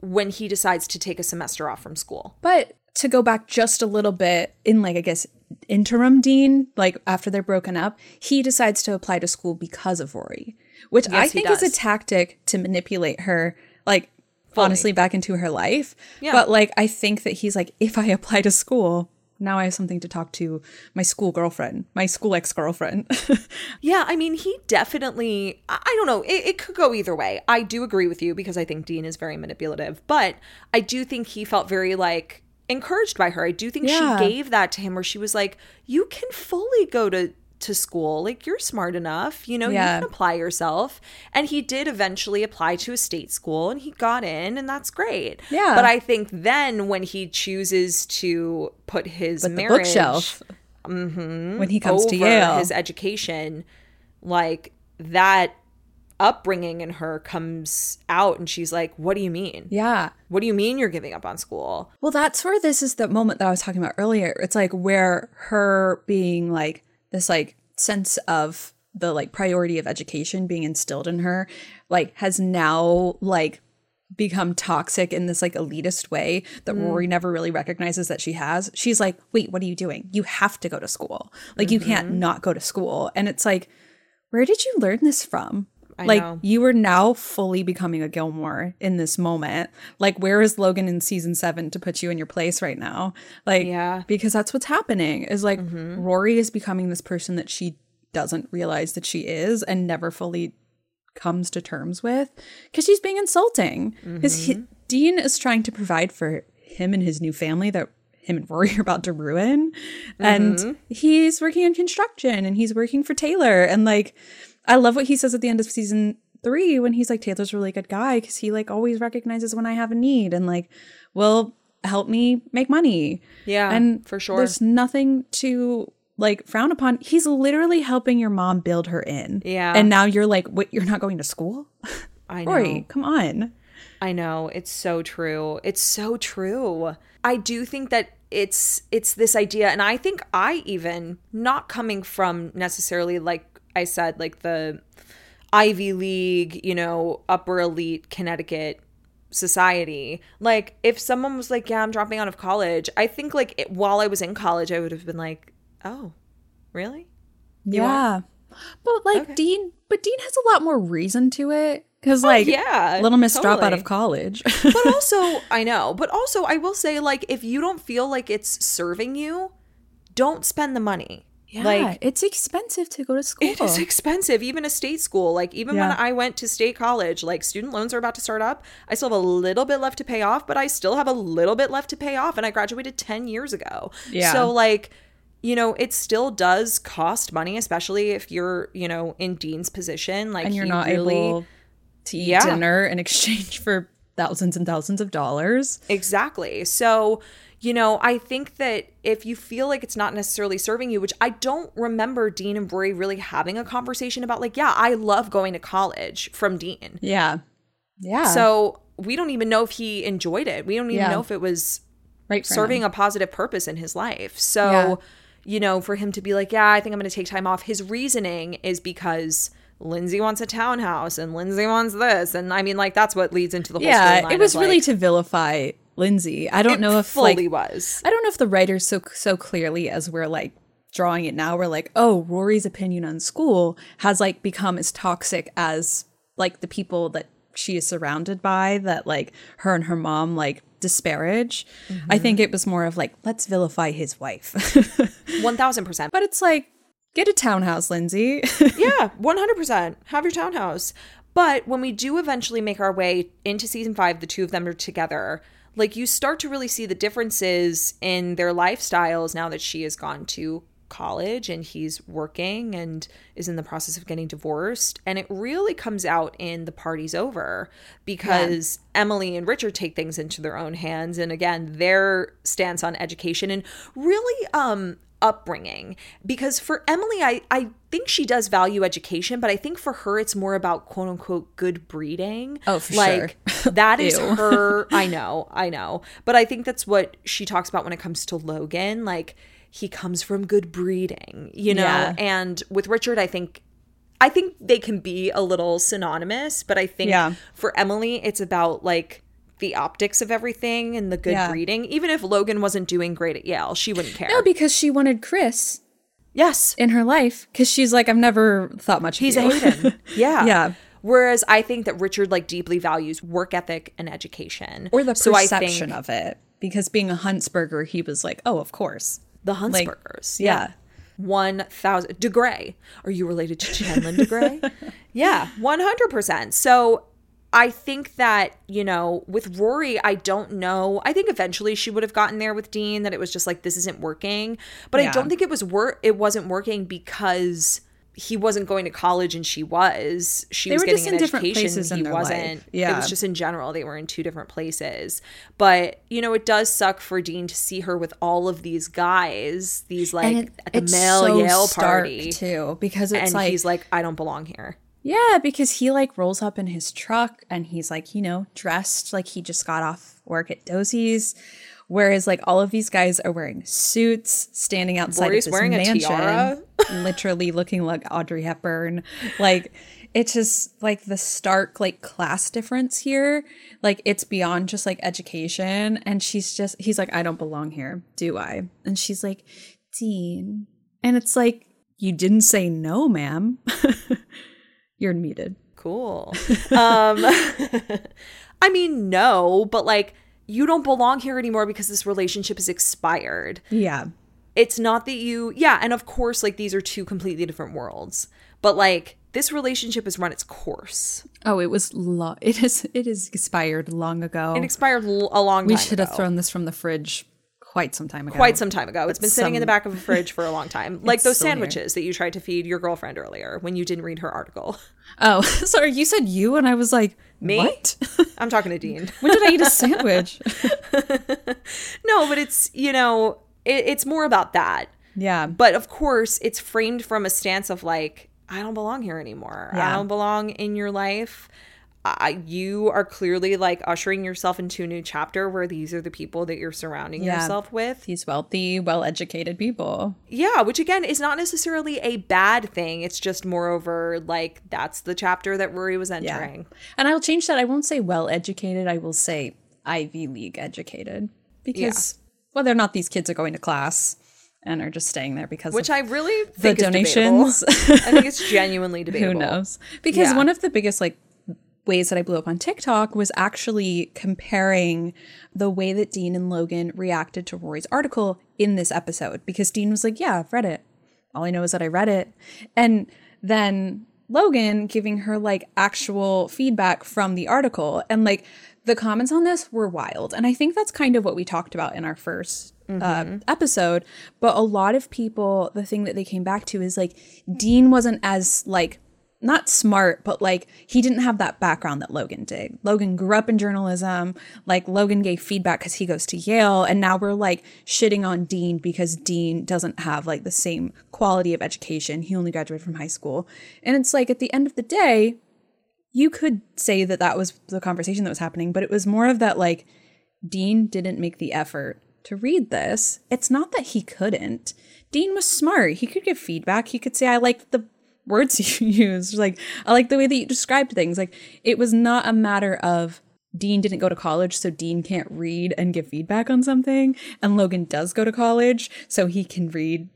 [0.00, 2.36] when he decides to take a semester off from school.
[2.42, 5.26] But to go back just a little bit in, like, I guess,
[5.66, 10.14] interim Dean, like after they're broken up, he decides to apply to school because of
[10.14, 10.54] Rory,
[10.90, 13.56] which I Yes, he think is a tactic to manipulate her,
[13.86, 14.10] like,
[14.56, 15.96] honestly, back into her life.
[16.20, 16.32] Yeah.
[16.32, 19.10] But, like, I think that he's like, if I apply to school,
[19.44, 20.60] now I have something to talk to
[20.94, 23.06] my school girlfriend, my school ex girlfriend.
[23.80, 27.42] Yeah, I mean, he definitely, I don't know, it, it could go either way.
[27.46, 30.36] I do agree with you because I think Dean is very manipulative, but
[30.72, 33.44] I do think he felt very like encouraged by her.
[33.44, 34.16] I do think Yeah.
[34.18, 37.32] she gave that to him where she was like, you can fully go to
[37.64, 39.96] to school like you're smart enough you know Yeah.
[39.96, 41.00] you can apply yourself
[41.32, 44.90] and he did eventually apply to a state school and he got in and that's
[44.90, 45.72] great Yeah.
[45.74, 50.42] but i think then when he chooses to put his But marriage bookshelf.
[50.84, 52.58] Mm-hmm, when he comes to Yale.
[52.58, 53.64] his education
[54.22, 55.54] like that
[56.20, 60.10] upbringing in her comes out and she's like what do you mean yeah.
[60.28, 63.08] what do you mean you're giving up on school Well, that's where this is the
[63.08, 64.36] moment that I was talking about earlier.
[64.40, 66.83] It's like where her being like
[67.14, 71.48] this like sense of the like priority of education being instilled in her
[71.88, 73.60] like has now like
[74.16, 76.84] become toxic in this like elitist way that mm.
[76.84, 78.70] Rory never really recognizes that she has.
[78.74, 80.08] She's like, "Wait, what are you doing?
[80.12, 81.32] You have to go to school.
[81.56, 82.18] Like you can't mm-hmm.
[82.18, 83.68] not go to school." And it's like,
[84.30, 85.66] "Where did you learn this from?"
[85.98, 86.38] I like know.
[86.42, 89.70] you are now fully becoming a Gilmore in this moment.
[89.98, 93.14] Like, where is Logan in season seven to put you in your place right now?
[93.46, 94.02] Like, Yeah.
[94.06, 95.24] because that's what's happening.
[95.24, 96.00] Is like mm-hmm.
[96.00, 97.78] Rory is becoming this person that she
[98.12, 100.54] doesn't realize that she is and never fully
[101.14, 102.30] comes to terms with
[102.70, 103.94] because she's being insulting.
[104.04, 104.62] Because mm-hmm.
[104.88, 107.88] Dean is trying to provide for him and his new family that
[108.24, 109.72] him and Rory are about to ruin.
[110.18, 110.72] And mm-hmm.
[110.88, 113.62] he's working on construction and he's working for Taylor.
[113.62, 114.14] And like,
[114.66, 117.52] I love what he says at the end of season three when he's like, Taylor's
[117.52, 120.46] a really good guy because he like always recognizes when I have a need and
[120.46, 120.70] like
[121.14, 123.20] will help me make money.
[123.46, 124.36] Yeah, and for sure.
[124.36, 126.98] There's nothing to like frown upon.
[127.00, 129.42] He's literally helping your mom build her in.
[129.44, 129.72] Yeah.
[129.74, 130.72] And now you're like, what?
[130.72, 131.66] You're not going to school?
[132.28, 133.52] i know Rory, come on.
[134.00, 135.60] I know it's so true.
[135.64, 136.96] It's so true.
[137.22, 142.02] I do think that it's it's this idea and I think I even not coming
[142.02, 144.80] from necessarily like I said like the
[145.52, 148.80] Ivy League, you know, upper elite Connecticut
[149.30, 150.20] society.
[150.40, 153.70] Like if someone was like, "Yeah, I'm dropping out of college," I think like it,
[153.70, 155.52] while I was in college, I would have been like,
[155.84, 156.12] "Oh,
[156.72, 157.08] really?"
[157.64, 158.20] yeah.
[158.84, 159.34] But like Okay.
[159.34, 163.00] Dean, but Dean has a lot more reason to it because oh, like Oh, yeah,
[163.02, 164.42] Little Miss drop out of college.
[164.44, 168.30] but also, I know, but also, I will say, like, if you don't feel like
[168.30, 169.52] it's serving you,
[170.14, 171.26] don't spend the money.
[171.54, 173.48] Yeah, Like, it's expensive to go to school.
[173.48, 175.32] it is expensive, even a state school.
[175.32, 178.42] Like, even when I went to state college, like, student loans are about to start
[178.42, 178.64] up.
[178.88, 181.12] I still have a little bit left to pay off, but I still have a
[181.12, 182.36] little bit left to pay off.
[182.36, 183.92] And I graduated 10 years ago.
[184.10, 184.32] Yeah.
[184.32, 184.90] So, like,
[185.42, 190.32] you know, it still does cost money, especially if you're, you know, in Dean's position.
[190.32, 191.46] Like, and you're not really, able
[192.06, 192.44] to eat Yeah.
[192.46, 195.80] dinner in exchange for thousands and thousands of dollars.
[195.88, 196.64] Exactly.
[196.64, 197.20] So,
[197.64, 201.12] you know, I think that if you feel like it's not necessarily serving you, which
[201.20, 205.30] I don't remember Dean and Rory really having a conversation about, like, yeah, I love
[205.30, 206.98] going to college from Dean.
[207.00, 207.38] Yeah,
[207.98, 208.26] yeah.
[208.26, 210.66] So we don't even know if he enjoyed it.
[210.66, 211.10] We don't even Yeah.
[211.10, 211.80] know if it was
[212.28, 212.86] right, serving him.
[212.86, 214.38] a positive purpose in his life.
[214.38, 214.94] So, Yeah.
[215.44, 217.46] you know, for him to be like, yeah, I think I'm going to take time
[217.46, 219.50] off, his reasoning is because
[219.80, 222.34] Lindsay wants a townhouse and Lindsay wants this.
[222.34, 224.84] And I mean, like, that's what leads into the whole Yeah, it was really like,
[224.84, 226.50] to vilify Lindsay.
[226.50, 228.02] I don't it know if like was.
[228.04, 230.52] I don't know if the writers so so clearly as we're like
[230.92, 235.50] drawing it now we're like, "Oh, Rory's opinion on school has like become as toxic
[235.56, 240.36] as like the people that she is surrounded by that like her and her mom
[240.36, 241.66] like disparage."
[242.08, 242.44] I think mm-hmm.
[242.44, 244.54] it was more of like, "Let's vilify his wife."
[245.42, 246.10] 1000%.
[246.10, 246.68] but it's like,
[247.14, 248.42] get a townhouse, Lindsay.
[248.60, 249.96] yeah, 100%.
[250.06, 250.92] Have your townhouse.
[251.34, 254.66] But when we do eventually make our way into season five, the two of them
[254.68, 255.42] are together,
[255.76, 259.96] like you start to really see the differences in their lifestyles now that she has
[259.96, 265.00] gone to college and he's working and is in the process of getting divorced.
[265.04, 267.68] And it really comes out in the party's over
[268.04, 271.18] because Emily and Richard take things into their own hands.
[271.18, 273.64] And again, their stance on education and
[273.96, 279.56] really, um, upbringing because for Emily I I think she does value education but I
[279.56, 283.72] think for her it's more about quote unquote good breeding Oh, for like sure.
[283.72, 287.84] that is her I know I know but I think that's what she talks about
[287.84, 289.34] when it comes to Logan like
[289.70, 292.14] he comes from good breeding you know Yeah.
[292.18, 293.62] and with Richard I think
[294.20, 297.32] I think they can be a little synonymous but I think Yeah.
[297.54, 299.22] for Emily it's about like
[299.64, 301.48] the optics of everything and the good Yeah.
[301.48, 304.90] breeding even if Logan wasn't doing great at Yale she wouldn't care no, because she
[304.90, 305.80] wanted Chris
[306.34, 306.74] Yes.
[306.76, 309.94] in her life cuz she's like, "I've never thought much He's of a you." Hayden.
[310.16, 310.44] Yeah.
[310.46, 310.72] Yeah.
[311.00, 314.88] Whereas I think that Richard like deeply values work ethic and education.
[314.92, 318.58] or the So perception think of it because being a Huntzberger he was like oh
[318.58, 320.40] of course the like, Huntzbergers.
[320.40, 320.68] yeah.
[321.16, 322.74] One thousand DeGray.
[323.04, 324.72] Are you related to Chandler DeGray?
[325.12, 326.54] yeah, one hundred percent.
[326.54, 327.04] So
[327.54, 331.00] I think that, you know, with Rory, I don't know.
[331.04, 333.62] I think eventually she would have gotten there with Dean that it was just like
[333.62, 334.58] this isn't working.
[334.90, 337.80] But I don't think it was wor- it wasn't working because
[338.16, 340.46] he wasn't going to college and she was.
[340.50, 341.96] She They was getting just an in different education.
[341.96, 342.56] he wasn't.
[342.56, 342.68] life.
[342.72, 345.20] It was just in general they were in two different places.
[345.58, 348.88] But, you know, it does suck for Dean to see her with all of these
[348.88, 352.30] guys, these like it, at the male so Yale party.
[352.32, 354.76] too because it's and like he's like, I don't belong here.
[355.04, 359.12] Yeah because he like rolls up in his truck and he's like you know dressed
[359.12, 361.34] like he just got off work at Doose's.
[361.86, 365.74] Whereas like all of these guys are wearing suits standing outside Rory's of this wearing
[365.74, 366.62] a mansion tiara.
[366.92, 369.02] literally looking like Audrey Hepburn.
[369.38, 369.72] Like
[370.14, 373.44] it's just like the stark like class difference here.
[373.82, 375.98] Like it's beyond just like education.
[376.06, 378.02] And she's just he's like I don't belong here.
[378.16, 378.68] Do I?
[378.86, 379.44] And she's like
[379.98, 380.66] Dean.
[381.02, 381.66] And it's like
[381.98, 383.58] you didn't say no ma'am
[384.98, 386.32] you're muted Cool.
[386.72, 387.18] um
[388.62, 390.14] I mean, no, but like
[390.46, 393.60] you don't belong here anymore because this relationship is expired.
[393.70, 394.06] yeah
[394.56, 398.28] It's not that you yeah, and of course like these are two completely different worlds.
[398.62, 401.26] But like this relationship has run its course.
[401.44, 405.42] oh it was lo- it is it is expired long ago It expired l- a
[405.42, 405.74] long time ago.
[405.74, 407.26] we should have thrown this from the fridge
[407.74, 409.08] quite some time ago quite some time ago.
[409.08, 411.00] It's been sitting in the back of a fridge for a long time.
[411.02, 411.54] Like those still here.
[411.56, 414.78] sandwiches that you tried to feed your girlfriend earlier when you didn't read her article.
[415.20, 415.42] oh
[415.74, 417.58] sorry you said you and I was like Me?
[417.58, 417.96] what
[418.38, 419.10] I'm talking to Dean.
[419.20, 420.40] when did I eat a sandwich
[422.06, 424.86] no, but it's, you know, it, it's more about that.
[425.16, 429.18] yeah But of course, it's framed from a stance of like, I don't belong here
[429.18, 429.70] anymore.
[429.72, 431.48] I don't belong in your life.
[432.06, 436.10] I, you are clearly like ushering yourself into a new chapter where these are the
[436.10, 437.40] people that you're surrounding Yeah.
[437.40, 438.04] yourself with.
[438.04, 440.14] These wealthy, well educated people.
[440.28, 443.00] Yeah, which again is not necessarily a bad thing.
[443.02, 446.66] It's just moreover like that's the chapter that Rory was entering.
[446.98, 447.58] And I'll change that.
[447.58, 448.86] I won't say well educated.
[448.86, 449.56] I will say
[449.86, 451.30] Ivy League educated.
[451.62, 452.18] Because
[452.52, 454.16] whether or not these kids are going to class
[454.62, 457.64] and are just staying there because Which of I really the is donations.
[457.66, 457.72] I
[458.12, 459.32] think it's genuinely debatable.
[459.40, 459.78] Who knows?
[460.02, 460.36] Because Yeah.
[460.36, 461.16] one of the biggest like
[461.86, 465.12] ways that I blew up on TikTok was actually comparing
[465.54, 469.44] the way that Dean and Logan reacted to Rory's article in this episode.
[469.44, 470.84] Because Dean was like, "Yeah, I've read it.
[471.34, 472.32] All I know is that I read it,"
[472.76, 473.06] and
[473.42, 478.44] then Logan giving her like actual feedback from the article, and like
[478.84, 480.34] the comments on this were wild.
[480.34, 484.04] And I think that's kind of what we talked about in our first uh, episode.
[484.40, 487.16] But a lot of people, the thing that they came back to is like
[487.56, 489.00] Dean wasn't as like
[489.44, 492.78] not smart, but like he didn't have that background that Logan did.
[492.82, 494.34] Logan grew up in journalism.
[494.66, 498.44] Like Logan gave feedback because he goes to Yale, and now we're like shitting on
[498.44, 502.22] Dean because Dean doesn't have like the same quality of education.
[502.22, 503.46] He only graduated from high school,
[503.82, 505.36] and it's like at the end of the day,
[506.12, 509.26] you could say that that was the conversation that was happening, but it was more
[509.26, 509.84] of that like
[510.46, 513.20] Dean didn't make the effort to read this.
[513.30, 514.74] It's not that he couldn't.
[515.10, 515.94] Dean was smart.
[515.94, 516.88] He could give feedback.
[516.88, 517.84] He could say, I like the
[518.26, 519.34] words you used.
[519.34, 521.18] Like, I like the way that you described things.
[521.18, 523.20] Like, it was not a matter of
[523.56, 527.14] Dean didn't go to college, so Dean can't read and give feedback on something.
[527.40, 530.08] And Logan does go to college, so he can read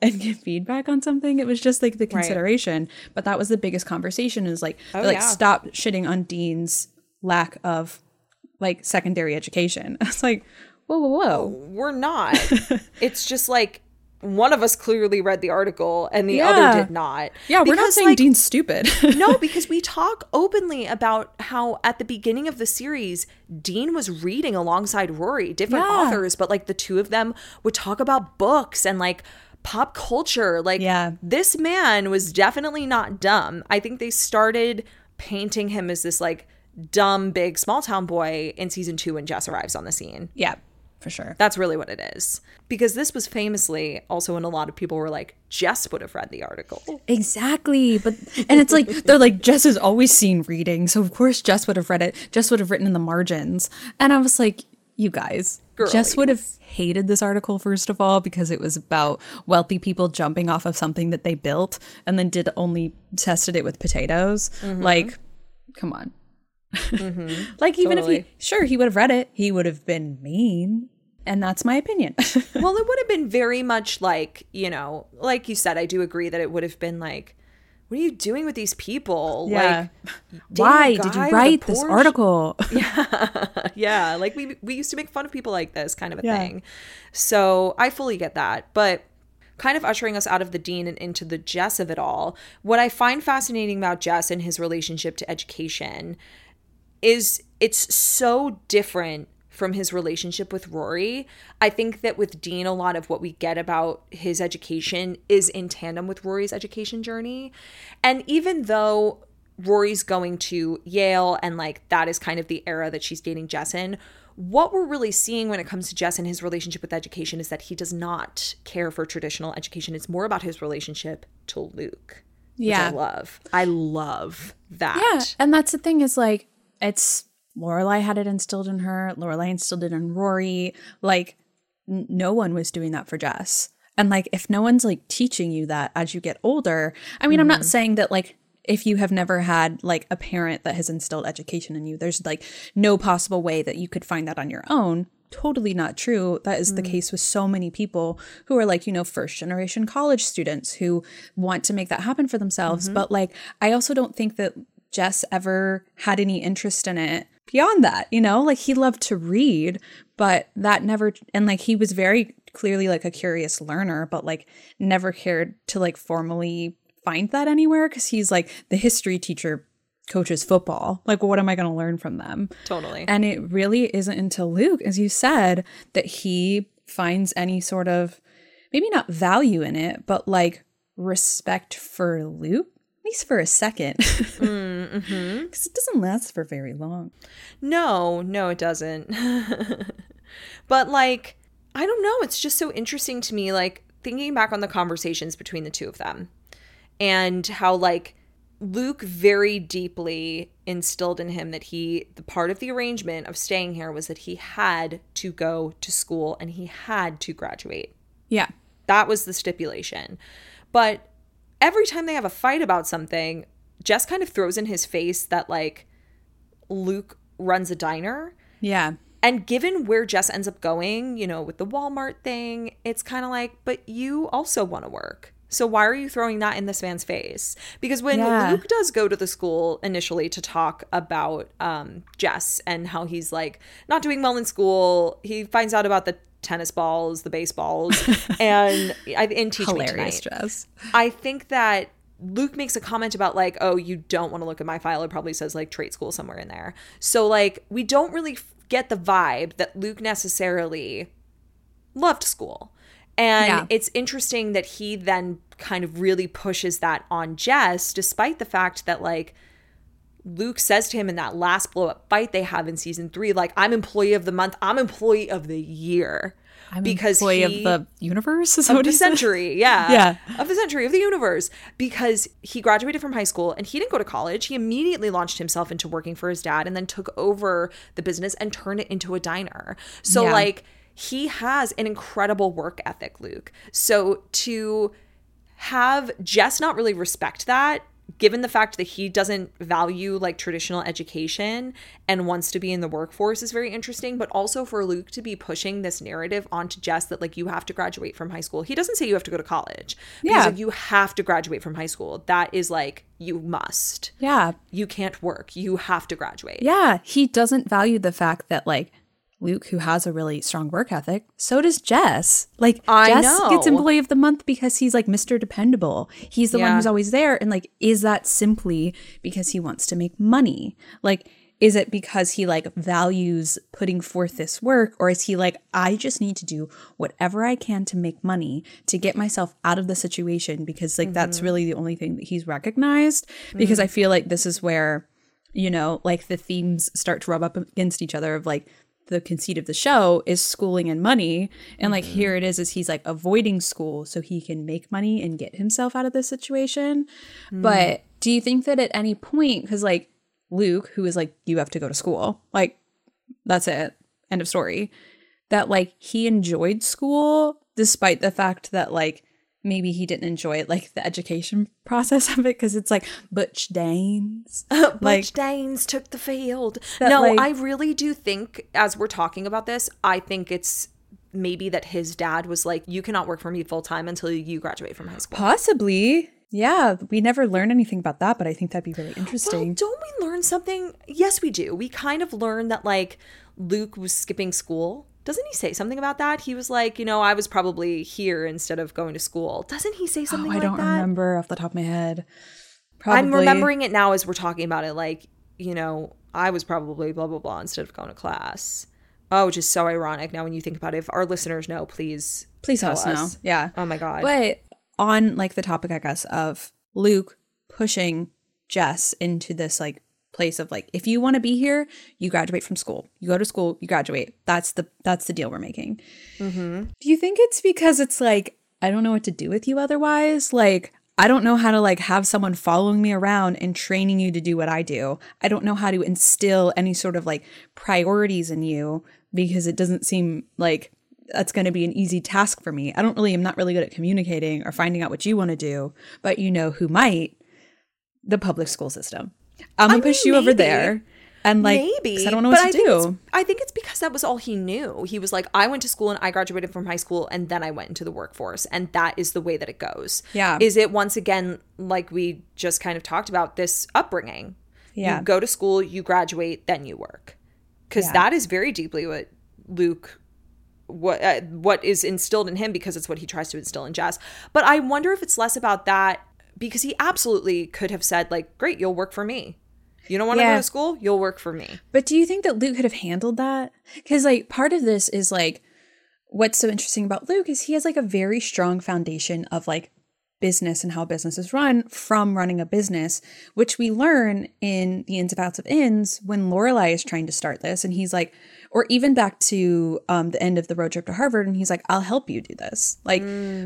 [0.00, 1.38] and give feedback on something.
[1.38, 2.88] It was just like the consideration.
[3.14, 5.20] But that was the biggest conversation is like, oh, like yeah.
[5.20, 6.88] stop shitting on Dean's
[7.22, 8.00] lack of
[8.60, 9.98] like secondary education.
[10.02, 10.44] It's like,
[10.86, 11.46] whoa, whoa, whoa.
[11.46, 12.34] We're not.
[13.00, 13.80] it's just like
[14.24, 16.48] one of us clearly read the article and the Yeah.
[16.50, 17.30] other did not.
[17.48, 18.88] Yeah, we're not saying like, Dean's stupid.
[19.16, 23.26] no, because we talk openly about how at the beginning of the series,
[23.62, 25.92] Dean was reading alongside Rory, different Yeah.
[25.92, 29.22] authors, but like the two of them would talk about books and like
[29.62, 30.60] pop culture.
[30.62, 31.12] Like, Yeah.
[31.22, 33.62] this man was definitely not dumb.
[33.70, 34.84] I think they started
[35.16, 36.46] painting him as this like
[36.90, 40.28] dumb, big, small town boy in season two when Jess arrives on the scene.
[40.34, 40.56] yeah,
[41.04, 41.36] for sure.
[41.38, 42.40] That's really what it is.
[42.66, 46.14] Because this was famously also when a lot of people were like, Jess would have
[46.14, 46.82] read the article.
[47.06, 47.98] Exactly.
[47.98, 48.14] But
[48.48, 51.76] and it's like they're like Jess has always seen reading, so of course Jess would
[51.76, 52.16] have read it.
[52.32, 53.68] Jess would have written in the margins.
[54.00, 54.62] And I was like,
[54.96, 55.60] you guys,
[55.92, 60.08] Jess would have hated this article first of all because it was about wealthy people
[60.08, 64.50] jumping off of something that they built and then did only tested it with potatoes.
[64.62, 64.82] Mm-hmm.
[64.82, 65.18] Like,
[65.76, 66.12] come on.
[66.74, 67.54] Mm-hmm.
[67.60, 70.88] like even if he sure he would have read it, he would have been mean.
[71.26, 72.14] And that's my opinion.
[72.54, 76.02] well, it would have been very much like, you know, like you said, I do
[76.02, 77.34] agree that it would have been like,
[77.88, 79.46] what are you doing with these people?
[79.50, 79.88] Yeah.
[80.32, 82.56] Like, Why did you write this article?
[82.72, 84.16] yeah, Yeah.
[84.16, 86.36] like we we used to make fun of people like this kind of a Yeah.
[86.38, 86.62] thing.
[87.12, 89.04] So I fully get that, but
[89.56, 92.36] kind of ushering us out of the Dean and into the Jess of it all.
[92.62, 96.16] What I find fascinating about Jess and his relationship to education
[97.00, 101.28] is it's so different from his relationship with Rory.
[101.60, 105.48] I think that with Dean, a lot of what we get about his education is
[105.48, 107.52] in tandem with Rory's education journey.
[108.02, 109.24] And even though
[109.56, 113.48] Rory's going to Yale and like that is kind of the era that she's dating
[113.48, 113.96] Jess in,
[114.34, 117.48] what we're really seeing when it comes to Jess and his relationship with education is
[117.50, 119.94] that he does not care for traditional education.
[119.94, 122.24] It's more about his relationship to Luke.
[122.56, 122.88] Yeah.
[122.88, 123.40] I love.
[123.52, 124.96] I love that.
[124.96, 126.48] Yeah, and that's the thing is like
[126.80, 127.26] it's
[127.56, 129.12] Lorelai had it instilled in her.
[129.16, 130.74] Lorelai instilled it in Rory.
[131.02, 131.36] Like
[131.88, 133.70] n- no one was doing that for Jess.
[133.96, 137.40] And like if no one's like teaching you that as you get older, I mean,
[137.40, 137.66] I'm not mm-hmm.
[137.66, 141.76] saying that like if you have never had like a parent that has instilled education
[141.76, 142.42] in you, there's like
[142.74, 145.06] no possible way that you could find that on your own.
[145.30, 146.40] Totally not true.
[146.44, 146.92] That is the mm-hmm.
[146.92, 151.02] case with so many people who are like, you know, first generation college students who
[151.34, 152.86] want to make that happen for themselves.
[152.86, 152.94] Mm-hmm.
[152.94, 154.54] But like, I also don't think that
[154.94, 158.40] Jess ever had any interest in it beyond that, you know?
[158.40, 159.80] Like he loved to read,
[160.16, 164.46] but that never and like he was very clearly like a curious learner, but like
[164.78, 169.66] never cared to like formally find that anywhere cuz he's like the history teacher
[170.08, 171.02] coaches football.
[171.04, 172.48] Like what am I going to learn from them?
[172.64, 173.04] Totally.
[173.08, 175.64] And it really isn't until Luke, as you said,
[175.94, 178.20] that he finds any sort of
[178.72, 180.62] maybe not value in it, but like
[180.96, 182.68] respect for Luke,
[183.04, 183.96] at least for a second.
[184.44, 185.44] Mm-hmm.
[185.44, 187.10] Because it doesn't last for very long.
[187.60, 189.10] No, no, it doesn't.
[190.68, 191.36] but like,
[191.74, 192.16] I don't know.
[192.20, 195.88] It's just so interesting to me, like thinking back on the conversations between the two
[195.88, 196.28] of them
[197.00, 198.14] and how, like,
[198.60, 203.74] Luke very deeply instilled in him that he, the part of the arrangement of staying
[203.74, 207.96] here was that he had to go to school and he had to graduate.
[208.28, 208.48] Yeah.
[208.86, 210.18] That was the stipulation.
[210.72, 211.08] But
[211.60, 213.46] every time they have a fight about something,
[213.82, 215.86] Jess kind of throws in his face that, like,
[216.68, 218.34] Luke runs a diner.
[218.60, 218.94] Yeah.
[219.22, 223.24] And given where Jess ends up going, you know, with the Walmart thing, it's kind
[223.24, 225.32] of like, but you also want to work.
[225.48, 227.54] So why are you throwing that in this man's face?
[227.80, 228.50] Because when Yeah.
[228.50, 233.32] Luke does go to the school initially to talk about um, Jess and how he's
[233.32, 238.00] like not doing well in school, he finds out about the tennis balls, the baseballs,
[238.40, 240.66] and I in Teach Hilarious dress.
[240.92, 241.88] I think that
[242.20, 245.02] Luke makes a comment about like, oh, you don't want to look at my file.
[245.02, 246.74] It probably says like trade school somewhere in there.
[247.00, 251.10] So like, we don't really f- get the vibe that Luke necessarily
[251.94, 252.72] loved school.
[253.18, 253.66] And Yeah.
[253.68, 258.86] it's interesting that he then kind of really pushes that on Jess, despite the fact
[258.86, 259.34] that like
[260.24, 263.32] Luke says to him in that last blow up fight they have in season three,
[263.32, 266.34] like, I'm employee of the month, I'm employee of the year.
[266.72, 268.56] I'm because employee he- of the universe.
[268.58, 269.92] Is of what the century, yeah.
[270.28, 270.40] Yeah.
[270.40, 271.50] Of the century, of the universe.
[271.76, 274.46] Because he graduated from high school and he didn't go to college.
[274.46, 278.34] He immediately launched himself into working for his dad and then took over the business
[278.34, 279.76] and turned it into a diner.
[280.02, 280.32] So, Yeah.
[280.32, 280.64] like,
[280.94, 283.52] he has an incredible work ethic, Luke.
[283.70, 284.92] So, to
[285.56, 287.82] have Jess not really respect that,
[288.18, 291.74] given the fact that he doesn't value like traditional education
[292.06, 294.18] and wants to be in the workforce is very interesting.
[294.18, 297.66] But also for Luke to be pushing this narrative onto Jess that like you have
[297.66, 298.62] to graduate from high school.
[298.62, 299.96] He doesn't say you have to go to college.
[300.22, 300.46] Yeah.
[300.46, 302.22] like, you have to graduate from high school.
[302.26, 304.12] That is like you must.
[304.18, 304.52] Yeah.
[304.70, 305.56] You can't work.
[305.56, 306.62] You have to graduate.
[306.62, 306.98] Yeah.
[307.02, 308.92] He doesn't value the fact that like
[309.44, 312.48] Luke, who has a really strong work ethic, so does Jess.
[312.58, 313.50] Like I Jess know.
[313.50, 315.38] gets employee of the month because he's like Mr.
[315.38, 316.10] Dependable.
[316.30, 317.40] He's the one who's always there.
[317.40, 320.76] And like, is that simply because he wants to make money?
[321.02, 321.28] Like,
[321.60, 325.96] is it because he like values putting forth this work or is he like i
[325.96, 329.86] just need to do whatever i can to make money to get myself out of
[329.86, 331.46] the situation because like that's mm-hmm.
[331.46, 333.84] really the only thing that he's recognized because mm.
[333.84, 335.08] i feel like this is where
[335.52, 338.66] you know like the themes start to rub up against each other of like
[339.06, 341.50] the conceit of the show is schooling and money.
[341.78, 342.14] And like mm-hmm.
[342.14, 345.56] here it is is he's like avoiding school so he can make money and get
[345.56, 347.06] himself out of this situation.
[347.52, 348.00] But mm.
[348.20, 350.08] do you think that at any point because like
[350.50, 352.78] luke who is like you have to go to school like
[353.44, 353.94] that's it
[354.30, 354.90] end of story
[355.50, 359.24] that like he enjoyed school despite the fact that like
[359.64, 363.68] maybe he didn't enjoy it like the education process of it because it's like butch
[363.68, 366.78] danes Butch like Danes took the field.
[367.00, 370.88] That, No, like- I really do think, as we're talking about this, I think it's
[371.32, 374.60] maybe that his dad was like, "You cannot work for me full time until you
[374.60, 378.70] graduate from high school." possibly yeah we never learned anything about that but i think
[378.70, 380.92] that'd be really Well, interesting don't we learn something?
[381.08, 381.74] Yes, we do.
[381.74, 383.18] We kind of learned that like
[383.56, 385.06] Luke was skipping school.
[385.24, 386.42] Doesn't he say something about that?
[386.42, 389.64] He was like, you know, I was probably here instead of going to school.
[389.68, 390.92] Doesn't he say something oh, something i like don't that?
[390.92, 392.26] remember off the top of my head
[393.04, 393.18] Probably.
[393.18, 394.94] I'm remembering it now as we're talking about it.
[394.94, 395.26] Like,
[395.58, 398.86] you know, I was probably blah blah blah instead of going to class.
[399.30, 400.98] Oh, which is so ironic now when you think about it.
[400.98, 404.22] If our listeners know, please, please tell us know yeah Oh my god.
[404.22, 404.62] But
[404.98, 407.36] on like the topic, I guess, of Luke
[407.68, 408.30] pushing
[408.68, 410.02] Jess into this like
[410.34, 411.86] place of like, if you want to be here,
[412.18, 413.08] you graduate from school.
[413.20, 414.34] You go to school, you graduate.
[414.44, 416.00] That's the that's the deal we're making.
[416.38, 416.84] Mm-hmm.
[417.00, 419.78] Do you think it's because it's like I don't know what to do with you
[419.78, 420.52] otherwise?
[420.52, 424.32] Like I don't know how to like have someone following me around and training you
[424.32, 425.18] to do what I do.
[425.40, 427.44] I don't know how to instill any sort of like
[427.74, 430.92] priorities in you because it doesn't seem like
[431.28, 432.92] that's going to be an easy task for me.
[432.94, 435.50] I don't really, I'm not really good at communicating or finding out what you want
[435.50, 437.36] to do, but you know who might?
[438.22, 439.32] The public school system.
[439.78, 441.02] I'm gonna I push mean, you over there
[441.44, 443.18] and like, Maybe I don't know but what I to think do.
[443.32, 445.04] I think it's because that was all he knew.
[445.04, 447.62] He was like, I went to school and I graduated from high school and then
[447.62, 450.22] I went into the workforce, and that is the way that it goes.
[450.32, 450.56] Yeah.
[450.60, 454.54] Is it once again like we just kind of talked about this upbringing?
[454.94, 455.18] Yeah.
[455.18, 457.36] You go to school, you graduate, then you work,
[457.88, 458.12] because Yeah.
[458.12, 459.28] that is very deeply what
[459.68, 460.20] Luke.
[460.86, 463.94] What uh, what is instilled in him because it's what he tries to instill in
[463.94, 464.18] Jess.
[464.52, 466.20] But I wonder if it's less about that
[466.58, 469.58] because he absolutely could have said like, "Great, you'll work for me.
[470.08, 470.52] You don't want to Yeah.
[470.54, 472.92] go to school, you'll work for me." But do you think that Luke could have
[472.94, 473.72] handled that?
[473.94, 475.62] Because like part of this is like
[476.26, 479.90] what's so interesting about Luke is he has like a very strong foundation of like
[480.40, 483.22] business and how business is run from running a business,
[483.54, 487.32] which we learn in the ins and outs of ins when Lorelai is trying to
[487.32, 488.34] start this, and he's like,
[488.74, 491.70] or even back to um, the end of the road trip to Harvard, and he's
[491.70, 493.22] like, "I'll help you do this." Like,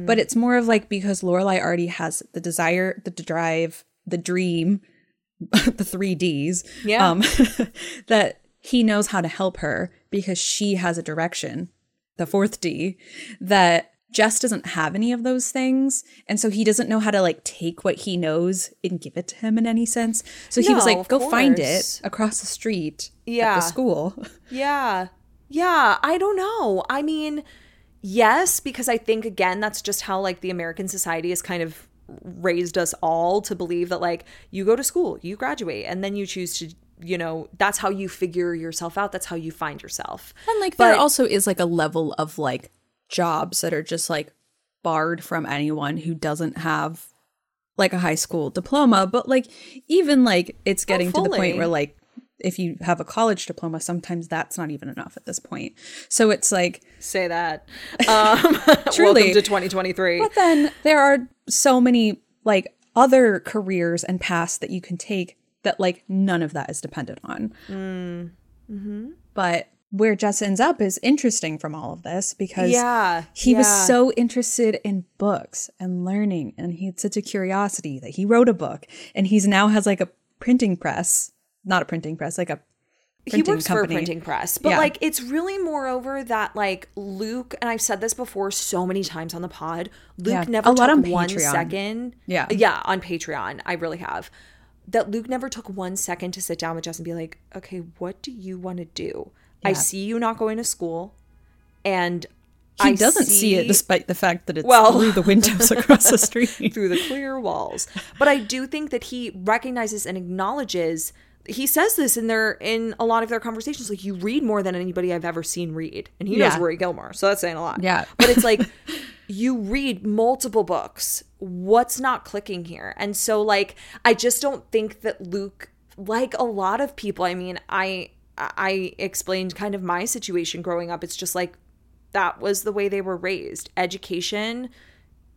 [0.06, 4.82] but it's more of like because Lorelai already has the desire, the drive, the dream,
[5.40, 6.62] the three Ds.
[6.84, 7.08] Yeah.
[7.08, 7.22] Um,
[8.06, 11.70] that he knows how to help her because she has a direction,
[12.18, 12.98] the fourth D,
[13.40, 16.02] that Jess doesn't have any of those things.
[16.26, 19.28] And so he doesn't know how to like take what he knows and give it
[19.28, 20.22] to him in any sense.
[20.48, 23.54] So he was like, of go find it across the street at Yeah.
[23.56, 24.14] the school.
[24.50, 25.08] Yeah.
[25.48, 25.98] Yeah.
[26.02, 26.84] I don't know.
[26.88, 27.42] I mean,
[28.00, 31.86] yes, because I think, again, that's just how like the American society has kind of
[32.24, 36.16] raised us all to believe that like you go to school, you graduate, and then
[36.16, 39.12] you choose to, you know, that's how you figure yourself out.
[39.12, 40.32] That's how you find yourself.
[40.48, 42.70] And like there But- also is like a level of like
[43.08, 44.32] jobs that are just like
[44.82, 47.06] barred from anyone who doesn't have
[47.76, 49.06] like a high school diploma.
[49.06, 49.46] But like
[49.86, 51.96] even like it's getting to the point where like
[52.40, 55.74] if you have a college diploma, sometimes that's not even enough at this point.
[56.08, 57.68] So it's like Say that.
[58.08, 58.58] Um,
[58.92, 59.22] Truly.
[59.24, 60.18] Welcome to 2023.
[60.20, 65.36] But then there are so many like other careers and paths that you can take
[65.62, 67.52] that like none of that is dependent on.
[67.68, 73.54] mm-hmm But where Jess ends up is interesting from all of this because Yeah, he
[73.54, 78.24] was so interested in books and learning and he had such a curiosity that he
[78.26, 78.84] wrote a book
[79.14, 80.08] and he's now has like a
[80.40, 81.32] printing press,
[81.64, 82.60] not a printing press, like a
[83.24, 84.78] he printing works for a printing press but Yeah.
[84.78, 89.34] like it's really moreover that like luke and i've said this before so many times
[89.34, 91.50] on the pod luke Yeah, never a lot took on one Patreon.
[91.52, 92.46] second Yeah.
[92.50, 94.30] yeah on patreon i really have
[94.86, 97.78] that luke never took one second to sit down with jess and be like okay
[97.98, 99.30] what do you want to do
[99.64, 101.14] i see you not going to school
[101.84, 102.26] and
[102.82, 106.10] He I doesn't see, it despite the fact that it's Well- through the windows across
[106.10, 106.48] the street.
[106.74, 107.88] through the clear walls.
[108.18, 111.12] But I do think that he recognizes and acknowledges
[111.46, 114.62] he says this in their in a lot of their conversations like you read more
[114.62, 116.10] than anybody I've ever seen read.
[116.20, 116.58] And he knows Yeah.
[116.58, 117.82] Rory Gilmore, so that's saying a lot.
[117.82, 118.04] Yeah.
[118.18, 118.60] But it's like
[119.28, 121.24] you read multiple books.
[121.38, 122.94] What's not clicking here?
[122.98, 123.74] And so like
[124.04, 128.10] I just don't think that Luke like a lot of people, I mean, I
[128.56, 131.02] I explained kind of my situation growing up.
[131.04, 131.58] It's just like
[132.12, 133.70] that was the way they were raised.
[133.76, 134.70] Education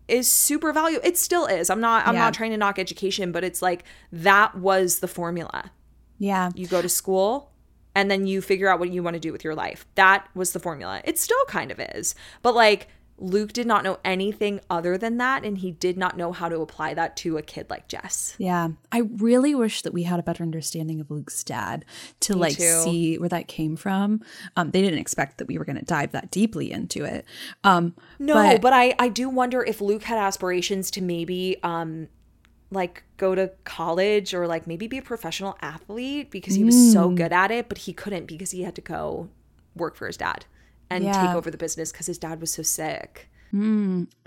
[0.08, 1.06] is super valuable.
[1.06, 1.70] It still is.
[1.70, 2.22] I'm not I'm Yeah.
[2.22, 5.72] not trying to knock education, but it's like that was the formula.
[6.18, 6.52] Yeah.
[6.56, 7.52] You go to school
[7.96, 9.86] and then you figure out what you want to do with your life.
[9.96, 11.02] That was the formula.
[11.04, 12.16] It still kind of is.
[12.42, 12.88] But like
[13.22, 16.60] Luke did not know anything other than that and he did not know how to
[16.60, 18.36] apply that to a kid like Jess.
[18.40, 18.70] Yeah.
[18.92, 21.86] I really wish that we had a better understanding of Luke's dad
[22.22, 22.82] to like too.
[22.84, 24.22] see where that came from.
[24.56, 27.26] Um, they didn't expect that we were going to dive that deeply into it.
[27.64, 32.08] Um, No, but, I I do wonder if Luke had aspirations to maybe um
[32.72, 37.10] like go to college or like maybe be a professional athlete because he was so
[37.10, 39.30] good at it, but he couldn't because he had to go
[39.76, 40.46] work for his dad
[40.92, 41.26] and Yeah.
[41.28, 43.30] take over the business because his dad was so sick.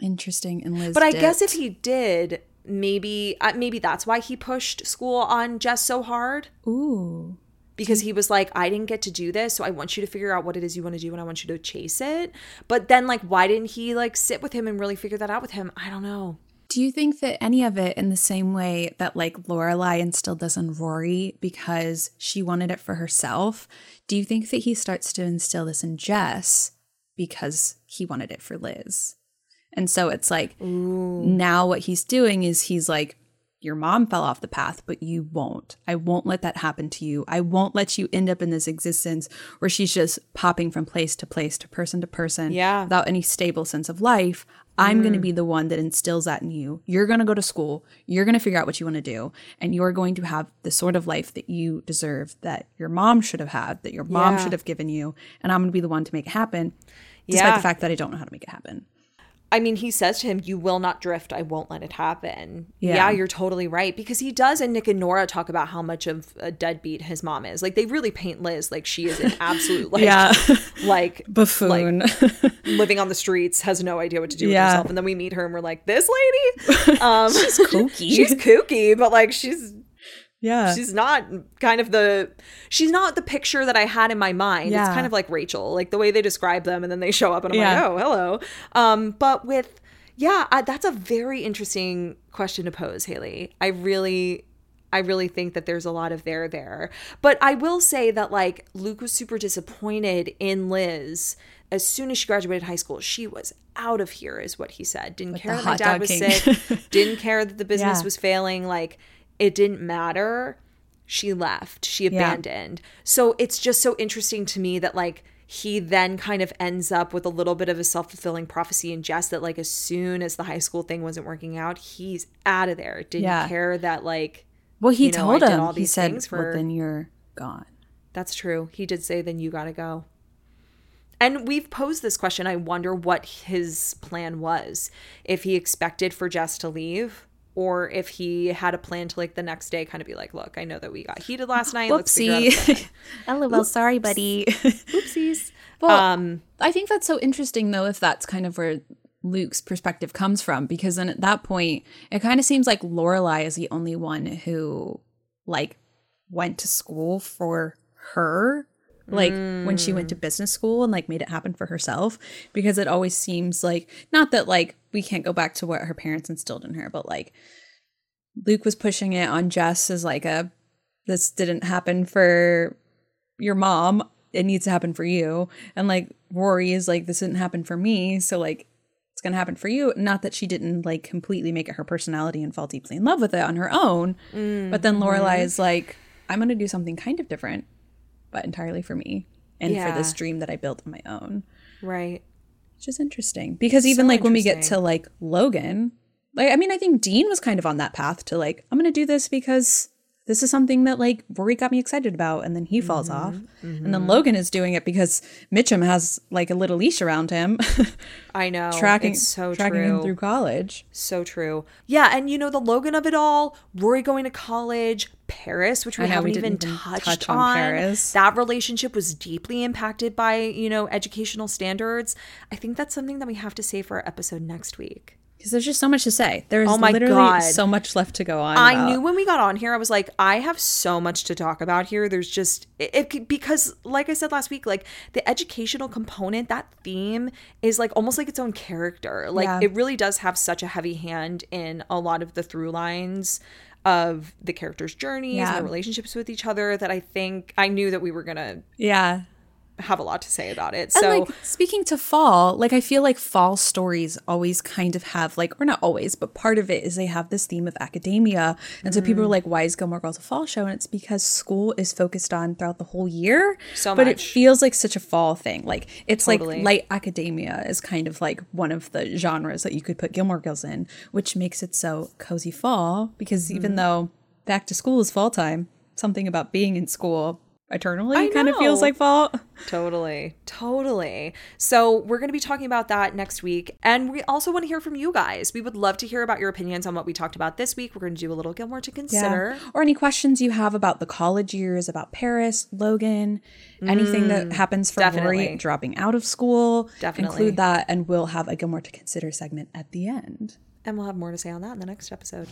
[0.03, 0.63] interesting.
[0.65, 1.21] And Liz, But I did.
[1.21, 6.03] guess if he did, maybe uh, maybe that's why he pushed school on Jess so
[6.03, 7.37] hard ooh,
[7.77, 10.11] because he was like, I didn't get to do this, so I want you to
[10.11, 12.01] figure out what it is you want to do and I want you to chase
[12.01, 12.33] it.
[12.69, 15.43] But then like why didn't he like sit with him and really figure that out
[15.43, 15.73] with him?
[15.77, 16.39] I don't know.
[16.69, 20.41] do you think that any of it in the same way that like Lorelai instilled
[20.41, 23.69] this in Rory because she wanted it for herself?
[24.07, 26.73] Do you think that he starts to instill this in Jess
[27.17, 29.17] because he wanted it for Liz?
[29.73, 33.17] And so it's like now what he's doing is he's like,
[33.61, 35.77] Your mom fell off the path, but you won't.
[35.89, 37.25] I won't let that happen to you.
[37.27, 39.29] I won't let you end up in this existence
[39.59, 42.85] where she's just popping from place to place to person to person Yeah.
[42.85, 44.47] without any stable sense of life.
[44.77, 45.23] I'm going to mm.
[45.23, 46.83] be the one that instills that in you.
[46.85, 47.85] You're going to go to school.
[48.07, 49.33] You're going to figure out what you want to do.
[49.61, 53.21] And you're going to have the sort of life that you deserve, that your mom
[53.21, 54.43] should have had, that your mom Yeah.
[54.43, 55.15] should have given you.
[55.43, 56.73] And I'm going to be the one to make it happen,
[57.29, 57.57] despite Yeah.
[57.57, 58.87] the fact that I don't know how to make it happen.
[59.55, 61.33] I mean, he says to him, You will not drift.
[61.33, 62.67] I won't let it happen.
[62.81, 62.95] Yeah.
[62.97, 63.11] Yeah.
[63.11, 63.97] you're totally right.
[63.97, 67.23] Because he does, and Nick and Nora talk about how much of a deadbeat his
[67.23, 67.63] mom is.
[67.63, 70.03] Like, they really paint Liz like she is an absolute, like,
[70.85, 72.03] like Buffoon.
[72.65, 74.65] living on the streets, has no idea what to do Yeah.
[74.65, 74.89] with herself.
[74.89, 76.99] And then we meet her and we're like, This lady?
[77.01, 78.11] Um, She's kooky.
[78.11, 79.73] she's kooky, but like, she's
[80.45, 80.75] yeah.
[80.75, 81.25] she's not
[81.61, 82.31] kind of the
[82.69, 84.71] she's not the picture that I had in my mind.
[84.71, 84.85] Yeah.
[84.87, 87.33] It's kind of like Rachel, like the way they describe them, and then they show
[87.33, 87.87] up, and I'm Yeah.
[87.89, 88.41] like, oh, hello.
[88.73, 89.81] Um, but with
[90.17, 93.53] yeah, I, that's a very interesting question to pose, Haley.
[93.61, 94.45] I really.
[94.93, 96.89] I really think that there's a lot of there there.
[97.21, 101.37] But I will say that like Luke was super disappointed in Liz.
[101.73, 104.85] As soon as she graduated high school, she was out of here, is what he
[104.85, 105.17] said.
[105.17, 106.31] Didn't care that my dad was king.
[106.31, 106.79] sick.
[106.91, 108.05] Didn't care that the business Yeah.
[108.05, 108.69] was failing.
[108.69, 108.99] Like
[109.39, 110.59] it didn't matter.
[111.07, 112.81] she left, she abandoned.
[113.03, 117.13] So it's just so interesting to me that like he then kind of ends up
[117.13, 120.37] with a little bit of a self-fulfilling prophecy in Jess that like as soon as
[120.37, 123.03] the high school thing wasn't working out, he's out of there.
[123.03, 123.47] Didn't Yeah.
[123.49, 124.47] care that like
[124.81, 125.61] Well, he you know, told him.
[125.61, 127.67] all he said, things "Well, then you're gone."
[128.15, 128.71] That's true.
[128.73, 130.05] He did say, then you got to go.
[131.21, 132.47] And we've posed this question.
[132.47, 134.91] I wonder what his plan was.
[135.25, 139.35] If he expected for Jess to leave, or if he had a plan to, like,
[139.35, 141.73] the next day kind of be like, look, I know that we got heated last
[141.75, 141.91] night.
[141.91, 142.77] Let's figure out a plan."
[143.27, 143.51] Whoopsie.
[143.51, 144.45] LOL, sorry, buddy.
[144.47, 145.51] Oopsies.
[145.81, 148.81] Well, Um, I think that's so interesting, though, if that's kind of where
[149.23, 153.45] Luke's perspective comes from, because then at that point, it kind of seems like Lorelai
[153.45, 155.01] is the only one who,
[155.47, 155.77] like,
[156.31, 157.77] went to school for
[158.15, 158.67] her,
[159.07, 160.21] like when she went to mm.
[160.21, 162.19] business school and like made it happen for herself.
[162.53, 165.95] Because it always seems like not that like we can't go back to what her
[165.95, 167.33] parents instilled in her, but like
[168.47, 170.51] Luke was pushing it on Jess as like a
[171.07, 172.77] this didn't happen for
[173.39, 174.09] your mom.
[174.33, 175.49] It needs to happen for you.
[175.77, 178.21] And like rory is like this didn't happen for me.
[178.21, 178.67] So like
[179.13, 179.93] it's gonna happen for you.
[179.97, 183.21] Not that she didn't like completely make it her personality and fall deeply in love
[183.21, 184.17] with it on her own
[184.71, 185.03] but then mm-hmm.
[185.03, 185.97] lorelai is like
[186.29, 187.65] i'm gonna do something kind of different
[188.35, 189.27] but entirely for me
[189.61, 191.43] and for this dream that i built on my own.
[191.81, 192.23] Right.
[192.77, 193.55] which is interesting.
[193.55, 195.93] Because even So like when we get to like logan
[196.35, 198.79] like i mean i think dean was kind of on that path to like i'm
[198.79, 199.89] gonna do this because
[200.27, 203.27] this is something that like rory got me excited about and then he falls Mm-hmm,
[203.27, 205.21] off and then logan is doing it because
[205.53, 207.59] mitchum has like a little leash around him
[208.35, 208.71] I know.
[208.73, 209.97] tracking so tracking true.
[209.97, 211.65] him through college So true.
[211.87, 215.99] Yeah, and you know the Logan of it all, Rory going to college, Paris, which
[215.99, 217.57] we know, haven't we even touched touch on on.
[217.57, 218.13] Paris.
[218.13, 222.17] That relationship was deeply impacted by, you know, educational standards.
[222.51, 225.19] I think that's something that we have to say for our episode next week.
[225.45, 227.41] Because there's just so much to say there's Oh my literally God.
[227.41, 228.89] so much left to go on I about.
[228.89, 231.61] knew when we got on here, I was like, I have so much to talk
[231.61, 232.09] about here.
[232.09, 236.73] There's just it, it because, like I said last week, like the educational component, that
[236.83, 237.29] theme
[237.61, 239.29] is like almost like its own character.
[239.31, 239.61] Like Yeah.
[239.63, 243.39] it really does have such a heavy hand in a lot of the through lines
[243.85, 245.57] of the characters' journeys Yeah.
[245.59, 246.79] and relationships with each other.
[246.79, 249.23] That I think I knew that we were gonna yeah
[249.81, 250.93] have a lot to say about it.
[250.93, 255.37] So like speaking to fall, like I feel like fall stories always kind of have
[255.37, 258.57] like, or not always, but part of it is they have this theme of academia.
[258.85, 259.05] And so Mm.
[259.07, 260.63] people are like, why is Gilmore Girls a fall show?
[260.67, 263.59] And it's because school is focused on throughout the whole year.
[263.75, 265.65] So but it feels like such a fall thing.
[265.65, 266.57] Like it's Totally.
[266.59, 270.13] like light academia is kind of like one of the genres that you could put
[270.13, 273.13] Gilmore Girls in, which makes it so cozy fall.
[273.19, 273.57] Because Mm-hmm.
[273.57, 274.11] even though
[274.45, 278.57] back to school is fall time, something about being in school eternally I kind of
[278.57, 279.35] feels like fault.
[279.69, 280.37] Totally.
[280.47, 281.35] Totally.
[281.59, 283.77] So, we're going to be talking about that next week.
[283.83, 285.53] And we also want to hear from you guys.
[285.55, 287.95] We would love to hear about your opinions on what we talked about this week.
[287.95, 289.57] We're going to do a little Gilmore to consider.
[289.73, 293.41] Or any questions you have about the college years, about Paris, Logan,
[293.87, 295.39] anything that mm, happens for definitely.
[295.39, 296.91] Rory dropping out of school.
[297.01, 297.37] Definitely.
[297.37, 300.59] Include that, and we'll have a Gilmore to consider segment at the end.
[300.85, 302.49] And we'll have more to say on that in the next episode.